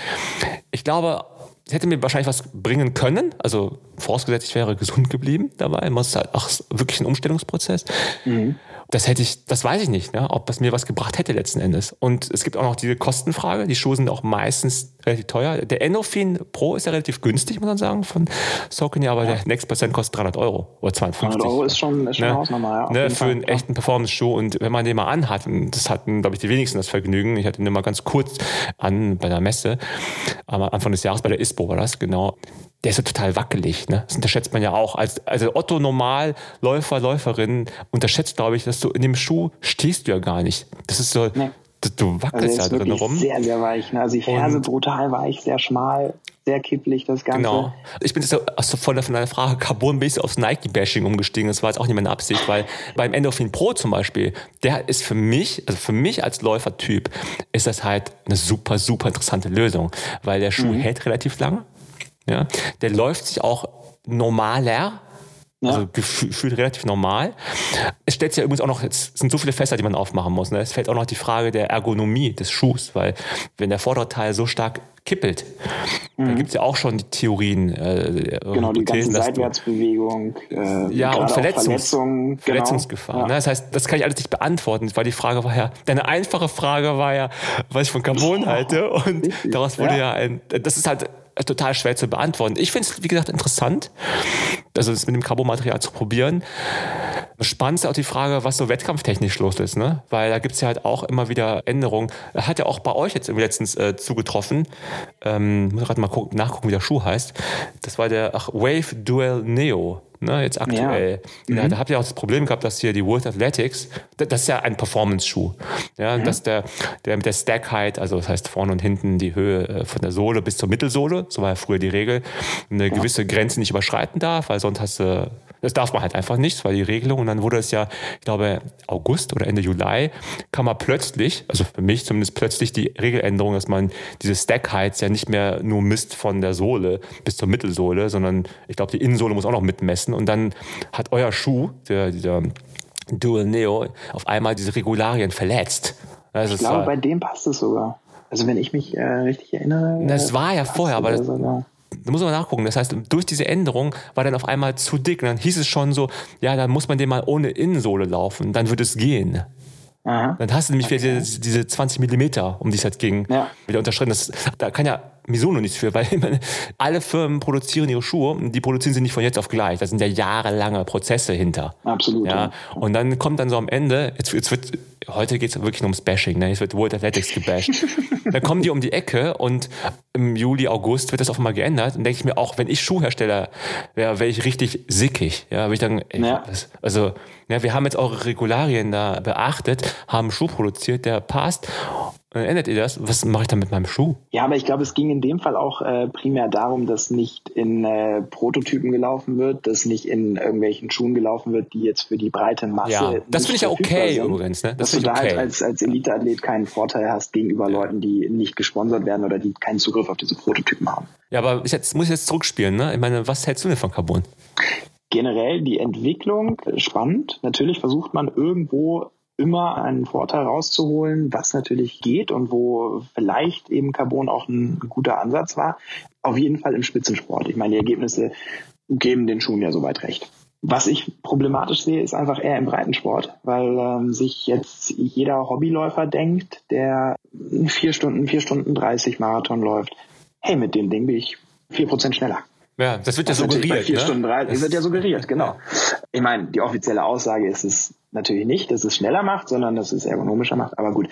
Ich 0.72 0.84
glaube, 0.84 1.26
hätte 1.70 1.88
mir 1.88 2.02
wahrscheinlich 2.02 2.28
was 2.28 2.44
bringen 2.54 2.94
können. 2.94 3.34
Also 3.40 3.80
vorausgesetzt, 3.98 4.48
ich 4.48 4.56
wäre 4.56 4.76
gesund 4.76 5.10
geblieben 5.10 5.52
dabei. 5.58 5.90
Muss 5.90 6.16
halt 6.16 6.34
auch 6.36 6.50
wirklich 6.70 7.00
ein 7.00 7.06
Umstellungsprozess. 7.06 7.86
Mhm 8.26 8.56
das 8.94 9.08
hätte 9.08 9.22
ich, 9.22 9.46
das 9.46 9.64
weiß 9.64 9.82
ich 9.82 9.90
nicht, 9.90 10.14
ne, 10.14 10.30
ob 10.30 10.46
das 10.46 10.60
mir 10.60 10.72
was 10.72 10.86
gebracht 10.86 11.18
hätte 11.18 11.34
letzten 11.34 11.60
Endes. 11.60 11.96
Und 12.00 12.30
es 12.32 12.44
gibt 12.44 12.58
auch 12.58 12.64
noch 12.64 12.76
diese 12.76 12.96
Kostenfrage. 12.96 13.66
Die 13.66 13.76
Schuhe 13.76 13.96
sind 13.96 14.08
auch 14.08 14.22
meistens 14.24 14.93
relativ 15.06 15.26
teuer. 15.26 15.58
Der 15.58 15.82
Endorphin 15.82 16.40
Pro 16.52 16.76
ist 16.76 16.86
ja 16.86 16.92
relativ 16.92 17.22
günstig, 17.22 17.60
muss 17.60 17.68
man 17.68 17.78
sagen, 17.78 18.04
von 18.04 18.26
Saucony, 18.70 19.08
aber 19.08 19.26
ja. 19.26 19.36
der 19.36 19.48
Next 19.48 19.68
Percent 19.68 19.94
kostet 19.94 20.18
300 20.18 20.38
Euro 20.38 20.68
oder 20.82 20.94
250. 20.94 21.40
300 21.40 21.48
Euro 21.48 21.64
ist 21.64 21.78
schon, 21.78 22.08
ist 22.08 22.18
schon 22.18 22.28
ne? 22.28 22.34
Hausnummer, 22.34 22.70
ja. 22.70 22.92
Ne, 22.92 23.10
für 23.10 23.16
Fall, 23.16 23.32
einen 23.32 23.44
echten 23.44 23.74
Performance-Schuh. 23.74 24.34
Und 24.34 24.58
wenn 24.60 24.72
man 24.72 24.86
den 24.86 24.96
mal 24.96 25.06
anhat, 25.06 25.46
und 25.46 25.72
das 25.72 25.90
hatten, 25.90 26.22
glaube 26.22 26.36
ich, 26.36 26.42
die 26.42 26.50
wenigsten 26.50 26.78
das 26.78 26.88
Vergnügen. 26.88 27.38
Ich 27.38 27.46
hatte 27.46 27.62
den 27.62 27.72
mal 27.74 27.82
ganz 27.82 28.04
kurz 28.04 28.38
an 28.78 29.18
bei 29.18 29.30
der 29.30 29.42
Messe, 29.42 29.78
am 30.48 30.62
Anfang 30.64 30.92
des 30.92 31.04
Jahres 31.04 31.22
bei 31.22 31.30
der 31.30 31.40
ISPO 31.40 31.68
war 31.68 31.78
das, 31.78 32.00
genau 32.00 32.38
der 32.84 32.90
ist 32.90 32.98
ja 32.98 33.04
total 33.04 33.36
wackelig. 33.36 33.88
Ne? 33.88 34.04
Das 34.08 34.16
unterschätzt 34.16 34.52
man 34.52 34.62
ja 34.62 34.74
auch. 34.74 34.96
Als, 34.96 35.26
also 35.26 35.56
Otto 35.56 35.80
Normalläufer, 35.80 37.00
Läuferin 37.00 37.66
unterschätzt, 37.92 38.36
glaube 38.36 38.58
ich, 38.58 38.66
dass 38.66 38.80
du 38.82 38.90
in 38.90 39.02
dem 39.02 39.16
Schuh 39.16 39.52
stehst 39.62 40.08
du 40.08 40.12
ja 40.12 40.20
gar 40.20 40.44
nicht. 40.44 40.68
Das 40.88 41.00
ist 41.00 41.12
so, 41.12 41.30
nee. 41.34 41.50
Du 41.96 42.22
wackelst 42.22 42.60
also 42.60 42.76
ja 42.76 42.84
drin 42.84 42.92
rum. 42.92 43.18
Sehr, 43.18 43.44
sehr 43.44 43.62
weich. 43.62 43.92
Ne? 43.94 44.02
Also 44.02 44.16
die 44.16 44.22
Ferse 44.22 44.58
Und, 44.58 44.66
brutal 44.66 45.12
weich, 45.12 45.42
sehr 45.42 45.60
schmal, 45.60 46.14
sehr 46.46 46.60
kipplig 46.60 47.06
das 47.06 47.24
Ganze. 47.24 47.42
Genau. 47.42 47.74
Ich 48.02 48.14
bin 48.14 48.22
jetzt 48.24 48.36
so 48.62 48.78
von 48.78 48.96
deiner 48.96 49.28
Frage 49.28 49.58
Carbon 49.58 50.00
base 50.00 50.24
aufs 50.24 50.38
Nike-Bashing 50.38 51.06
umgestiegen. 51.06 51.48
Das 51.48 51.64
war 51.64 51.70
jetzt 51.70 51.80
auch 51.80 51.88
nicht 51.88 51.96
meine 51.96 52.10
Absicht, 52.10 52.48
weil 52.48 52.66
beim 52.96 53.14
Endorphin 53.14 53.52
Pro 53.52 53.74
zum 53.74 53.92
Beispiel, 53.92 54.34
der 54.64 54.90
ist 54.90 55.04
für 55.04 55.16
mich, 55.16 55.64
also 55.68 55.78
für 55.78 55.94
mich 55.94 56.24
als 56.24 56.42
Läufertyp, 56.42 57.10
ist 57.52 57.68
das 57.68 57.84
halt 57.84 58.12
eine 58.26 58.36
super, 58.36 58.78
super 58.78 59.08
interessante 59.08 59.50
Lösung, 59.50 59.92
weil 60.24 60.40
der 60.40 60.52
Schuh 60.52 60.74
mhm. 60.74 60.80
hält 60.80 61.06
relativ 61.06 61.40
lange 61.40 61.66
ja? 62.28 62.48
Der 62.82 62.90
läuft 62.90 63.28
sich 63.28 63.42
auch 63.42 63.66
normaler, 64.06 65.02
ja. 65.64 65.72
Also 65.72 65.88
gefühlt 65.92 66.58
relativ 66.58 66.86
normal. 66.86 67.34
Es 68.06 68.16
stellt 68.16 68.34
sich 68.34 68.42
ja 68.42 68.44
übrigens 68.44 68.62
auch 68.62 68.68
noch, 68.68 68.84
es 68.84 69.14
sind 69.16 69.32
so 69.32 69.38
viele 69.38 69.54
Fässer, 69.54 69.78
die 69.78 69.84
man 69.84 69.96
aufmachen 69.96 70.34
muss. 70.34 70.52
Ne? 70.52 70.60
Es 70.60 70.74
fällt 70.74 70.90
auch 70.90 70.96
noch 70.96 71.06
die 71.06 71.16
Frage 71.16 71.52
der 71.52 71.70
Ergonomie 71.70 72.34
des 72.34 72.52
Schuhs, 72.52 72.94
weil 72.96 73.14
wenn 73.58 73.70
der 73.70 73.80
vordere 73.80 74.10
Teil 74.10 74.34
so 74.34 74.46
stark 74.46 74.82
kippelt, 75.06 75.46
mhm. 76.18 76.26
da 76.26 76.34
gibt 76.34 76.50
es 76.50 76.54
ja 76.56 76.62
auch 76.62 76.76
schon 76.76 76.98
die 76.98 77.04
Theorien. 77.06 77.70
Äh, 77.70 78.40
genau, 78.42 78.74
die 78.74 78.84
ganze 78.84 79.12
Seitwärtsbewegung. 79.12 80.36
Äh, 80.50 80.94
ja, 80.94 81.14
und 81.14 81.32
Verletzungs 81.32 81.66
Verletzungen, 81.66 82.28
genau. 82.28 82.42
Verletzungsgefahr. 82.42 83.18
Ja. 83.18 83.28
Ne? 83.28 83.34
Das 83.36 83.48
heißt, 83.48 83.68
das 83.72 83.88
kann 83.88 84.00
ich 84.00 84.06
alles 84.06 84.18
nicht 84.18 84.30
beantworten, 84.30 84.92
weil 84.96 85.06
die 85.06 85.12
Frage 85.12 85.44
war 85.44 85.56
ja, 85.56 85.72
deine 85.86 86.06
einfache 86.08 86.50
Frage 86.50 86.98
war 86.98 87.14
ja, 87.14 87.30
was 87.70 87.84
ich 87.84 87.92
von 87.92 88.04
Carbon 88.04 88.46
halte 88.48 88.90
und 88.90 89.30
daraus 89.46 89.80
wurde 89.80 89.92
ja. 89.92 89.98
ja 89.98 90.14
ein, 90.14 90.42
das 90.50 90.78
ist 90.78 90.88
halt 90.88 91.10
total 91.46 91.74
schwer 91.74 91.96
zu 91.96 92.08
beantworten. 92.08 92.56
Ich 92.58 92.72
finde 92.72 92.88
es, 92.88 93.04
wie 93.04 93.08
gesagt, 93.08 93.30
interessant, 93.30 93.92
also 94.78 94.92
das 94.92 95.06
mit 95.06 95.16
dem 95.16 95.24
Carbomaterial 95.24 95.80
zu 95.82 95.92
probieren. 95.92 96.44
Spannend 97.42 97.80
ist 97.80 97.86
auch 97.86 97.94
die 97.94 98.04
Frage, 98.04 98.44
was 98.44 98.58
so 98.58 98.70
wettkampftechnisch 98.70 99.40
los 99.40 99.60
ist, 99.60 99.76
ne? 99.76 100.04
Weil 100.10 100.30
da 100.30 100.40
gibt 100.40 100.56
es 100.56 100.62
ja 100.62 100.68
halt 100.68 100.86
auch 100.86 101.04
immer 101.04 101.30
wieder 101.30 101.64
Änderungen. 101.66 102.12
Hat 102.36 102.60
ja 102.60 102.66
auch 102.66 102.80
bei 102.80 102.94
euch 102.94 103.14
jetzt 103.14 103.28
letztens 103.28 103.76
äh, 103.76 103.96
zugetroffen. 103.96 104.68
Ähm, 105.22 105.70
muss 105.70 105.84
gerade 105.84 106.00
mal 106.00 106.08
gucken, 106.08 106.38
nachgucken, 106.38 106.68
wie 106.68 106.72
der 106.72 106.80
Schuh 106.80 107.04
heißt. 107.04 107.34
Das 107.82 107.98
war 107.98 108.08
der 108.10 108.32
ach, 108.34 108.50
Wave 108.54 108.96
Dual 108.96 109.42
Neo. 109.44 110.02
Ne, 110.24 110.44
jetzt 110.44 110.62
aktuell. 110.62 111.22
Ja. 111.48 111.64
Mhm. 111.64 111.70
Da 111.70 111.78
habt 111.78 111.90
ihr 111.90 111.98
auch 111.98 112.04
das 112.04 112.14
Problem 112.14 112.46
gehabt, 112.46 112.64
dass 112.64 112.80
hier 112.80 112.94
die 112.94 113.06
World 113.06 113.28
Athletics, 113.28 113.90
das 114.18 114.42
ist 114.42 114.48
ja 114.48 114.60
ein 114.60 114.78
Performance-Schuh. 114.78 115.54
Ja, 115.98 116.18
mhm. 116.18 116.24
dass 116.24 116.44
der, 116.44 116.64
der 117.06 117.18
mit 117.18 117.26
der 117.26 117.34
Stack-Height, 117.34 118.00
also 118.00 118.18
das 118.18 118.30
heißt 118.30 118.48
vorne 118.48 118.72
und 118.72 118.82
hinten 118.82 119.18
die 119.18 119.36
Höhe 119.36 119.68
äh, 119.68 119.86
von 119.86 120.02
der 120.02 120.12
Sohle 120.12 120.42
bis 120.42 120.58
zur 120.58 120.70
Mittelsohle, 120.70 121.26
so 121.30 121.42
war 121.42 121.50
ja 121.50 121.56
früher 121.56 121.80
die 121.80 121.90
Regel, 121.90 122.22
eine 122.70 122.90
gewisse 122.90 123.26
Grenze 123.26 123.60
nicht 123.60 123.70
überschreiten 123.70 124.20
darf, 124.20 124.50
weil 124.50 124.60
sonst 124.60 124.80
hast 124.80 125.00
du 125.00 125.32
das 125.64 125.74
darf 125.74 125.94
man 125.94 126.02
halt 126.02 126.14
einfach 126.14 126.36
nicht, 126.36 126.58
das 126.58 126.66
war 126.66 126.74
die 126.74 126.82
Regelung. 126.82 127.20
Und 127.20 127.28
dann 127.28 127.42
wurde 127.42 127.58
es 127.58 127.72
ja, 127.72 127.88
ich 128.16 128.26
glaube, 128.26 128.60
August 128.86 129.34
oder 129.34 129.48
Ende 129.48 129.62
Juli, 129.62 130.12
kam 130.52 130.66
man 130.66 130.78
plötzlich, 130.78 131.46
also 131.48 131.64
für 131.64 131.82
mich 131.82 132.06
zumindest 132.06 132.36
plötzlich 132.36 132.74
die 132.74 132.94
Regeländerung, 133.00 133.54
dass 133.54 133.70
man 133.70 133.90
diese 134.22 134.36
Stack-Heights 134.36 135.00
ja 135.00 135.08
nicht 135.08 135.30
mehr 135.30 135.64
nur 135.64 135.82
misst 135.82 136.16
von 136.16 136.42
der 136.42 136.54
Sohle 136.54 137.00
bis 137.24 137.38
zur 137.38 137.48
Mittelsohle, 137.48 138.10
sondern 138.10 138.44
ich 138.68 138.76
glaube, 138.76 138.92
die 138.92 138.98
Innensohle 139.02 139.34
muss 139.34 139.46
auch 139.46 139.52
noch 139.52 139.62
mitmessen. 139.62 140.14
Und 140.14 140.28
dann 140.28 140.54
hat 140.92 141.14
euer 141.14 141.32
Schuh, 141.32 141.70
der, 141.88 142.12
dieser 142.12 142.44
Dual 143.10 143.46
Neo, 143.46 143.88
auf 144.12 144.28
einmal 144.28 144.56
diese 144.56 144.76
Regularien 144.76 145.32
verletzt. 145.32 145.96
Also 146.34 146.56
ich 146.56 146.60
glaube, 146.60 146.84
bei 146.84 146.98
dem 146.98 147.22
passt 147.22 147.48
es 147.48 147.60
sogar. 147.60 148.00
Also 148.30 148.48
wenn 148.48 148.58
ich 148.58 148.74
mich 148.74 148.98
äh, 148.98 149.04
richtig 149.04 149.54
erinnere. 149.54 150.06
Das 150.08 150.34
war 150.34 150.54
ja 150.54 150.66
vorher, 150.66 150.98
aber 150.98 151.12
das, 151.12 151.28
da 152.04 152.12
muss 152.12 152.22
man 152.22 152.32
nachgucken. 152.32 152.66
Das 152.66 152.76
heißt, 152.76 152.96
durch 153.10 153.26
diese 153.26 153.48
Änderung 153.48 153.96
war 154.16 154.24
dann 154.24 154.36
auf 154.36 154.46
einmal 154.46 154.76
zu 154.76 154.98
dick. 154.98 155.22
Und 155.22 155.30
dann 155.30 155.38
hieß 155.38 155.58
es 155.58 155.68
schon 155.68 155.94
so, 155.94 156.10
ja, 156.42 156.56
dann 156.56 156.72
muss 156.72 156.88
man 156.88 156.98
den 156.98 157.10
mal 157.10 157.24
ohne 157.26 157.50
Innensohle 157.50 158.06
laufen. 158.06 158.54
Dann 158.54 158.70
wird 158.70 158.82
es 158.82 158.96
gehen. 158.96 159.44
Aha. 160.06 160.36
Dann 160.38 160.54
hast 160.54 160.70
du 160.70 160.74
nämlich 160.74 160.88
okay. 160.88 161.02
wieder 161.02 161.20
diese, 161.20 161.40
diese 161.40 161.66
20 161.66 162.00
Millimeter, 162.00 162.58
um 162.60 162.72
die 162.72 162.78
es 162.78 162.84
halt 162.84 163.00
ging, 163.00 163.26
ja. 163.30 163.48
wieder 163.68 163.80
unterschritten. 163.80 164.10
Das, 164.10 164.32
da 164.58 164.70
kann 164.70 164.86
ja 164.86 165.02
Misono 165.28 165.62
nichts 165.62 165.78
für, 165.78 165.94
weil 165.94 166.08
meine, 166.20 166.40
alle 166.78 167.02
Firmen 167.02 167.40
produzieren 167.40 167.90
ihre 167.90 168.02
Schuhe 168.02 168.32
und 168.32 168.52
die 168.52 168.62
produzieren 168.62 168.94
sie 168.94 169.02
nicht 169.02 169.14
von 169.14 169.24
jetzt 169.24 169.38
auf 169.38 169.48
gleich. 169.48 169.80
Da 169.80 169.88
sind 169.88 170.02
ja 170.02 170.08
jahrelange 170.08 170.84
Prozesse 170.86 171.34
hinter. 171.34 171.76
Absolut. 171.84 172.28
Ja. 172.28 172.52
Und 172.76 172.94
dann 172.94 173.18
kommt 173.20 173.40
dann 173.40 173.50
so 173.50 173.58
am 173.58 173.70
Ende, 173.70 174.14
jetzt, 174.18 174.34
jetzt 174.34 174.52
wird, 174.52 174.72
heute 175.08 175.40
geht 175.40 175.50
es 175.50 175.62
wirklich 175.62 175.82
nur 175.82 175.88
ums 175.88 176.02
Bashing, 176.02 176.38
ne? 176.40 176.50
jetzt 176.50 176.60
wird 176.60 176.74
World 176.74 176.94
Athletics 176.94 177.34
gebasht. 177.34 177.86
dann 178.26 178.42
kommen 178.42 178.62
die 178.62 178.70
um 178.70 178.82
die 178.82 178.92
Ecke 178.92 179.36
und 179.38 179.70
im 180.14 180.36
Juli, 180.36 180.68
August 180.68 181.12
wird 181.12 181.22
das 181.22 181.30
auf 181.30 181.38
einmal 181.38 181.54
geändert. 181.54 181.96
Und 181.96 182.04
denke 182.04 182.20
ich 182.20 182.26
mir 182.26 182.38
auch, 182.38 182.58
wenn 182.58 182.68
ich 182.68 182.82
Schuhhersteller 182.82 183.50
wäre, 183.96 184.20
wäre 184.20 184.30
ich 184.30 184.44
richtig 184.44 184.82
sickig. 184.88 185.48
Ja, 185.50 185.66
würde 185.66 185.74
ich 185.74 185.80
dann, 185.80 186.04
ey, 186.10 186.22
ja. 186.22 186.44
das, 186.46 186.70
also, 186.82 187.14
ja, 187.48 187.64
wir 187.64 187.74
haben 187.74 187.86
jetzt 187.86 187.96
eure 187.96 188.26
Regularien 188.26 188.92
da 188.92 189.20
beachtet, 189.20 189.96
haben 190.08 190.32
Schuh 190.32 190.48
produziert, 190.48 191.06
der 191.06 191.20
passt 191.22 191.68
ändert 192.34 192.68
ihr 192.68 192.76
das. 192.76 193.00
Was 193.06 193.26
mache 193.26 193.44
ich 193.44 193.48
dann 193.48 193.60
mit 193.60 193.72
meinem 193.72 193.86
Schuh? 193.86 194.16
Ja, 194.32 194.46
aber 194.46 194.56
ich 194.56 194.66
glaube, 194.66 194.84
es 194.84 194.94
ging 194.94 195.10
in 195.10 195.22
dem 195.22 195.40
Fall 195.40 195.56
auch 195.56 195.82
äh, 195.82 196.08
primär 196.08 196.48
darum, 196.48 196.86
dass 196.86 197.12
nicht 197.12 197.50
in 197.50 197.86
äh, 197.86 198.22
Prototypen 198.22 198.92
gelaufen 198.92 199.38
wird, 199.38 199.68
dass 199.68 199.86
nicht 199.86 200.06
in 200.06 200.36
irgendwelchen 200.36 200.92
Schuhen 200.92 201.14
gelaufen 201.14 201.54
wird, 201.54 201.74
die 201.74 201.82
jetzt 201.82 202.04
für 202.04 202.18
die 202.18 202.30
breite 202.30 202.68
Masse. 202.68 202.92
Ja, 202.92 203.14
das 203.28 203.46
finde 203.46 203.56
ich 203.58 203.62
ja 203.62 203.70
okay 203.70 204.16
sind, 204.16 204.26
übrigens. 204.26 204.64
Ne? 204.64 204.76
Das 204.78 204.92
dass 204.92 205.00
du 205.00 205.06
da 205.06 205.14
halt 205.14 205.26
okay. 205.26 205.38
halt 205.38 205.40
als, 205.40 205.62
als 205.62 205.82
Elite-Athlet 205.82 206.42
keinen 206.42 206.66
Vorteil 206.66 207.12
hast 207.12 207.34
gegenüber 207.34 207.70
Leuten, 207.70 208.02
die 208.02 208.30
nicht 208.30 208.56
gesponsert 208.56 209.06
werden 209.06 209.26
oder 209.26 209.40
die 209.40 209.54
keinen 209.54 209.80
Zugriff 209.80 210.10
auf 210.10 210.18
diese 210.18 210.36
Prototypen 210.36 210.90
haben. 210.90 211.08
Ja, 211.30 211.40
aber 211.40 211.64
ich 211.66 211.72
jetzt, 211.72 211.96
muss 211.96 212.06
ich 212.06 212.12
jetzt 212.12 212.28
zurückspielen. 212.28 212.76
Ne? 212.76 212.94
Ich 212.94 213.00
meine, 213.00 213.28
was 213.28 213.48
hältst 213.48 213.64
du 213.64 213.68
denn 213.68 213.78
von 213.78 213.92
Carbon? 213.92 214.24
Generell 215.10 215.62
die 215.62 215.80
Entwicklung 215.80 216.60
spannend. 216.78 217.40
Natürlich 217.44 217.80
versucht 217.80 218.14
man 218.14 218.28
irgendwo 218.28 219.12
immer 219.38 219.84
einen 219.84 220.06
Vorteil 220.06 220.44
rauszuholen, 220.44 221.34
was 221.34 221.54
natürlich 221.54 222.02
geht 222.02 222.32
und 222.32 222.52
wo 222.52 223.04
vielleicht 223.16 223.70
eben 223.70 223.92
Carbon 223.92 224.30
auch 224.30 224.48
ein 224.48 224.80
guter 224.90 225.20
Ansatz 225.20 225.58
war. 225.58 225.78
Auf 226.22 226.38
jeden 226.38 226.60
Fall 226.60 226.76
im 226.76 226.84
Spitzensport. 226.84 227.50
Ich 227.50 227.56
meine, 227.56 227.72
die 227.72 227.78
Ergebnisse 227.78 228.32
geben 228.90 229.28
den 229.28 229.42
Schuhen 229.42 229.62
ja 229.62 229.72
soweit 229.72 230.04
recht. 230.04 230.32
Was 230.66 230.88
ich 230.88 231.12
problematisch 231.24 231.84
sehe, 231.84 232.02
ist 232.02 232.14
einfach 232.14 232.42
eher 232.42 232.58
im 232.58 232.66
Breitensport, 232.66 233.34
weil 233.44 233.78
ähm, 233.78 234.14
sich 234.14 234.48
jetzt 234.48 234.92
jeder 234.92 235.50
Hobbyläufer 235.50 236.08
denkt, 236.08 236.64
der 236.72 237.18
vier 237.66 237.92
Stunden, 237.92 238.28
vier 238.28 238.40
Stunden 238.40 238.74
30 238.74 239.20
Marathon 239.20 239.62
läuft. 239.62 239.94
Hey, 240.40 240.56
mit 240.56 240.74
dem 240.74 240.90
Ding 240.90 241.06
bin 241.06 241.18
ich 241.18 241.38
vier 241.70 241.88
Prozent 241.88 242.16
schneller. 242.16 242.40
Ja, 242.78 242.98
das 242.98 243.18
wird 243.18 243.30
ja 243.30 243.36
suggeriert. 243.36 243.70
Bei 243.70 243.84
vier 243.84 243.96
ne? 243.96 244.02
Stunden 244.02 244.24
30 244.24 244.54
das 244.54 244.62
wird 244.62 244.74
ja 244.74 244.82
suggeriert, 244.82 245.28
genau. 245.28 245.58
Ich 246.12 246.22
meine, 246.22 246.46
die 246.46 246.62
offizielle 246.62 247.04
Aussage 247.04 247.48
ist 247.48 247.64
es 247.64 247.94
natürlich 248.12 248.46
nicht, 248.46 248.72
dass 248.72 248.84
es 248.84 248.96
schneller 248.96 249.24
macht, 249.24 249.50
sondern 249.50 249.76
dass 249.76 249.92
es 249.92 250.06
ergonomischer 250.06 250.56
macht. 250.56 250.78
Aber 250.80 250.92
gut. 250.92 251.10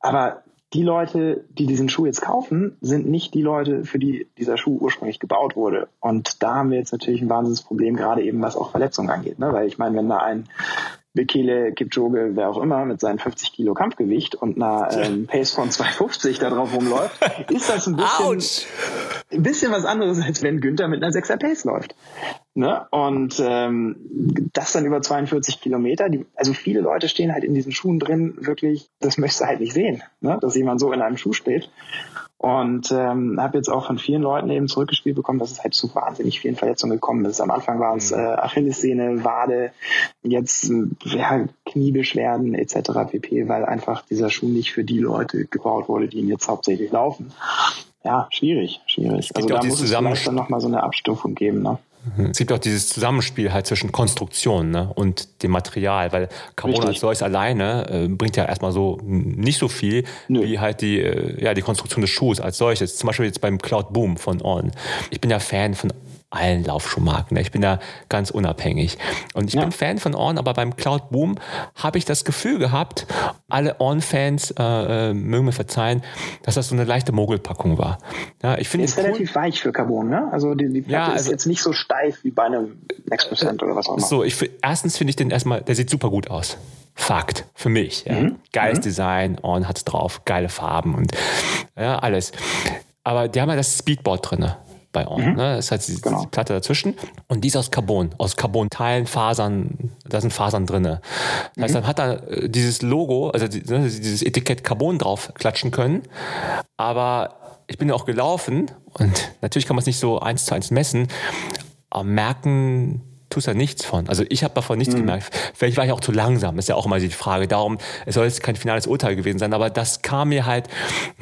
Aber 0.00 0.42
die 0.74 0.82
Leute, 0.82 1.44
die 1.50 1.66
diesen 1.66 1.88
Schuh 1.88 2.06
jetzt 2.06 2.20
kaufen, 2.20 2.76
sind 2.80 3.08
nicht 3.08 3.32
die 3.32 3.42
Leute, 3.42 3.84
für 3.84 3.98
die 3.98 4.26
dieser 4.36 4.58
Schuh 4.58 4.78
ursprünglich 4.78 5.18
gebaut 5.18 5.56
wurde. 5.56 5.88
Und 6.00 6.42
da 6.42 6.56
haben 6.56 6.70
wir 6.70 6.78
jetzt 6.78 6.92
natürlich 6.92 7.22
ein 7.22 7.30
wahnsinniges 7.30 7.62
Problem, 7.62 7.96
gerade 7.96 8.22
eben 8.22 8.42
was 8.42 8.56
auch 8.56 8.70
Verletzungen 8.70 9.10
angeht. 9.10 9.38
Ne? 9.38 9.52
Weil 9.52 9.66
ich 9.66 9.78
meine, 9.78 9.96
wenn 9.96 10.08
da 10.08 10.18
ein 10.18 10.46
Bekele, 11.14 11.72
Kipchoge, 11.72 12.32
wer 12.34 12.50
auch 12.50 12.60
immer, 12.62 12.84
mit 12.84 13.00
seinen 13.00 13.18
50 13.18 13.52
Kilo 13.52 13.74
Kampfgewicht 13.74 14.34
und 14.34 14.56
einer 14.56 14.88
ähm, 14.92 15.26
Pace 15.26 15.52
von 15.52 15.70
250 15.70 16.38
da 16.38 16.50
drauf 16.50 16.74
rumläuft, 16.74 17.18
ist 17.50 17.68
das 17.68 17.86
ein 17.86 17.96
bisschen, 17.96 18.68
ein 19.32 19.42
bisschen 19.42 19.72
was 19.72 19.84
anderes, 19.84 20.20
als 20.20 20.42
wenn 20.42 20.60
Günther 20.60 20.88
mit 20.88 21.02
einer 21.02 21.12
6er 21.12 21.38
Pace 21.38 21.64
läuft. 21.64 21.96
Ne? 22.54 22.86
Und 22.90 23.40
ähm, 23.40 23.96
das 24.52 24.72
dann 24.72 24.84
über 24.84 25.00
42 25.00 25.60
Kilometer. 25.60 26.08
Die, 26.08 26.26
also 26.34 26.52
viele 26.52 26.80
Leute 26.80 27.08
stehen 27.08 27.32
halt 27.32 27.44
in 27.44 27.54
diesen 27.54 27.72
Schuhen 27.72 27.98
drin, 27.98 28.34
wirklich, 28.38 28.90
das 29.00 29.16
möchtest 29.16 29.42
du 29.42 29.46
halt 29.46 29.60
nicht 29.60 29.72
sehen, 29.72 30.02
ne? 30.20 30.38
dass 30.40 30.56
jemand 30.56 30.80
so 30.80 30.92
in 30.92 31.00
einem 31.00 31.16
Schuh 31.16 31.32
steht. 31.32 31.70
Und 32.40 32.92
ähm, 32.92 33.40
habe 33.40 33.58
jetzt 33.58 33.68
auch 33.68 33.86
von 33.86 33.98
vielen 33.98 34.22
Leuten 34.22 34.48
eben 34.48 34.68
zurückgespielt 34.68 35.16
bekommen, 35.16 35.40
dass 35.40 35.50
es 35.50 35.64
halt 35.64 35.74
zu 35.74 35.92
wahnsinnig 35.92 36.38
vielen 36.38 36.54
Verletzungen 36.54 36.92
gekommen 36.92 37.24
ist. 37.24 37.40
Am 37.40 37.50
Anfang 37.50 37.80
waren 37.80 37.98
es 37.98 38.12
mhm. 38.12 38.18
äh, 38.18 38.26
Achillessehne, 38.34 39.24
Wade, 39.24 39.72
jetzt 40.22 40.70
ja, 41.04 41.46
Kniebeschwerden 41.66 42.54
etc. 42.54 43.10
pp, 43.10 43.48
weil 43.48 43.64
einfach 43.64 44.02
dieser 44.02 44.30
Schuh 44.30 44.48
nicht 44.48 44.72
für 44.72 44.84
die 44.84 45.00
Leute 45.00 45.46
gebaut 45.46 45.88
wurde, 45.88 46.06
die 46.06 46.18
ihn 46.18 46.28
jetzt 46.28 46.46
hauptsächlich 46.48 46.92
laufen. 46.92 47.32
Ja, 48.04 48.28
schwierig, 48.30 48.80
schwierig. 48.86 49.32
Also 49.34 49.48
da 49.48 49.62
muss 49.64 49.80
es 49.80 49.90
vielleicht 49.92 50.26
dann 50.28 50.36
nochmal 50.36 50.60
so 50.60 50.68
eine 50.68 50.84
Abstufung 50.84 51.34
geben. 51.34 51.62
Ne? 51.62 51.78
Es 52.30 52.38
gibt 52.38 52.52
auch 52.52 52.58
dieses 52.58 52.88
Zusammenspiel 52.88 53.52
halt 53.52 53.66
zwischen 53.66 53.92
Konstruktion 53.92 54.70
ne, 54.70 54.90
und 54.94 55.42
dem 55.42 55.50
Material, 55.50 56.12
weil 56.12 56.28
Carbon 56.56 56.84
als 56.84 57.00
solches 57.00 57.22
alleine 57.22 57.86
äh, 57.90 58.08
bringt 58.08 58.36
ja 58.36 58.44
erstmal 58.44 58.72
so 58.72 58.98
nicht 59.02 59.58
so 59.58 59.68
viel 59.68 60.04
Nö. 60.28 60.42
wie 60.42 60.58
halt 60.58 60.80
die, 60.80 61.00
äh, 61.00 61.42
ja, 61.42 61.54
die 61.54 61.62
Konstruktion 61.62 62.00
des 62.00 62.10
Schuhs 62.10 62.40
als 62.40 62.58
solches. 62.58 62.96
Zum 62.96 63.08
Beispiel 63.08 63.26
jetzt 63.26 63.40
beim 63.40 63.58
Cloud 63.58 63.92
Boom 63.92 64.16
von 64.16 64.42
On. 64.42 64.70
Ich 65.10 65.20
bin 65.20 65.30
ja 65.30 65.38
Fan 65.38 65.74
von 65.74 65.92
allen 66.30 66.62
Laufschuhmarken. 66.62 67.36
Ich 67.38 67.50
bin 67.50 67.62
da 67.62 67.78
ganz 68.08 68.30
unabhängig. 68.30 68.98
Und 69.34 69.48
ich 69.48 69.54
ja. 69.54 69.62
bin 69.62 69.72
Fan 69.72 69.98
von 69.98 70.14
On, 70.14 70.36
aber 70.36 70.52
beim 70.52 70.76
Cloud 70.76 71.10
Boom 71.10 71.36
habe 71.74 71.96
ich 71.96 72.04
das 72.04 72.24
Gefühl 72.24 72.58
gehabt, 72.58 73.06
alle 73.48 73.80
On-Fans 73.80 74.52
äh, 74.58 75.10
äh, 75.10 75.14
mögen 75.14 75.46
mir 75.46 75.52
verzeihen, 75.52 76.02
dass 76.42 76.56
das 76.56 76.68
so 76.68 76.74
eine 76.74 76.84
leichte 76.84 77.12
Mogelpackung 77.12 77.78
war. 77.78 77.98
Ja, 78.42 78.58
ich 78.58 78.68
finde 78.68 78.84
ist 78.84 78.98
cool. 78.98 79.04
relativ 79.04 79.34
weich 79.34 79.60
für 79.60 79.72
Carbon, 79.72 80.10
ne? 80.10 80.28
Also 80.30 80.54
die, 80.54 80.68
die 80.68 80.82
Platte 80.82 80.92
ja, 80.92 81.12
also, 81.12 81.24
ist 81.24 81.30
jetzt 81.30 81.46
nicht 81.46 81.62
so 81.62 81.72
steif 81.72 82.22
wie 82.24 82.30
bei 82.30 82.44
einem 82.44 82.82
Next 83.06 83.28
Percent 83.28 83.62
oder 83.62 83.74
was 83.74 83.88
auch 83.88 83.96
immer. 83.96 84.06
So, 84.06 84.22
ich, 84.22 84.50
erstens 84.62 84.98
finde 84.98 85.10
ich 85.10 85.16
den 85.16 85.30
erstmal, 85.30 85.62
der 85.62 85.74
sieht 85.74 85.88
super 85.88 86.10
gut 86.10 86.30
aus. 86.30 86.58
Fakt 86.94 87.46
für 87.54 87.68
mich. 87.68 88.04
Ja. 88.04 88.14
Mhm. 88.20 88.36
Geiles 88.52 88.78
mhm. 88.78 88.82
Design, 88.82 89.38
On 89.42 89.66
hat's 89.66 89.84
drauf, 89.84 90.24
geile 90.26 90.48
Farben 90.48 90.94
und 90.94 91.12
ja, 91.78 91.98
alles. 91.98 92.32
Aber 93.02 93.28
die 93.28 93.40
haben 93.40 93.48
ja 93.48 93.56
das 93.56 93.78
Speedboard 93.78 94.30
drin 94.30 94.50
bei 94.98 95.08
On. 95.08 95.20
Mhm. 95.20 95.36
Ne? 95.36 95.56
Das 95.56 95.70
heißt, 95.70 95.88
die, 95.88 96.00
genau. 96.00 96.22
die, 96.22 96.26
Platte 96.26 96.52
dazwischen. 96.52 96.94
Und 97.28 97.42
die 97.42 97.48
ist 97.48 97.56
aus 97.56 97.70
Carbon, 97.70 98.10
aus 98.18 98.36
Carbon-Teilen, 98.36 99.06
Fasern, 99.06 99.92
da 100.08 100.20
sind 100.20 100.32
Fasern 100.32 100.66
drin. 100.66 100.82
Das 100.82 101.00
mhm. 101.56 101.62
heißt, 101.62 101.74
dann 101.74 101.86
hat 101.86 101.98
er 101.98 102.28
äh, 102.30 102.48
dieses 102.48 102.82
Logo, 102.82 103.30
also 103.30 103.46
ne, 103.46 103.88
dieses 103.88 104.22
Etikett 104.22 104.64
Carbon 104.64 104.98
drauf 104.98 105.32
klatschen 105.34 105.70
können. 105.70 106.02
Aber 106.76 107.62
ich 107.66 107.78
bin 107.78 107.88
ja 107.88 107.94
auch 107.94 108.06
gelaufen 108.06 108.70
und 108.94 109.32
natürlich 109.40 109.66
kann 109.66 109.76
man 109.76 109.80
es 109.80 109.86
nicht 109.86 109.98
so 109.98 110.20
eins 110.20 110.46
zu 110.46 110.54
eins 110.54 110.70
messen. 110.70 111.08
Aber 111.90 112.04
merken 112.04 113.02
tust 113.30 113.46
ja 113.46 113.54
nichts 113.54 113.84
von. 113.84 114.08
Also 114.08 114.24
ich 114.28 114.44
habe 114.44 114.54
davon 114.54 114.78
nichts 114.78 114.94
mhm. 114.94 115.00
gemerkt. 115.00 115.30
Vielleicht 115.54 115.76
war 115.76 115.84
ich 115.84 115.92
auch 115.92 116.00
zu 116.00 116.12
langsam, 116.12 116.58
ist 116.58 116.68
ja 116.68 116.74
auch 116.74 116.86
immer 116.86 116.98
die 116.98 117.08
Frage. 117.10 117.46
Darum, 117.48 117.78
es 118.06 118.14
soll 118.14 118.24
jetzt 118.24 118.42
kein 118.42 118.56
finales 118.56 118.86
Urteil 118.86 119.16
gewesen 119.16 119.38
sein, 119.38 119.52
aber 119.52 119.70
das 119.70 120.02
kam 120.02 120.30
mir 120.30 120.46
halt 120.46 120.68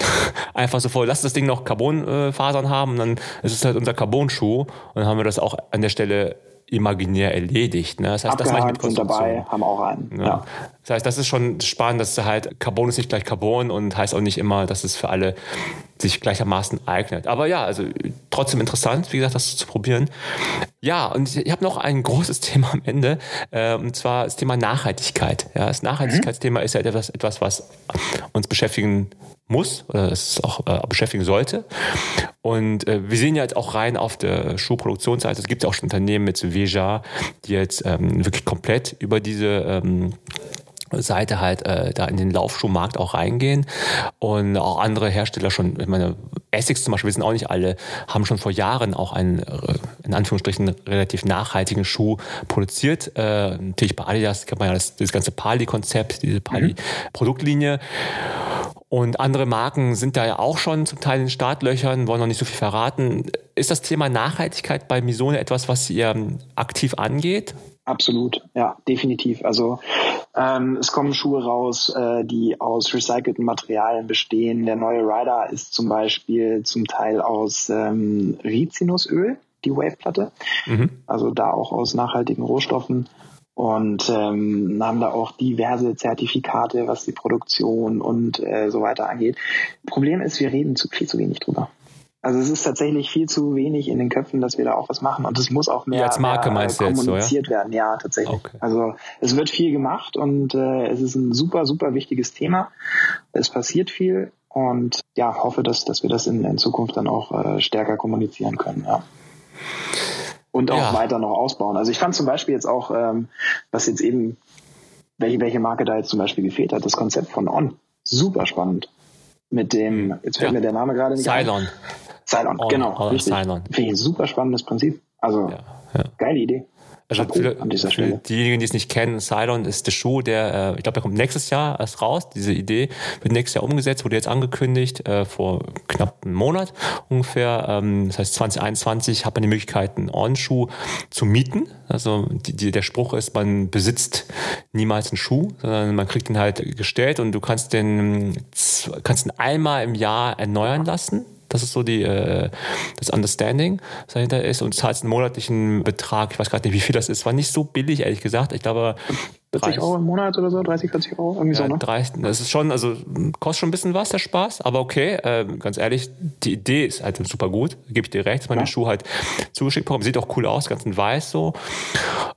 einfach 0.54 0.80
so 0.80 0.88
vor, 0.88 1.06
lass 1.06 1.22
das 1.22 1.32
Ding 1.32 1.46
noch 1.46 1.64
Carbonfasern 1.64 2.68
haben 2.68 2.92
und 2.92 2.98
dann 2.98 3.10
ist 3.42 3.52
es 3.52 3.64
halt 3.64 3.76
unser 3.76 3.94
Carbon-Schuh 3.94 4.60
und 4.60 4.68
dann 4.94 5.06
haben 5.06 5.18
wir 5.18 5.24
das 5.24 5.38
auch 5.38 5.56
an 5.70 5.82
der 5.82 5.88
Stelle 5.88 6.36
imaginär 6.68 7.32
erledigt. 7.34 8.00
Ne? 8.00 8.08
Das 8.08 8.24
heißt, 8.24 8.40
das 8.40 8.50
ich 8.50 8.64
mit 8.64 8.98
dabei, 8.98 9.44
haben 9.48 9.62
auch 9.62 9.80
einen. 9.80 10.10
Ja. 10.18 10.24
ja. 10.24 10.44
Das 10.82 10.90
heißt, 10.90 11.06
das 11.06 11.18
ist 11.18 11.28
schon 11.28 11.60
spannend, 11.60 12.00
dass 12.00 12.18
halt 12.18 12.58
Carbon 12.58 12.88
ist 12.88 12.96
nicht 12.96 13.08
gleich 13.08 13.24
Carbon 13.24 13.70
und 13.70 13.96
heißt 13.96 14.14
auch 14.14 14.20
nicht 14.20 14.38
immer, 14.38 14.66
dass 14.66 14.82
es 14.84 14.96
für 14.96 15.08
alle 15.08 15.34
sich 15.98 16.20
gleichermaßen 16.20 16.86
eignet. 16.86 17.26
Aber 17.26 17.46
ja, 17.46 17.64
also 17.64 17.84
trotzdem 18.30 18.60
interessant, 18.60 19.12
wie 19.12 19.18
gesagt, 19.18 19.34
das 19.34 19.56
zu 19.56 19.66
probieren. 19.66 20.10
Ja, 20.80 21.06
und 21.06 21.36
ich 21.36 21.50
habe 21.50 21.64
noch 21.64 21.76
ein 21.76 22.02
großes 22.02 22.40
Thema 22.40 22.72
am 22.72 22.82
Ende, 22.84 23.18
äh, 23.50 23.74
und 23.74 23.94
zwar 23.94 24.24
das 24.24 24.36
Thema 24.36 24.56
Nachhaltigkeit. 24.56 25.48
Ja, 25.54 25.66
das 25.66 25.82
Nachhaltigkeitsthema 25.82 26.60
mhm. 26.60 26.64
ist 26.64 26.74
ja 26.74 26.80
etwas, 26.80 27.10
etwas, 27.10 27.40
was 27.40 27.68
uns 28.32 28.48
beschäftigen 28.48 29.10
muss 29.48 29.84
oder 29.88 30.10
es 30.10 30.42
auch 30.42 30.60
äh, 30.66 30.80
beschäftigen 30.88 31.24
sollte. 31.24 31.64
Und 32.42 32.86
äh, 32.88 33.08
wir 33.08 33.18
sehen 33.18 33.36
ja 33.36 33.42
jetzt 33.42 33.56
auch 33.56 33.74
rein 33.74 33.96
auf 33.96 34.16
der 34.16 34.58
Schuhproduktionsseite, 34.58 35.40
es 35.40 35.46
gibt 35.46 35.62
ja 35.62 35.68
auch 35.68 35.74
schon 35.74 35.84
Unternehmen 35.84 36.24
mit 36.24 36.54
Veja, 36.54 37.02
die 37.44 37.52
jetzt 37.52 37.84
ähm, 37.86 38.24
wirklich 38.24 38.44
komplett 38.44 38.96
über 38.98 39.20
diese 39.20 39.46
ähm, 39.46 40.14
Seite 40.92 41.40
halt 41.40 41.66
äh, 41.66 41.92
da 41.92 42.06
in 42.06 42.16
den 42.16 42.30
Laufschuhmarkt 42.30 42.96
auch 42.96 43.14
reingehen 43.14 43.66
und 44.18 44.56
auch 44.56 44.78
andere 44.78 45.08
Hersteller 45.08 45.50
schon, 45.50 45.78
ich 45.80 45.86
meine, 45.86 46.14
Essex 46.52 46.84
zum 46.84 46.92
Beispiel, 46.92 47.08
wir 47.08 47.12
sind 47.12 47.22
auch 47.22 47.32
nicht 47.32 47.50
alle, 47.50 47.76
haben 48.08 48.24
schon 48.24 48.38
vor 48.38 48.52
Jahren 48.52 48.94
auch 48.94 49.12
einen, 49.12 49.40
äh, 49.40 49.74
in 50.04 50.14
Anführungsstrichen, 50.14 50.68
relativ 50.86 51.24
nachhaltigen 51.24 51.84
Schuh 51.84 52.16
produziert. 52.48 53.12
Äh, 53.16 53.56
natürlich 53.58 53.96
bei 53.96 54.04
Adidas 54.04 54.46
kennt 54.46 54.60
man 54.60 54.68
ja 54.68 54.74
das, 54.74 54.96
das 54.96 55.12
ganze 55.12 55.32
Pali-Konzept, 55.32 56.22
diese 56.22 56.40
Pali-Produktlinie. 56.40 57.80
Und 58.88 59.18
andere 59.18 59.46
Marken 59.46 59.96
sind 59.96 60.16
da 60.16 60.24
ja 60.24 60.38
auch 60.38 60.58
schon 60.58 60.86
zum 60.86 61.00
Teil 61.00 61.20
in 61.20 61.30
Startlöchern, 61.30 62.06
wollen 62.06 62.20
noch 62.20 62.26
nicht 62.28 62.38
so 62.38 62.44
viel 62.44 62.56
verraten. 62.56 63.26
Ist 63.56 63.70
das 63.70 63.82
Thema 63.82 64.08
Nachhaltigkeit 64.08 64.86
bei 64.86 65.00
Misone 65.00 65.38
etwas, 65.38 65.68
was 65.68 65.90
ihr 65.90 66.14
aktiv 66.54 66.94
angeht? 66.94 67.54
Absolut, 67.84 68.42
ja, 68.54 68.76
definitiv. 68.88 69.44
Also 69.44 69.78
ähm, 70.36 70.76
es 70.76 70.90
kommen 70.90 71.14
Schuhe 71.14 71.44
raus, 71.44 71.88
äh, 71.96 72.24
die 72.24 72.60
aus 72.60 72.92
recycelten 72.92 73.44
Materialien 73.44 74.06
bestehen. 74.06 74.66
Der 74.66 74.74
neue 74.74 75.02
Rider 75.02 75.48
ist 75.50 75.72
zum 75.72 75.88
Beispiel 75.88 76.62
zum 76.64 76.84
Teil 76.84 77.20
aus 77.20 77.68
ähm, 77.70 78.38
Rizinusöl, 78.42 79.36
die 79.64 79.70
Waveplatte. 79.70 80.32
Mhm. 80.66 80.90
Also 81.06 81.30
da 81.30 81.52
auch 81.52 81.72
aus 81.72 81.94
nachhaltigen 81.94 82.42
Rohstoffen 82.42 83.08
und 83.56 84.10
ähm, 84.10 84.78
haben 84.82 85.00
da 85.00 85.10
auch 85.10 85.32
diverse 85.32 85.96
Zertifikate, 85.96 86.86
was 86.86 87.06
die 87.06 87.12
Produktion 87.12 88.02
und 88.02 88.38
äh, 88.38 88.70
so 88.70 88.82
weiter 88.82 89.08
angeht. 89.08 89.36
Problem 89.86 90.20
ist, 90.20 90.38
wir 90.40 90.52
reden 90.52 90.76
zu 90.76 90.88
viel 90.88 91.08
zu 91.08 91.16
wenig 91.16 91.40
drüber. 91.40 91.70
Also 92.20 92.38
es 92.38 92.50
ist 92.50 92.64
tatsächlich 92.64 93.10
viel 93.10 93.28
zu 93.30 93.54
wenig 93.54 93.88
in 93.88 93.98
den 93.98 94.10
Köpfen, 94.10 94.42
dass 94.42 94.58
wir 94.58 94.66
da 94.66 94.74
auch 94.74 94.90
was 94.90 95.00
machen 95.00 95.24
und 95.24 95.38
es 95.38 95.50
muss 95.50 95.68
auch 95.70 95.86
mehr, 95.86 96.00
ja, 96.00 96.06
als 96.06 96.18
Marke 96.18 96.50
mehr, 96.50 96.64
äh, 96.64 96.74
kommuniziert 96.74 97.46
so, 97.46 97.52
ja? 97.52 97.58
werden. 97.58 97.72
Ja, 97.72 97.96
tatsächlich. 97.96 98.36
Okay. 98.36 98.58
Also 98.60 98.94
es 99.20 99.36
wird 99.36 99.48
viel 99.48 99.72
gemacht 99.72 100.18
und 100.18 100.54
äh, 100.54 100.88
es 100.88 101.00
ist 101.00 101.14
ein 101.14 101.32
super, 101.32 101.64
super 101.64 101.94
wichtiges 101.94 102.34
Thema. 102.34 102.72
Es 103.32 103.48
passiert 103.48 103.90
viel 103.90 104.32
und 104.50 105.00
ja, 105.16 105.34
hoffe, 105.34 105.62
dass, 105.62 105.86
dass 105.86 106.02
wir 106.02 106.10
das 106.10 106.26
in, 106.26 106.44
in 106.44 106.58
Zukunft 106.58 106.98
dann 106.98 107.08
auch 107.08 107.32
äh, 107.32 107.60
stärker 107.60 107.96
kommunizieren 107.96 108.58
können. 108.58 108.84
Ja. 108.86 109.02
Und 110.56 110.70
auch 110.70 110.78
ja. 110.78 110.94
weiter 110.94 111.18
noch 111.18 111.36
ausbauen. 111.36 111.76
Also 111.76 111.90
ich 111.90 111.98
fand 111.98 112.14
zum 112.14 112.24
Beispiel 112.24 112.54
jetzt 112.54 112.64
auch, 112.64 112.90
ähm, 112.90 113.28
was 113.70 113.86
jetzt 113.86 114.00
eben, 114.00 114.38
welche, 115.18 115.38
welche 115.38 115.60
Marke 115.60 115.84
da 115.84 115.96
jetzt 115.96 116.08
zum 116.08 116.18
Beispiel 116.18 116.44
gefehlt 116.44 116.72
hat, 116.72 116.82
das 116.82 116.96
Konzept 116.96 117.30
von 117.30 117.46
On. 117.46 117.76
Super 118.04 118.46
spannend 118.46 118.88
mit 119.50 119.74
dem, 119.74 120.18
jetzt 120.22 120.38
fällt 120.38 120.52
ja. 120.52 120.52
mir 120.52 120.62
der 120.62 120.72
Name 120.72 120.94
gerade 120.94 121.14
nicht 121.14 121.28
Cylon. 121.28 121.62
ein. 121.62 121.68
Cylon, 122.26 122.60
On, 122.60 122.68
genau. 122.68 123.08
Richtig. 123.08 123.34
Cylon. 123.34 123.62
Finde 123.64 123.82
ich 123.82 123.88
ein 123.88 123.96
super 123.96 124.26
spannendes 124.26 124.62
Prinzip. 124.62 125.02
Also, 125.18 125.50
ja. 125.50 126.04
geile 126.16 126.38
Idee. 126.38 126.64
Also 127.08 127.24
für, 127.24 127.56
Stelle. 127.76 128.08
Für 128.08 128.18
diejenigen, 128.18 128.58
die 128.58 128.64
es 128.64 128.72
nicht 128.72 128.90
kennen, 128.90 129.20
Cylon 129.20 129.64
ist 129.64 129.86
der 129.86 129.92
Schuh, 129.92 130.22
der, 130.22 130.54
äh, 130.54 130.76
ich 130.76 130.82
glaube, 130.82 130.94
der 130.94 131.02
kommt 131.02 131.14
nächstes 131.14 131.50
Jahr 131.50 131.78
erst 131.78 132.02
raus. 132.02 132.30
Diese 132.30 132.52
Idee 132.52 132.88
wird 133.20 133.32
nächstes 133.32 133.54
Jahr 133.54 133.62
umgesetzt, 133.62 134.04
wurde 134.04 134.16
jetzt 134.16 134.26
angekündigt, 134.26 135.06
äh, 135.08 135.24
vor 135.24 135.64
knapp 135.86 136.24
einem 136.24 136.34
Monat 136.34 136.72
ungefähr. 137.08 137.66
Ähm, 137.68 138.08
das 138.08 138.18
heißt, 138.18 138.34
2021 138.34 139.24
hat 139.24 139.36
man 139.36 139.42
die 139.42 139.48
Möglichkeit, 139.48 139.96
einen 139.96 140.10
On-Schuh 140.10 140.66
zu 141.10 141.26
mieten. 141.26 141.68
Also 141.86 142.26
die, 142.28 142.56
die, 142.56 142.72
der 142.72 142.82
Spruch 142.82 143.14
ist, 143.14 143.34
man 143.34 143.70
besitzt 143.70 144.26
niemals 144.72 145.10
einen 145.10 145.18
Schuh, 145.18 145.50
sondern 145.62 145.94
man 145.94 146.08
kriegt 146.08 146.28
ihn 146.28 146.38
halt 146.38 146.76
gestellt 146.76 147.20
und 147.20 147.30
du 147.30 147.38
kannst 147.38 147.72
den, 147.72 148.36
kannst 149.04 149.26
ihn 149.26 149.32
einmal 149.36 149.84
im 149.84 149.94
Jahr 149.94 150.40
erneuern 150.40 150.84
lassen 150.84 151.24
das 151.48 151.62
ist 151.62 151.72
so 151.72 151.82
die, 151.82 152.02
äh, 152.02 152.50
das 152.98 153.10
Understanding, 153.10 153.80
was 154.06 154.14
dahinter 154.14 154.44
ist. 154.44 154.62
Und 154.62 154.74
zahlst 154.74 155.02
einen 155.02 155.10
monatlichen 155.10 155.84
Betrag. 155.84 156.32
Ich 156.32 156.38
weiß 156.38 156.50
gerade 156.50 156.68
nicht, 156.68 156.74
wie 156.74 156.80
viel 156.80 156.94
das 156.94 157.08
ist. 157.08 157.26
War 157.26 157.32
nicht 157.32 157.52
so 157.52 157.64
billig, 157.64 158.00
ehrlich 158.00 158.20
gesagt. 158.20 158.52
Ich 158.52 158.62
glaube, 158.62 158.96
40 159.52 159.80
Euro 159.80 159.96
im 159.96 160.04
Monat 160.04 160.36
oder 160.36 160.50
so, 160.50 160.62
30, 160.62 160.90
40 160.90 161.18
Euro, 161.18 161.34
irgendwie 161.34 161.56
ja, 161.56 161.66
so, 161.66 161.72
ne? 161.72 161.78
30, 161.78 162.22
das 162.22 162.40
ist 162.40 162.50
schon, 162.50 162.70
also 162.70 162.96
kostet 163.38 163.60
schon 163.60 163.68
ein 163.68 163.70
bisschen 163.70 163.94
was, 163.94 164.10
der 164.10 164.18
Spaß, 164.18 164.60
aber 164.60 164.80
okay, 164.80 165.14
äh, 165.14 165.44
ganz 165.58 165.78
ehrlich, 165.78 166.10
die 166.42 166.54
Idee 166.54 166.86
ist 166.86 167.02
halt 167.02 167.16
super 167.26 167.48
gut, 167.48 167.76
gebe 167.88 168.06
ich 168.06 168.10
dir 168.10 168.26
recht, 168.26 168.42
dass 168.42 168.48
man 168.48 168.58
ja. 168.58 168.64
den 168.64 168.68
Schuh 168.68 168.86
halt 168.86 169.04
zugeschickt 169.52 169.86
bekommt, 169.86 170.04
sieht 170.04 170.18
auch 170.18 170.36
cool 170.36 170.46
aus, 170.46 170.68
ganz 170.68 170.84
in 170.84 170.96
weiß 170.96 171.30
so 171.30 171.54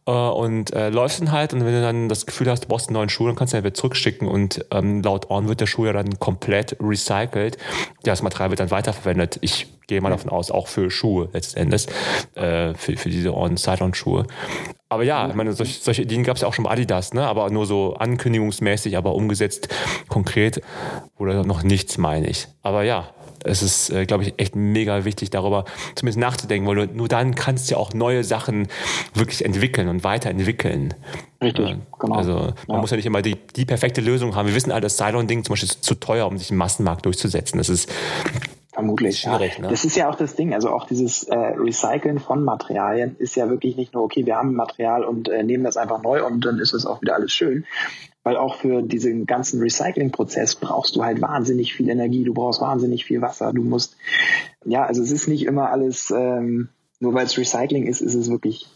äh, 0.05 0.11
und 0.11 0.73
äh, 0.73 0.89
läufst 0.89 1.19
dann 1.19 1.31
halt 1.31 1.53
und 1.53 1.65
wenn 1.65 1.73
du 1.73 1.81
dann 1.81 2.09
das 2.09 2.25
Gefühl 2.25 2.49
hast, 2.49 2.65
du 2.65 2.67
brauchst 2.67 2.89
einen 2.89 2.95
neuen 2.95 3.09
Schuh, 3.09 3.25
dann 3.25 3.35
kannst 3.35 3.53
du 3.53 3.57
ihn 3.57 3.63
wieder 3.63 3.73
zurückschicken 3.73 4.27
und 4.27 4.65
ähm, 4.71 5.01
laut 5.01 5.29
On 5.29 5.47
wird 5.47 5.61
der 5.61 5.67
Schuh 5.67 5.85
ja 5.85 5.93
dann 5.93 6.19
komplett 6.19 6.77
recycelt, 6.79 7.57
ja, 8.05 8.13
das 8.13 8.21
Material 8.21 8.51
wird 8.51 8.59
dann 8.59 8.71
weiterverwendet. 8.71 9.39
Ich 9.41 9.67
gehe 9.87 10.01
mal 10.01 10.09
davon 10.09 10.29
aus, 10.29 10.51
auch 10.51 10.67
für 10.67 10.89
Schuhe 10.89 11.29
letzten 11.33 11.59
Endes, 11.59 11.87
äh, 12.35 12.73
für, 12.75 12.95
für 12.95 13.09
diese 13.09 13.33
On-Side-On-Schuhe. 13.33 14.27
Aber 14.91 15.03
ja, 15.03 15.27
ich 15.27 15.35
meine, 15.35 15.53
solche, 15.53 15.79
solche 15.79 16.01
Ideen 16.01 16.23
gab 16.23 16.35
es 16.35 16.41
ja 16.41 16.47
auch 16.47 16.53
schon 16.53 16.65
bei 16.65 16.71
Adidas, 16.71 17.13
ne? 17.13 17.27
aber 17.27 17.49
nur 17.51 17.67
so 17.67 17.93
ankündigungsmäßig, 17.93 18.97
aber 18.97 19.13
umgesetzt 19.13 19.69
konkret 20.07 20.61
oder 21.19 21.43
noch 21.43 21.61
nichts, 21.61 21.99
meine 21.99 22.27
ich. 22.27 22.47
Aber 22.63 22.83
ja, 22.83 23.09
es 23.43 23.61
ist, 23.61 23.91
äh, 23.91 24.05
glaube 24.05 24.23
ich, 24.23 24.33
echt 24.37 24.55
mega 24.55 25.05
wichtig, 25.05 25.29
darüber 25.29 25.65
zumindest 25.95 26.19
nachzudenken, 26.19 26.67
weil 26.67 26.87
du, 26.87 26.93
nur 26.93 27.07
dann 27.07 27.35
kannst 27.35 27.69
du 27.69 27.75
ja 27.75 27.79
auch 27.79 27.93
neue 27.93 28.23
Sachen 28.23 28.67
wirklich 29.13 29.45
entwickeln 29.45 29.87
und 29.89 30.03
weiterentwickeln. 30.03 30.95
Richtig, 31.41 31.77
genau. 31.99 32.15
Also 32.15 32.33
man 32.33 32.55
ja. 32.67 32.77
muss 32.77 32.89
ja 32.89 32.97
nicht 32.97 33.05
immer 33.05 33.21
die, 33.21 33.35
die 33.55 33.65
perfekte 33.65 34.01
Lösung 34.01 34.35
haben. 34.35 34.47
Wir 34.47 34.55
wissen 34.55 34.71
alle, 34.71 34.81
das 34.81 34.97
Cylon-Ding 34.97 35.43
zum 35.45 35.53
Beispiel 35.53 35.69
ist 35.69 35.83
zu 35.83 35.95
teuer, 35.95 36.27
um 36.27 36.37
sich 36.37 36.51
im 36.51 36.57
Massenmarkt 36.57 37.05
durchzusetzen. 37.05 37.59
Das 37.59 37.69
ist 37.69 37.89
Vermutlich. 38.79 39.19
Schwierig, 39.19 39.55
ja. 39.55 39.63
ne? 39.63 39.67
Das 39.67 39.83
ist 39.83 39.97
ja 39.97 40.09
auch 40.09 40.15
das 40.15 40.35
Ding. 40.35 40.53
Also 40.53 40.69
auch 40.69 40.87
dieses 40.87 41.23
äh, 41.23 41.35
Recyceln 41.35 42.17
von 42.17 42.45
Materialien 42.45 43.17
ist 43.19 43.35
ja 43.35 43.49
wirklich 43.49 43.75
nicht 43.75 43.93
nur, 43.93 44.03
okay, 44.03 44.25
wir 44.25 44.37
haben 44.37 44.55
Material 44.55 45.03
und 45.03 45.27
äh, 45.27 45.43
nehmen 45.43 45.65
das 45.65 45.75
einfach 45.75 46.01
neu 46.01 46.25
und 46.25 46.45
dann 46.45 46.59
ist 46.59 46.73
es 46.73 46.85
auch 46.85 47.01
wieder 47.01 47.15
alles 47.15 47.33
schön. 47.33 47.65
Weil 48.23 48.37
auch 48.37 48.55
für 48.55 48.81
diesen 48.81 49.25
ganzen 49.25 49.59
Recycling-Prozess 49.59 50.55
brauchst 50.55 50.95
du 50.95 51.03
halt 51.03 51.21
wahnsinnig 51.21 51.73
viel 51.73 51.89
Energie, 51.89 52.23
du 52.23 52.33
brauchst 52.33 52.61
wahnsinnig 52.61 53.03
viel 53.03 53.21
Wasser, 53.21 53.51
du 53.51 53.63
musst, 53.63 53.97
ja, 54.63 54.85
also 54.85 55.01
es 55.01 55.11
ist 55.11 55.27
nicht 55.27 55.45
immer 55.45 55.71
alles, 55.71 56.09
ähm, 56.15 56.69
nur 57.01 57.13
weil 57.13 57.25
es 57.25 57.37
Recycling 57.37 57.85
ist, 57.85 57.99
ist 57.99 58.15
es 58.15 58.29
wirklich 58.29 58.67